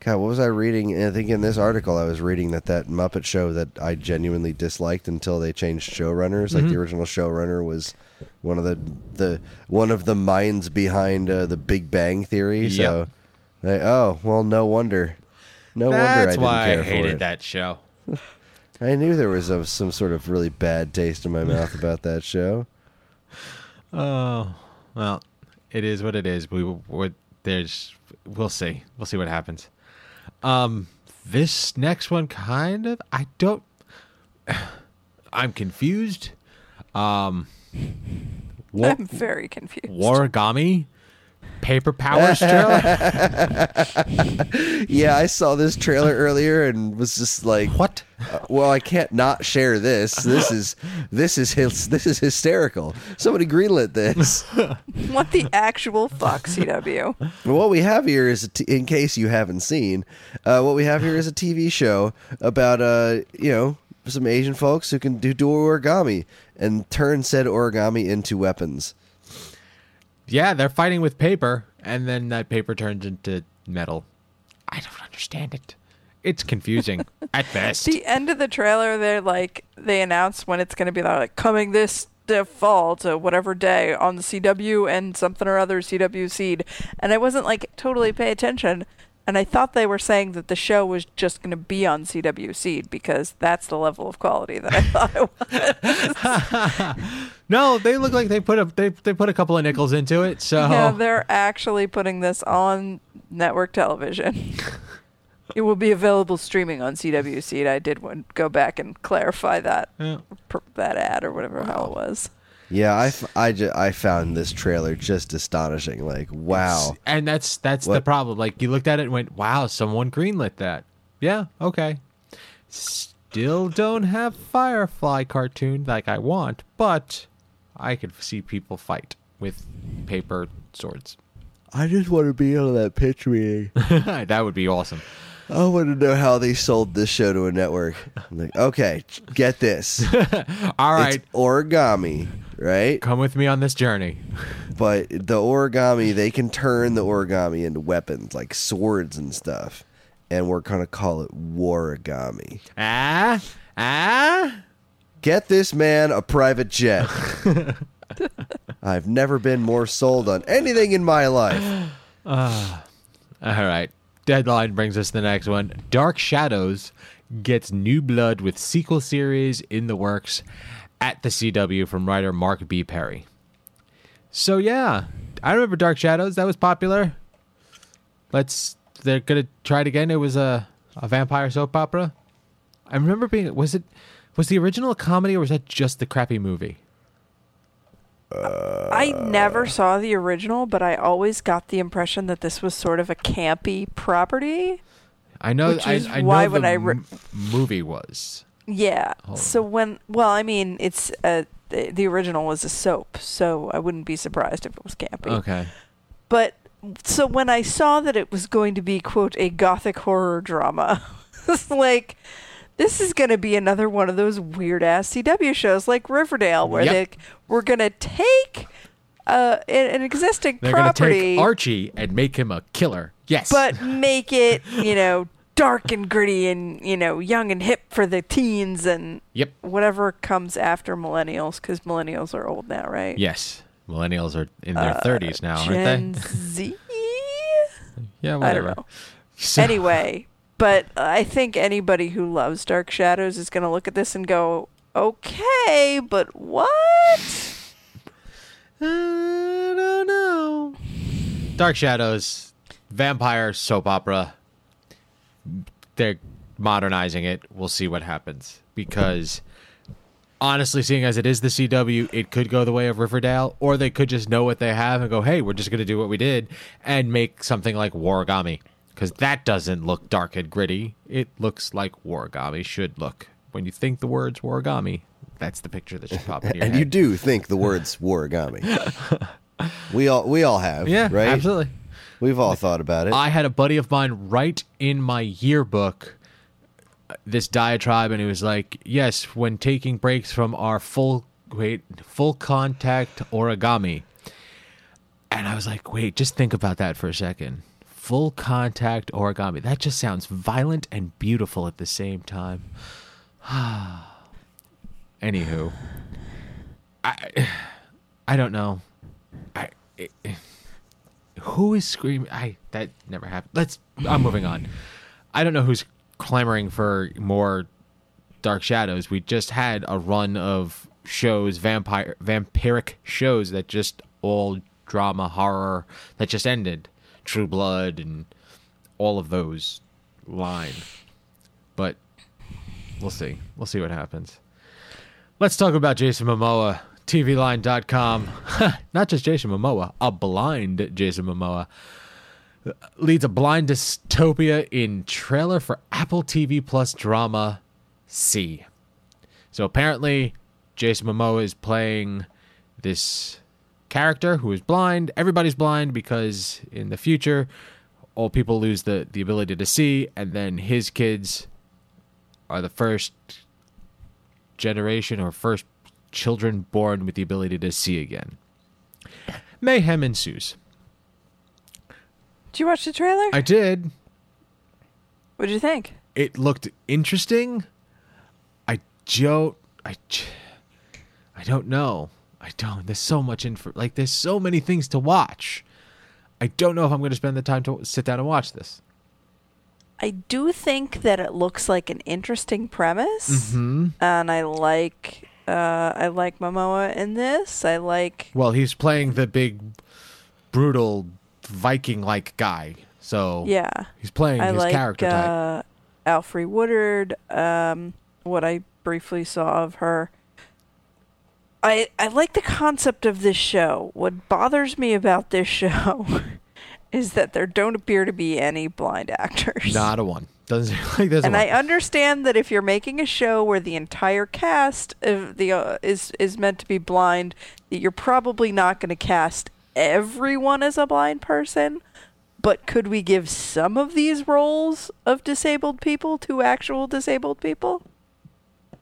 [0.00, 0.18] God.
[0.18, 1.02] What was I reading?
[1.02, 4.52] I think in this article I was reading that that Muppet show that I genuinely
[4.52, 6.54] disliked until they changed showrunners.
[6.54, 7.94] Like the original showrunner was
[8.42, 8.78] one of the
[9.14, 12.70] the one of the minds behind uh, the Big Bang Theory.
[12.70, 13.08] So,
[13.62, 15.16] they, oh well, no wonder.
[15.74, 17.18] No wonder I That's didn't why care I for hated it.
[17.18, 17.78] that show.
[18.80, 22.02] I knew there was a, some sort of really bad taste in my mouth about
[22.02, 22.66] that show.
[23.92, 24.54] Oh,
[24.94, 25.22] well,
[25.70, 26.50] it is what it is.
[26.50, 27.12] We we
[27.42, 27.94] there's
[28.26, 28.84] we'll see.
[28.98, 29.68] We'll see what happens.
[30.42, 30.88] Um
[31.24, 33.62] this next one kind of I don't
[35.32, 36.30] I'm confused.
[36.94, 37.46] Um
[38.72, 39.88] War, I'm very confused.
[39.88, 40.86] Warigami
[41.60, 42.80] Paper Powers trailer.
[44.88, 48.04] Yeah, I saw this trailer earlier and was just like, what?
[48.20, 50.14] Uh, well, I can't not share this.
[50.14, 50.76] This is
[51.10, 52.94] this is his, this is hysterical.
[53.16, 54.44] Somebody greenlit this.
[55.10, 57.14] What the actual fuck, CW?
[57.44, 60.04] what we have here is, a t- in case you haven't seen,
[60.44, 64.54] uh, what we have here is a TV show about uh, you know, some Asian
[64.54, 66.24] folks who can do, do origami
[66.56, 68.94] and turn said origami into weapons.
[70.28, 74.04] Yeah, they're fighting with paper and then that paper turns into metal.
[74.68, 75.76] I don't understand it.
[76.22, 77.84] It's confusing at best.
[77.84, 81.36] the end of the trailer, they're like they announce when it's going to be like
[81.36, 85.80] coming this the fall to uh, whatever day on the CW and something or other
[85.80, 86.64] CW seed,
[86.98, 88.84] and I wasn't like totally pay attention.
[89.28, 92.04] And I thought they were saying that the show was just going to be on
[92.04, 96.96] CW Seed because that's the level of quality that I thought it was.
[97.48, 100.22] No, they look like they put a they they put a couple of nickels into
[100.24, 100.42] it.
[100.42, 102.98] So Yeah, they're actually putting this on
[103.30, 104.54] network television.
[105.54, 107.66] it will be available streaming on CW Seed.
[107.68, 110.18] I did want go back and clarify that Yeah.
[110.48, 112.30] pr- that ad or whatever the hell it was.
[112.70, 116.04] Yeah, I, f- I, ju- I found this trailer just astonishing.
[116.04, 116.96] Like, wow.
[117.06, 118.38] and that's that's the problem.
[118.38, 120.84] Like you looked at it and went, "Wow, someone greenlit that."
[121.20, 121.98] Yeah, okay.
[122.68, 127.26] Still don't have Firefly cartoon like I want, but
[127.76, 129.64] I could see people fight with
[130.06, 131.16] paper swords.
[131.72, 133.70] I just want to be on that pitch meeting.
[133.74, 135.02] that would be awesome.
[135.48, 137.94] I want to know how they sold this show to a network.
[138.16, 140.04] I'm like, okay, get this.
[140.78, 142.26] All right, It's origami,
[142.58, 143.00] right?
[143.00, 144.18] come with me on this journey.
[144.78, 149.84] But the origami, they can turn the origami into weapons like swords and stuff.
[150.28, 152.60] And we're going to call it warigami.
[152.76, 153.42] Ah,
[153.78, 154.60] ah.
[155.22, 157.08] Get this man a private jet.
[158.82, 161.90] I've never been more sold on anything in my life.
[162.26, 162.82] All
[163.40, 163.90] right.
[164.26, 165.72] Deadline brings us to the next one.
[165.90, 166.92] Dark Shadows
[167.42, 170.42] gets new blood with sequel series in the works
[171.00, 172.84] at the CW from writer Mark B.
[172.84, 173.26] Perry.
[174.30, 175.04] So yeah,
[175.42, 176.34] I remember Dark Shadows.
[176.36, 177.14] That was popular.
[178.32, 178.76] Let's.
[179.02, 180.10] They're gonna try it again.
[180.10, 182.12] It was a a vampire soap opera.
[182.88, 183.54] I remember being.
[183.54, 183.82] Was it?
[184.36, 186.78] Was the original a comedy or was that just the crappy movie?
[188.32, 192.74] Uh, I never saw the original, but I always got the impression that this was
[192.74, 194.82] sort of a campy property.
[195.40, 195.74] I know.
[195.74, 197.00] Which I, is I know why the when I re-
[197.32, 198.44] movie was.
[198.66, 199.14] Yeah.
[199.34, 203.78] So when well, I mean, it's uh, the, the original was a soap, so I
[203.78, 205.30] wouldn't be surprised if it was campy.
[205.30, 205.66] Okay.
[206.28, 206.54] But
[207.04, 211.02] so when I saw that it was going to be quote a gothic horror drama,
[211.48, 212.16] it's like
[212.76, 216.68] this is going to be another one of those weird ass CW shows like Riverdale,
[216.68, 216.92] where Yep.
[217.10, 217.16] they
[217.48, 218.66] we're going to take
[219.26, 223.12] uh, an, existing They're property, take Archie and make him a killer.
[223.28, 223.50] Yes.
[223.50, 225.26] but make it you know
[225.56, 229.50] dark and gritty and you know young and hip for the teens and Yep.
[229.62, 233.18] whatever comes after millennials because millennials are old now, right?
[233.18, 233.62] Yes.
[233.88, 236.18] Millennials are in their Uh, thirties now, aren't Gen they?
[236.28, 236.76] Z.
[238.20, 238.86] Yeah, I don't know.
[239.36, 240.26] So- anyway,
[240.58, 244.26] but I think anybody who loves Dark Shadows is going to look at this and
[244.26, 246.68] go, "Okay, but what?"
[248.80, 250.74] I don't know.
[251.56, 252.52] Dark Shadows,
[252.90, 254.34] vampire soap opera.
[255.96, 256.18] They're
[256.58, 257.42] modernizing it.
[257.52, 258.62] We'll see what happens.
[258.74, 259.40] Because
[260.40, 263.76] honestly, seeing as it is the CW, it could go the way of Riverdale, or
[263.76, 265.98] they could just know what they have and go, hey, we're just going to do
[265.98, 266.48] what we did
[266.84, 268.60] and make something like Warigami."
[268.94, 270.94] Because that doesn't look dark and gritty.
[271.06, 273.28] It looks like Warigami should look.
[273.52, 275.02] When you think the words Warigami,
[275.38, 276.78] that's the picture that should pop in your and head.
[276.78, 278.62] you do think the words Warigami.
[279.92, 281.28] we all we all have, yeah, right?
[281.28, 281.68] absolutely.
[282.20, 283.12] We've all thought about it.
[283.12, 286.16] I had a buddy of mine write in my yearbook
[287.10, 291.82] uh, this diatribe, and it was like, "Yes, when taking breaks from our full wait
[292.02, 294.02] full contact origami,"
[295.30, 297.62] and I was like, "Wait, just think about that for a second.
[297.84, 299.62] Full contact origami.
[299.62, 302.64] That just sounds violent and beautiful at the same time."
[305.22, 305.72] Anywho,
[307.04, 307.48] I
[308.26, 308.80] I don't know.
[309.54, 309.68] I.
[309.96, 310.10] It,
[311.40, 312.30] who is screaming?
[312.30, 313.50] I that never happened.
[313.54, 313.78] Let's.
[314.06, 314.68] I'm moving on.
[315.34, 315.84] I don't know who's
[316.18, 317.66] clamoring for more
[318.42, 319.10] Dark Shadows.
[319.10, 325.86] We just had a run of shows, vampire, vampiric shows that just all drama horror
[326.18, 326.88] that just ended.
[327.24, 328.26] True Blood and
[328.98, 329.80] all of those
[330.26, 330.74] line.
[331.74, 331.96] But
[333.00, 333.38] we'll see.
[333.56, 334.38] We'll see what happens.
[335.38, 336.80] Let's talk about Jason Momoa.
[337.06, 338.28] TVLine.com.
[338.94, 341.66] Not just Jason Momoa, a blind Jason Momoa.
[342.96, 347.60] Leads a blind dystopia in trailer for Apple TV Plus drama
[348.08, 348.66] See.
[349.52, 350.34] So apparently,
[350.74, 352.26] Jason Momoa is playing
[352.82, 353.40] this
[353.88, 355.10] character who is blind.
[355.16, 357.48] Everybody's blind because in the future,
[358.14, 361.46] all people lose the, the ability to see, and then his kids
[362.50, 363.12] are the first
[364.56, 365.64] generation or first
[366.16, 368.38] children born with the ability to see again.
[369.60, 370.56] Mayhem ensues.
[372.52, 373.28] Did you watch the trailer?
[373.32, 373.90] I did.
[375.36, 375.94] What'd you think?
[376.14, 377.64] It looked interesting.
[378.66, 379.56] I don't.
[379.84, 379.94] I.
[381.36, 382.08] I don't know.
[382.40, 382.86] I don't.
[382.86, 383.72] There's so much info.
[383.74, 385.64] Like there's so many things to watch.
[386.40, 388.52] I don't know if I'm going to spend the time to sit down and watch
[388.54, 388.80] this.
[390.00, 393.88] I do think that it looks like an interesting premise, Hmm.
[394.00, 397.64] and I like uh, I like Momoa in this.
[397.64, 399.60] I like Well, he's playing the big,
[400.52, 401.06] brutal
[401.42, 402.74] Viking-like guy.
[403.00, 403.70] So yeah.
[404.00, 405.28] he's playing I his like character type.
[405.28, 405.62] uh,
[406.06, 407.14] Alfre Woodard.
[407.30, 407.94] Um,
[408.24, 410.10] what I briefly saw of her.
[411.62, 413.90] I I like the concept of this show.
[413.94, 416.06] What bothers me about this show
[416.92, 419.74] is that there don't appear to be any blind actors.
[419.74, 420.28] Not a one.
[420.46, 421.42] Doesn't seem like there's a and one.
[421.42, 425.78] I understand that if you're making a show where the entire cast of the uh,
[425.82, 427.34] is is meant to be blind,
[427.70, 431.80] that you're probably not going to cast everyone as a blind person.
[432.40, 437.82] But could we give some of these roles of disabled people to actual disabled people?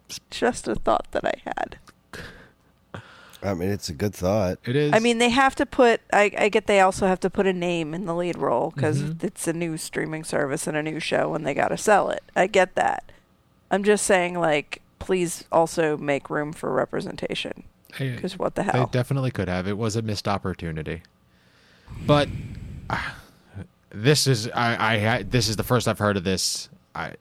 [0.07, 1.79] It's just a thought that I had.
[3.45, 4.59] I mean, it's a good thought.
[4.65, 4.93] it is.
[4.95, 6.01] I mean, they have to put.
[6.13, 9.03] I, I get they also have to put a name in the lead role because
[9.03, 9.27] Mm-hmm.
[9.27, 12.23] it's a new streaming service and a new show, and they got to sell it.
[12.35, 13.13] I get that.
[13.71, 17.65] I'm just saying, like, please also make room for representation.
[17.95, 18.87] Hey, Because what the hell?
[18.87, 19.69] They definitely could have.
[19.69, 21.03] It was a missed opportunity.
[22.07, 22.29] But
[22.91, 23.11] uh,
[23.91, 26.69] this is I, I had this is the first I've heard of this.
[26.95, 27.15] I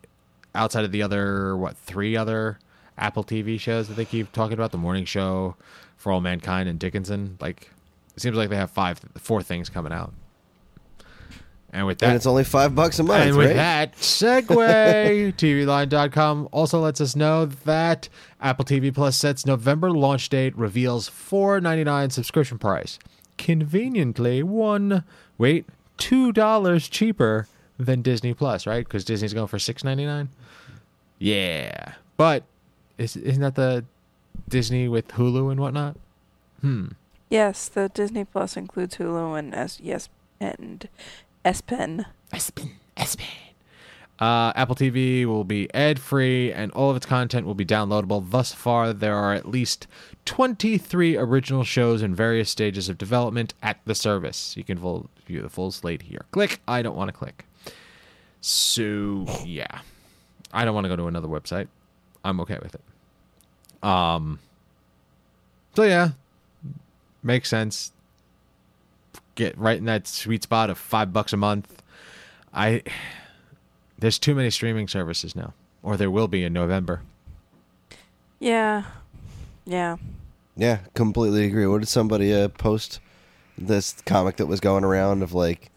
[0.56, 2.60] outside of the other what three other
[2.98, 5.56] Apple TV shows that they keep talking about the morning show
[6.04, 7.38] for all mankind and Dickinson.
[7.40, 7.72] Like
[8.14, 10.14] it seems like they have five four things coming out.
[11.72, 13.56] And with that and it's only five bucks a month, and with right?
[13.56, 14.48] that segue,
[15.34, 18.10] TVLine.com also lets us know that
[18.40, 23.00] Apple TV Plus sets November launch date reveals $4.99 subscription price.
[23.40, 25.04] Conveniently, one,
[25.40, 25.66] wait,
[25.98, 27.48] $2 cheaper
[27.80, 28.86] than Disney Plus, right?
[28.86, 30.30] Because Disney's going for six ninety nine.
[31.18, 32.44] Yeah, but
[33.00, 33.86] is, isn't that the
[34.48, 35.98] Disney with Hulu and whatnot?
[36.62, 36.90] Hmm.
[37.30, 40.88] Yes, the Disney Plus includes Hulu and S yes and
[41.44, 42.06] S Pen.
[42.32, 43.18] s pen s
[44.20, 48.24] Uh, Apple TV will be ad free and all of its content will be downloadable.
[48.30, 49.88] Thus far, there are at least
[50.26, 54.56] 23 original shows in various stages of development at the service.
[54.56, 56.26] You can full, view the full slate here.
[56.32, 56.62] Click.
[56.68, 57.46] I don't want to click.
[58.40, 59.80] So, yeah.
[60.54, 61.68] I don't want to go to another website.
[62.24, 62.82] I'm okay with it.
[63.84, 64.40] Um,
[65.76, 66.10] so, yeah.
[67.22, 67.92] Makes sense.
[69.36, 71.82] Get right in that sweet spot of five bucks a month.
[72.54, 72.84] I
[73.98, 77.02] there's too many streaming services now, or there will be in November.
[78.40, 78.84] Yeah.
[79.66, 79.96] Yeah.
[80.56, 81.66] Yeah, completely agree.
[81.66, 83.00] What did somebody uh, post?
[83.58, 85.70] This comic that was going around of like,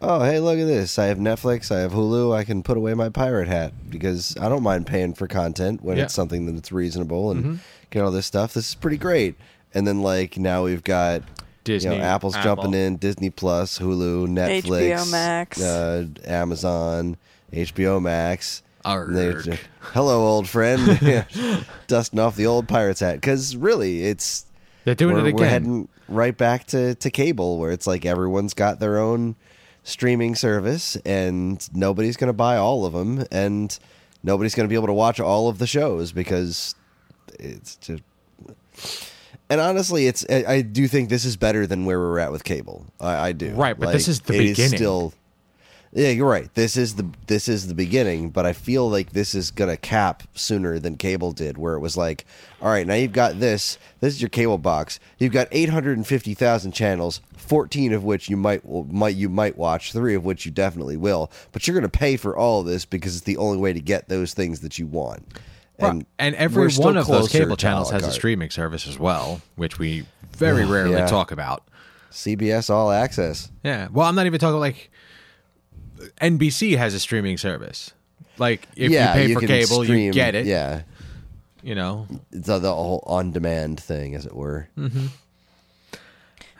[0.00, 0.98] oh hey, look at this!
[0.98, 2.34] I have Netflix, I have Hulu.
[2.34, 5.96] I can put away my pirate hat because I don't mind paying for content when
[5.96, 6.04] Yeah.
[6.04, 7.60] it's something that's reasonable and
[7.90, 8.54] get all this stuff.
[8.54, 9.34] This is pretty great.
[9.74, 11.22] And then like now we've got
[11.64, 12.56] Disney, you know, Apple's Apple.
[12.64, 14.62] jumping in, Disney Plus, Hulu, Netflix,
[14.92, 15.60] HBO Max.
[15.62, 17.16] uh, Amazon,
[17.52, 18.62] HBO Max.
[18.84, 19.08] Arg.
[19.10, 20.80] And they ju- Hello, old friend.
[21.88, 24.46] Dusting off the old pirate's hat because really, it's
[24.84, 28.54] They're doing we're, it we're heading right back to, to cable where it's like everyone's
[28.54, 29.34] got their own
[29.88, 33.78] streaming service and nobody's going to buy all of them and
[34.22, 36.74] nobody's going to be able to watch all of the shows because
[37.40, 38.02] it's just
[39.48, 42.44] and honestly it's I, I do think this is better than where we're at with
[42.44, 44.76] cable i, I do Right, but this is the beginning.
[44.76, 45.14] still
[45.98, 49.34] yeah you're right this is the this is the beginning but i feel like this
[49.34, 52.24] is gonna cap sooner than cable did where it was like
[52.62, 57.20] all right now you've got this this is your cable box you've got 850000 channels
[57.36, 58.62] 14 of which you might
[58.92, 62.36] might you might watch three of which you definitely will but you're gonna pay for
[62.36, 65.22] all of this because it's the only way to get those things that you want
[65.80, 66.04] Right.
[66.18, 70.06] And, every one of those cable channels has a streaming service as well, which we
[70.36, 71.06] very rarely Yeah.
[71.06, 71.68] talk about.
[72.10, 73.86] cbs all access Yeah.
[73.92, 74.90] Well, I'm not even talking like
[76.20, 77.92] NBC has a streaming service.
[78.38, 80.46] Like if yeah, you pay for can cable, you get it.
[80.46, 80.82] yeah
[81.62, 82.06] You know.
[82.32, 84.68] it's the, the whole on-demand thing as it were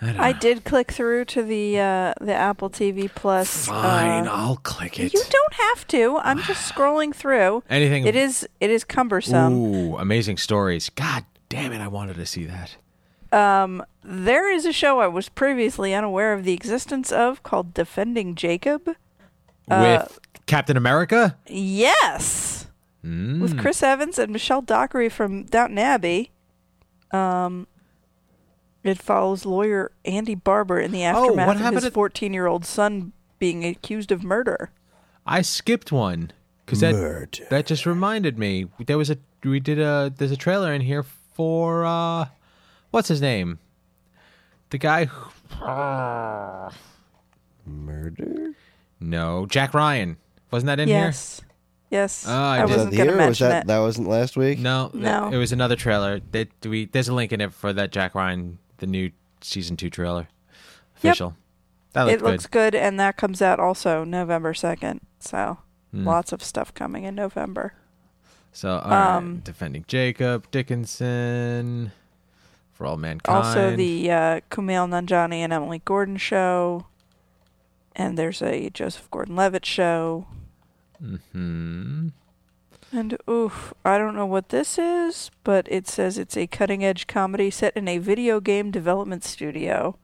[0.01, 3.67] I did click through to the uh, the Apple TV Plus.
[3.67, 5.13] Fine, uh, I'll click it.
[5.13, 6.19] you don't have to.
[6.19, 7.65] I'm just scrolling through.
[7.69, 9.53] Anything- It is it is cumbersome.
[9.55, 10.89] Ooh, amazing stories.
[10.91, 12.77] God damn it, I wanted to see that.
[13.37, 18.37] Um, There is a show I was previously unaware of the existence of called Defending
[18.37, 18.95] Jacob.
[19.71, 21.37] Uh, With Captain America?
[21.47, 22.67] Yes.
[23.03, 23.41] Hmm.
[23.41, 26.31] With Chris Evans and Michelle Dockery from Downton Abbey.
[27.11, 27.67] Um,
[28.83, 33.13] it follows lawyer Andy Barber in the Oh, aftermath of his 14 year old son
[33.39, 34.71] being accused of murder.
[35.27, 36.33] I skipped one
[36.65, 38.67] because that that just reminded me.
[38.87, 41.03] There was a we did a there's a trailer in here
[41.35, 42.27] for uh
[42.91, 43.59] what's his name?
[44.71, 45.31] The guy who
[47.67, 48.53] murder
[49.01, 50.17] No, Jack Ryan.
[50.51, 50.97] Wasn't that in here?
[50.99, 51.41] yes.
[51.91, 52.25] Yes.
[52.29, 52.63] Ah, I I did.
[52.65, 53.67] was wasn't that the going to year was that it.
[53.67, 54.59] that wasn't last week?
[54.59, 55.29] No, No.
[55.33, 56.21] It was another trailer.
[56.33, 59.11] That we there's a link in it for that Jack Ryan the new
[59.41, 60.29] season 2 trailer.
[60.97, 61.35] Official.
[61.95, 65.01] That looked it looks good, and that comes out also November 2nd.
[65.19, 65.59] So
[65.93, 66.07] Hmm.
[66.07, 67.73] lots of stuff coming in November.
[68.53, 69.17] So, all right.
[69.17, 71.93] Um, defending Jacob Dickinson
[72.75, 73.37] for all mankind.
[73.47, 76.85] Also, the uh, Kumail Nanjiani and Emily Gordon show,
[77.99, 80.27] and there's a Joseph Gordon-Levitt show.
[81.01, 82.09] hmm
[82.93, 87.51] And oof, I don't know what this is, but it says it's a cutting-edge comedy
[87.51, 89.99] set in a video game development studio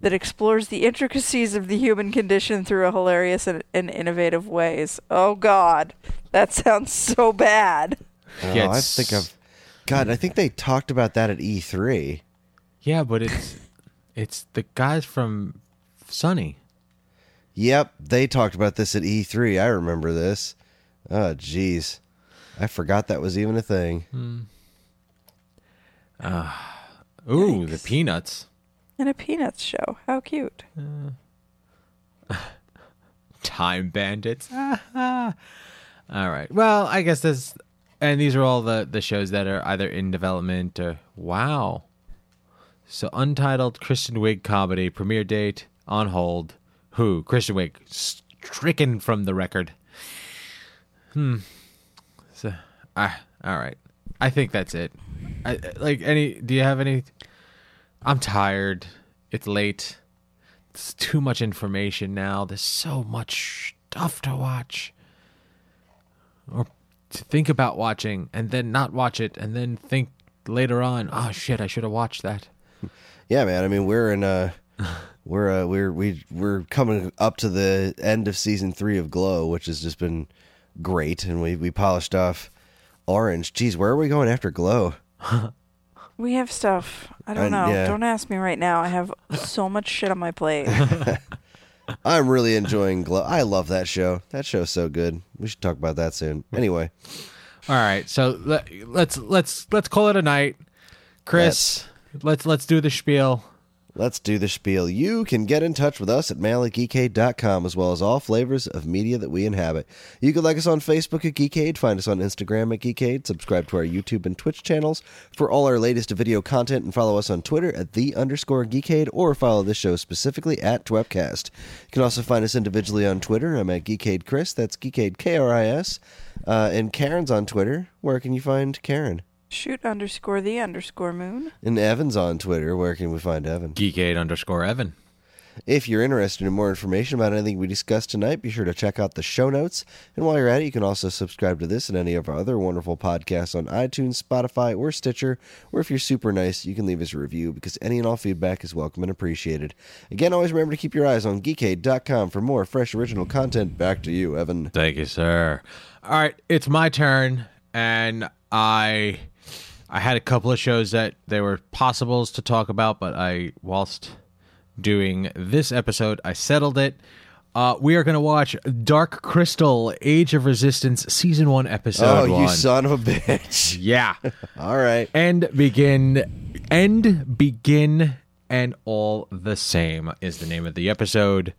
[0.00, 5.00] that explores the intricacies of the human condition through a hilarious and, and innovative ways.
[5.10, 5.94] Oh God,
[6.32, 7.96] that sounds so bad.
[8.42, 9.32] Oh, I think I've.
[9.86, 12.20] God, I think they talked about that at E E3.
[12.82, 13.56] Yeah, but it's
[14.14, 15.60] it's the guys from
[16.08, 16.57] Sunny.
[17.58, 19.60] Yep, they talked about this at E3.
[19.60, 20.54] I remember this.
[21.10, 21.98] Oh, jeez.
[22.60, 24.04] I forgot that was even a thing.
[24.12, 24.38] Hmm.
[27.28, 28.46] Ooh, the Peanuts.
[28.96, 29.98] And a Peanuts show.
[30.06, 30.62] How cute.
[33.42, 34.48] Time Bandits.
[34.52, 35.32] Uh-huh.
[36.08, 36.52] all right.
[36.52, 37.54] Well, I guess this
[38.00, 41.82] and these are all the the shows that are either in development or wow.
[42.86, 46.54] So untitled Christian Wig comedy premiere date on hold.
[46.98, 47.22] Who?
[47.22, 49.70] Kristen Wiig stricken from the record.
[51.12, 51.36] Hmm.
[52.32, 52.52] So,
[52.96, 53.78] ah, all right.
[54.20, 54.90] I think that's it.
[55.44, 56.40] I like any.
[56.40, 57.04] Do you have any?
[58.02, 58.86] I'm tired.
[59.30, 59.98] It's late.
[60.70, 62.44] It's too much information now.
[62.44, 64.92] There's so much stuff to watch.
[66.50, 66.66] Or
[67.10, 70.08] to think about watching and then not watch it and then think
[70.48, 72.48] later on, oh shit, I should have watched that.
[73.28, 73.62] Yeah, man.
[73.62, 74.50] I mean, we're in uh
[75.28, 79.46] we're uh, we're we we're coming up to the end of season three of Glow,
[79.46, 80.26] which has just been
[80.80, 82.50] great, and we we polished off
[83.06, 83.52] Orange.
[83.52, 84.94] Geez, where are we going after Glow?
[86.20, 87.12] We have stuff.
[87.28, 87.68] I don't know.
[87.68, 87.86] yeah.
[87.86, 88.80] Don't ask me right now.
[88.80, 90.66] I have so much shit on my plate.
[92.04, 93.22] I'm really enjoying Glow.
[93.22, 94.22] I love that show.
[94.30, 95.22] That show's so good.
[95.38, 96.42] We should talk about that soon.
[96.52, 96.90] Anyway,
[97.68, 100.56] All right, so let, let's let's let's call it a night.
[101.24, 101.86] Chris,
[102.24, 103.44] let's let's do the spiel.
[103.94, 104.88] Let's do the spiel.
[104.88, 108.86] You can get in touch with us at mail@geekade.com as well as all flavors of
[108.86, 109.86] media that we inhabit.
[110.20, 113.68] You can like us on Facebook at Geekade, find us on Instagram at Geekade, subscribe
[113.68, 115.02] to our YouTube and Twitch channels
[115.36, 119.08] for all our latest video content, and follow us on Twitter at the underscore Geekade
[119.12, 121.50] or follow this show specifically at Twepcast.
[121.50, 123.56] You can also find us individually on Twitter.
[123.56, 124.52] I'm at Geekade Chris.
[124.52, 125.98] That's Geekade K R I S.
[126.46, 127.88] Uh, and Karen's on Twitter.
[128.00, 129.22] Where can you find Karen?
[129.48, 131.52] Shoot underscore the underscore moon.
[131.62, 132.76] And Evan's on Twitter.
[132.76, 133.72] Where can we find Evan?
[133.72, 134.94] Geekade underscore Evan.
[135.66, 138.98] If you're interested in more information about anything we discussed tonight, be sure to check
[138.98, 139.84] out the show notes.
[140.16, 142.36] And while you're at it, you can also subscribe to this and any of our
[142.36, 145.38] other wonderful podcasts on iTunes, Spotify, or Stitcher.
[145.72, 148.16] Or if you're super nice, you can leave us a review because any and all
[148.16, 149.74] feedback is welcome and appreciated.
[150.10, 153.76] Again, always remember to keep your eyes on geekade.com for more fresh original content.
[153.76, 154.70] Back to you, Evan.
[154.70, 155.62] Thank you, sir.
[156.04, 159.18] All right, it's my turn, and I
[159.90, 163.52] I had a couple of shows that they were possibles to talk about, but I
[163.62, 164.16] whilst
[164.78, 166.94] doing this episode, I settled it.
[167.54, 168.54] Uh, we are going to watch
[168.84, 172.42] Dark Crystal: Age of Resistance season one, episode oh, one.
[172.42, 173.76] you son of a bitch.
[173.80, 174.14] yeah,
[174.58, 175.08] all right.
[175.14, 178.16] end begin, end begin,
[178.50, 181.54] and all the same is the name of the episode.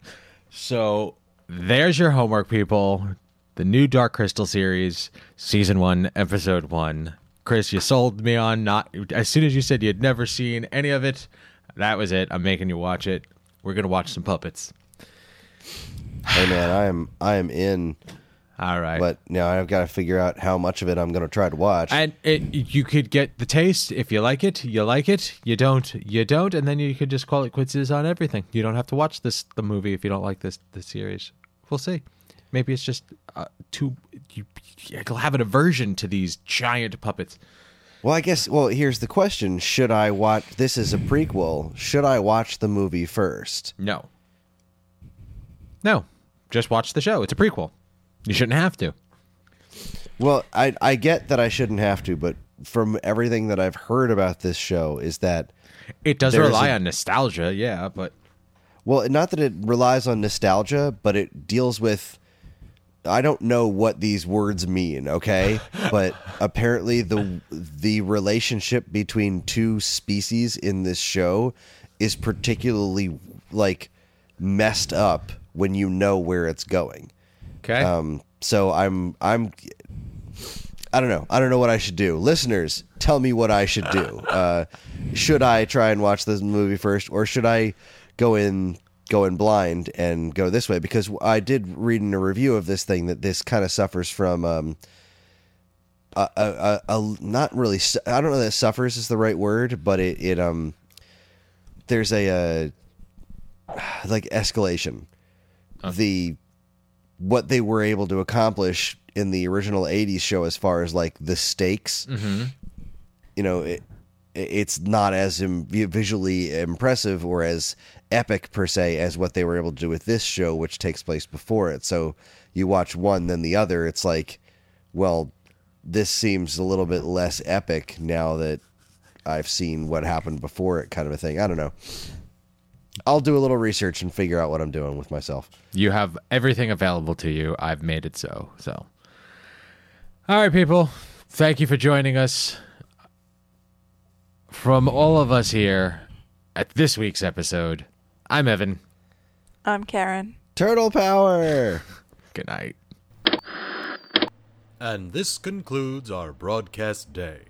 [0.52, 1.16] So
[1.48, 3.16] there's your homework, people.
[3.56, 7.16] The new Dark Crystal series, season one, episode one.
[7.50, 10.92] Chris, you sold me on not as soon as you said you'd never seen any
[10.92, 11.28] of it.
[11.78, 12.28] That was it.
[12.30, 13.26] I'm making you watch it.
[13.64, 14.72] We're gonna watch some puppets.
[16.28, 17.96] Hey, man, I am, I am in,
[18.60, 19.00] All right.
[19.00, 21.50] but now I've got to figure out how much of it I'm going to try
[21.50, 21.92] to watch.
[21.92, 24.64] And it, you could get the taste if you like it.
[24.64, 25.40] You like it.
[25.44, 25.92] You don't.
[25.96, 26.54] You don't.
[26.54, 28.44] And then you could just call it quits on everything.
[28.52, 31.32] You don't have to watch this the movie if you don't like this the series.
[31.70, 32.04] We'll see.
[32.52, 33.04] Maybe it's just
[33.36, 33.96] uh, too.
[34.34, 34.46] You,
[34.88, 37.38] you'll have an aversion to these giant puppets.
[38.02, 38.48] Well, I guess.
[38.48, 40.56] Well, here's the question: Should I watch?
[40.56, 41.76] This is a prequel.
[41.76, 43.74] Should I watch the movie first?
[43.78, 44.06] No.
[45.84, 46.06] No.
[46.50, 47.22] Just watch the show.
[47.24, 47.72] It's a prequel.
[48.26, 48.94] You shouldn't have to.
[50.18, 54.12] Well, I I get that I shouldn't have to, but from everything that I've heard
[54.12, 55.52] about this show, is that
[56.04, 57.54] It does rely a, on nostalgia.
[57.54, 58.14] Yeah, but
[58.86, 62.19] well, not that it relies on nostalgia, but it deals with.
[63.10, 65.60] I don't know what these words mean, okay?
[65.92, 71.54] but apparently the the relationship between two species in this show
[72.00, 73.20] is particularly
[73.52, 73.90] like
[74.40, 77.12] messed up when you know where it's going.
[77.64, 77.84] okay.
[77.84, 79.52] Um, so I'm I'm
[80.92, 81.28] I don't know.
[81.30, 82.18] I don't know what I should do.
[82.18, 84.22] Listeners, tell me what I should do.
[84.30, 84.66] Uh,
[85.14, 87.74] should I try and watch this movie first, or should I
[88.18, 88.78] go in
[89.10, 90.80] go in blind and go this way?
[90.80, 94.10] Because I did read in a review of this thing that this kind of suffers
[94.10, 94.78] from um,
[96.16, 97.80] a, a, a, a not really.
[97.80, 100.74] su- I don't know that suffers is the right word, but it it um
[101.88, 102.72] there's a
[103.68, 103.76] uh,
[104.08, 105.06] like escalation.
[105.96, 106.36] The
[107.20, 111.16] what they were able to accomplish in the original 80s show as far as like
[111.20, 112.06] the stakes
[113.36, 113.84] you know it,
[114.36, 117.76] it's not as visually impressive or as
[118.12, 121.02] epic per se as what they were able to do with this show which takes
[121.04, 122.16] place before it so
[122.54, 124.40] you watch one then the other it's like
[124.94, 125.32] well
[125.84, 128.60] this seems a little bit less epic now that
[129.26, 131.72] i've seen what happened before it kind of a thing i don't know
[133.08, 136.18] i'll do a little research and figure out what i'm doing with myself You have
[136.32, 137.56] everything available to you.
[137.60, 138.50] I've made it so.
[138.58, 138.88] So,
[140.28, 140.90] all right, people.
[141.30, 142.58] Thank you for joining us.
[144.50, 146.02] From all of us here
[146.56, 147.86] at this week's episode,
[148.30, 148.80] I'm Evan.
[149.64, 150.36] I'm Karen.
[150.56, 151.82] turtle power
[152.34, 152.76] Good night.
[154.80, 157.49] And this concludes our broadcast day.